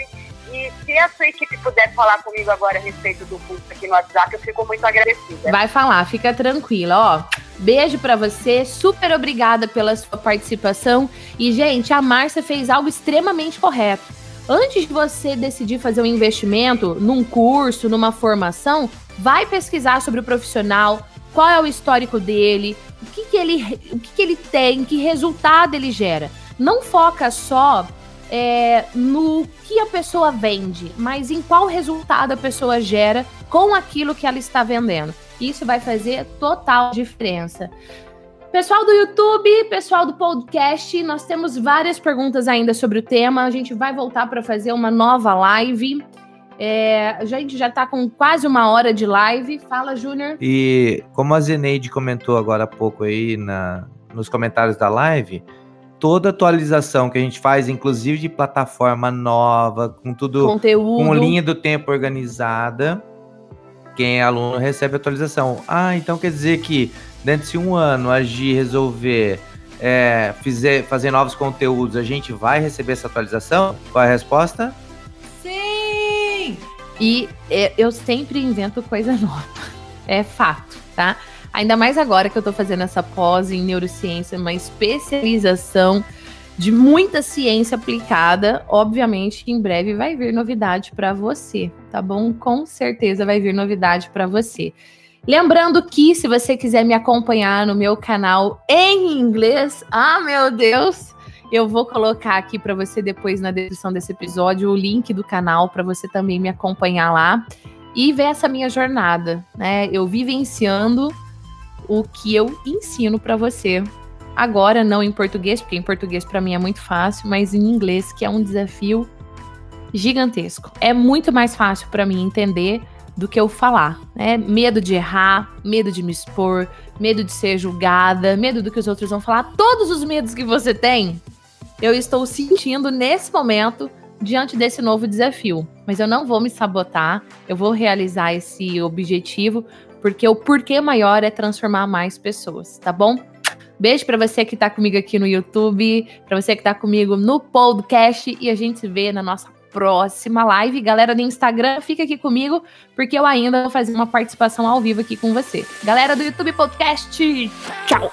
E 0.57 0.73
se 0.85 0.99
a 0.99 1.09
sua 1.11 1.27
equipe 1.27 1.55
puder 1.59 1.93
falar 1.93 2.23
comigo 2.23 2.51
agora 2.51 2.79
a 2.79 2.81
respeito 2.81 3.27
do 3.27 3.39
curso 3.41 3.63
aqui 3.71 3.87
no 3.87 3.93
WhatsApp, 3.93 4.33
eu 4.33 4.41
fico 4.41 4.67
muito 4.67 4.85
agradecida. 4.85 5.51
Vai 5.51 5.69
falar, 5.69 6.03
fica 6.07 6.33
tranquila, 6.33 6.97
ó. 6.99 7.37
Beijo 7.59 7.99
pra 7.99 8.17
você, 8.17 8.65
super 8.65 9.13
obrigada 9.13 9.69
pela 9.69 9.95
sua 9.95 10.17
participação. 10.17 11.11
E, 11.39 11.53
gente, 11.53 11.93
a 11.93 12.01
Márcia 12.01 12.43
fez 12.43 12.71
algo 12.71 12.89
extremamente 12.89 13.61
correto. 13.61 14.05
Antes 14.49 14.87
de 14.87 14.93
você 14.93 15.37
decidir 15.37 15.79
fazer 15.79 16.01
um 16.01 16.07
investimento 16.07 16.95
num 16.95 17.23
curso, 17.23 17.89
numa 17.89 18.11
formação, 18.11 18.89
vai 19.19 19.45
pesquisar 19.45 20.01
sobre 20.01 20.21
o 20.21 20.23
profissional, 20.23 21.07
qual 21.35 21.49
é 21.49 21.61
o 21.61 21.67
histórico 21.67 22.19
dele, 22.19 22.77
o 23.03 23.07
que, 23.07 23.25
que 23.27 23.37
ele, 23.37 23.63
o 23.93 23.99
que, 23.99 24.09
que 24.15 24.23
ele 24.23 24.37
tem, 24.37 24.85
que 24.85 24.97
resultado 24.97 25.75
ele 25.75 25.91
gera. 25.91 26.31
Não 26.59 26.81
foca 26.81 27.31
só 27.31 27.87
é, 28.31 28.85
no 28.95 29.47
que 29.65 29.79
a 29.79 29.87
pessoa 29.87 30.31
vende, 30.31 30.93
mas 30.97 31.31
em 31.31 31.43
qual 31.43 31.67
resultado 31.67 32.33
a 32.33 32.37
pessoa 32.37 32.81
gera 32.81 33.25
com 33.49 33.75
aquilo 33.75 34.15
que 34.15 34.27
ela 34.27 34.39
está 34.39 34.63
vendendo. 34.63 35.15
Isso 35.41 35.67
vai 35.67 35.81
fazer 35.81 36.25
total 36.41 36.91
diferença. 36.91 37.71
Pessoal 38.51 38.87
do 38.87 38.93
YouTube, 38.93 39.65
pessoal 39.69 40.07
do 40.07 40.15
podcast, 40.15 41.03
nós 41.03 41.27
temos 41.27 41.59
várias 41.59 41.99
perguntas 41.99 42.49
ainda 42.49 42.73
sobre 42.73 43.01
o 43.01 43.03
tema. 43.03 43.45
A 43.45 43.51
gente 43.51 43.75
vai 43.75 43.95
voltar 43.95 44.29
para 44.29 44.43
fazer 44.43 44.73
uma 44.73 44.91
nova 44.91 45.35
live. 45.35 46.03
É, 46.59 47.11
a 47.19 47.25
gente 47.27 47.57
já 47.59 47.69
está 47.69 47.87
com 47.87 48.09
quase 48.09 48.47
uma 48.47 48.71
hora 48.71 48.95
de 48.95 49.05
live. 49.05 49.59
Fala, 49.59 49.95
Júnior. 49.95 50.39
E 50.41 51.05
como 51.13 51.35
a 51.35 51.41
Zeneide 51.41 51.91
comentou 51.91 52.39
agora 52.39 52.65
há 52.65 52.67
pouco 52.67 53.05
aí 53.05 53.37
na, 53.37 53.87
nos 54.15 54.29
comentários 54.29 54.77
da 54.79 54.89
live, 54.89 55.45
toda 55.99 56.29
atualização 56.29 57.09
que 57.09 57.19
a 57.19 57.21
gente 57.21 57.41
faz, 57.41 57.69
inclusive 57.69 58.19
de 58.19 58.29
plataforma 58.29 59.11
nova, 59.11 59.89
com 59.89 60.13
tudo 60.13 60.47
Conteúdo. 60.47 61.05
com 61.05 61.15
linha 61.15 61.43
do 61.43 61.55
tempo 61.55 61.91
organizada, 61.91 63.03
quem 63.95 64.19
é 64.19 64.23
aluno 64.23 64.59
recebe 64.59 64.97
atualização. 64.97 65.63
Ah, 65.67 65.97
então 65.97 66.19
quer 66.19 66.31
dizer 66.31 66.59
que 66.61 66.93
dentro 67.25 67.51
de 67.51 67.59
um 67.59 67.75
ano 67.75 68.11
a 68.11 68.23
Gi 68.23 68.53
resolver 68.53 69.41
é, 69.81 70.35
fizer, 70.43 70.85
fazer 70.85 71.11
novos 71.11 71.35
conteúdos, 71.35 71.97
a 71.97 72.03
gente 72.03 72.33
vai 72.33 72.61
receber 72.61 72.93
essa 72.93 73.07
atualização? 73.07 73.77
Qual 73.93 74.05
é 74.05 74.09
a 74.09 74.11
resposta? 74.11 74.75
Sim! 75.43 76.57
E 77.01 77.29
é, 77.51 77.73
eu 77.77 77.91
sempre 77.91 78.39
invento 78.39 78.83
coisa 78.83 79.13
nova. 79.17 79.45
É 80.07 80.23
fato, 80.23 80.79
tá? 80.95 81.17
Ainda 81.57 81.75
mais 81.75 81.97
agora 81.97 82.29
que 82.29 82.37
eu 82.37 82.43
tô 82.43 82.53
fazendo 82.53 82.83
essa 82.83 83.03
pós 83.03 83.51
em 83.51 83.63
neurociência, 83.63 84.39
uma 84.39 84.53
especialização. 84.53 86.05
de 86.59 86.71
muita 86.73 87.21
ciência 87.21 87.77
aplicada. 87.77 88.65
Obviamente, 88.69 89.45
em 89.47 89.61
breve 89.61 89.95
vai 89.95 90.17
vir 90.17 90.33
novidade 90.33 90.93
para 90.95 91.13
você, 91.13 91.71
tá 91.91 92.01
bom? 92.01 92.33
Com 92.33 92.65
certeza 92.65 93.27
vai 93.27 93.41
vir 93.41 93.53
novidade 93.53 94.09
para 94.11 94.27
você. 94.27 94.73
Lembrando 95.27 95.83
que 95.83 96.15
se 96.15 96.27
você 96.27 96.57
quiser 96.57 96.83
me 96.83 96.95
acompanhar 96.95 97.67
no 97.67 97.75
meu 97.75 97.95
canal 97.95 98.63
em 98.69 99.19
inglês, 99.19 99.85
ah, 99.91 100.21
meu 100.21 100.51
Deus, 100.51 101.15
eu 101.53 101.69
vou 101.69 101.85
colocar 101.85 102.37
aqui 102.37 102.59
para 102.59 102.75
você 102.75 103.03
depois 103.03 103.39
na 103.39 103.51
descrição 103.51 103.93
desse 103.93 104.13
episódio 104.13 104.71
o 104.71 104.77
link 104.77 105.13
do 105.13 105.25
canal 105.25 105.69
para 105.69 105.83
você 105.83 106.09
também 106.09 106.41
me 106.41 106.49
acompanhar 106.49 107.13
lá 107.13 107.47
e 107.95 108.13
ver 108.13 108.25
essa 108.25 108.49
minha 108.49 108.71
jornada, 108.71 109.45
né? 109.57 109.89
Eu 109.93 110.07
vivenciando 110.07 111.11
o 111.89 112.03
que 112.03 112.35
eu 112.35 112.59
ensino 112.67 113.19
para 113.19 113.37
você. 113.37 113.83
Agora 114.35 114.85
não 114.85 115.03
em 115.03 115.11
português, 115.11 115.61
porque 115.61 115.77
em 115.77 115.83
português 115.83 116.25
para 116.25 116.41
mim 116.41 116.55
é 116.55 116.59
muito 116.59 116.81
fácil, 116.81 117.29
mas 117.29 117.55
em 117.55 117.61
inglês, 117.61 118.13
que 118.13 118.25
é 118.25 118.29
um 118.29 118.43
desafio 118.43 119.09
gigantesco. 119.95 120.71
É 120.81 120.93
muito 120.93 121.33
mais 121.33 121.57
fácil 121.57 121.89
para 121.89 122.05
mim 122.05 122.23
entender 122.23 122.83
do 123.17 123.27
que 123.27 123.41
eu 123.41 123.49
falar, 123.49 123.99
né? 124.15 124.37
Medo 124.37 124.79
de 124.79 124.95
errar, 124.95 125.57
medo 125.65 125.91
de 125.91 126.03
me 126.03 126.13
expor, 126.13 126.69
medo 127.01 127.25
de 127.25 127.33
ser 127.33 127.57
julgada, 127.57 128.37
medo 128.37 128.63
do 128.63 128.71
que 128.71 128.79
os 128.79 128.87
outros 128.87 129.09
vão 129.09 129.21
falar. 129.21 129.55
Todos 129.57 129.91
os 129.91 130.05
medos 130.05 130.35
que 130.35 130.45
você 130.45 130.75
tem, 130.75 131.21
eu 131.81 131.95
estou 131.95 132.27
sentindo 132.27 132.91
nesse 132.91 133.33
momento 133.33 133.91
diante 134.21 134.57
desse 134.57 134.83
novo 134.83 135.07
desafio. 135.07 135.67
Mas 135.87 135.99
eu 135.99 136.07
não 136.07 136.27
vou 136.27 136.41
me 136.41 136.51
sabotar, 136.51 137.23
eu 137.49 137.57
vou 137.57 137.71
realizar 137.71 138.35
esse 138.35 138.83
objetivo, 138.83 139.65
porque 140.07 140.29
o 140.29 140.37
porquê 140.37 140.81
maior 140.81 141.25
é 141.25 141.31
transformar 141.33 141.85
mais 141.89 142.17
pessoas, 142.17 142.79
tá 142.79 142.93
bom? 142.93 143.19
Beijo 143.77 144.07
para 144.07 144.17
você 144.17 144.45
que 144.45 144.57
tá 144.57 144.71
comigo 144.71 144.97
aqui 144.97 145.19
no 145.19 145.27
YouTube, 145.27 146.07
para 146.29 146.41
você 146.41 146.55
que 146.55 146.63
tá 146.63 146.73
comigo 146.73 147.17
no 147.17 147.41
podcast 147.41 148.39
e 148.41 148.49
a 148.49 148.55
gente 148.55 148.79
se 148.79 148.87
vê 148.87 149.11
na 149.11 149.21
nossa 149.21 149.49
próxima 149.73 150.45
live. 150.45 150.81
Galera 150.81 151.13
do 151.13 151.21
Instagram, 151.21 151.81
fica 151.81 152.05
aqui 152.05 152.17
comigo, 152.17 152.63
porque 152.95 153.19
eu 153.19 153.27
ainda 153.27 153.63
vou 153.63 153.71
fazer 153.71 153.93
uma 153.95 154.07
participação 154.07 154.65
ao 154.65 154.81
vivo 154.81 155.01
aqui 155.01 155.17
com 155.17 155.35
você. 155.35 155.67
Galera 155.83 156.15
do 156.15 156.23
YouTube 156.23 156.53
Podcast, 156.53 157.51
tchau! 157.89 158.13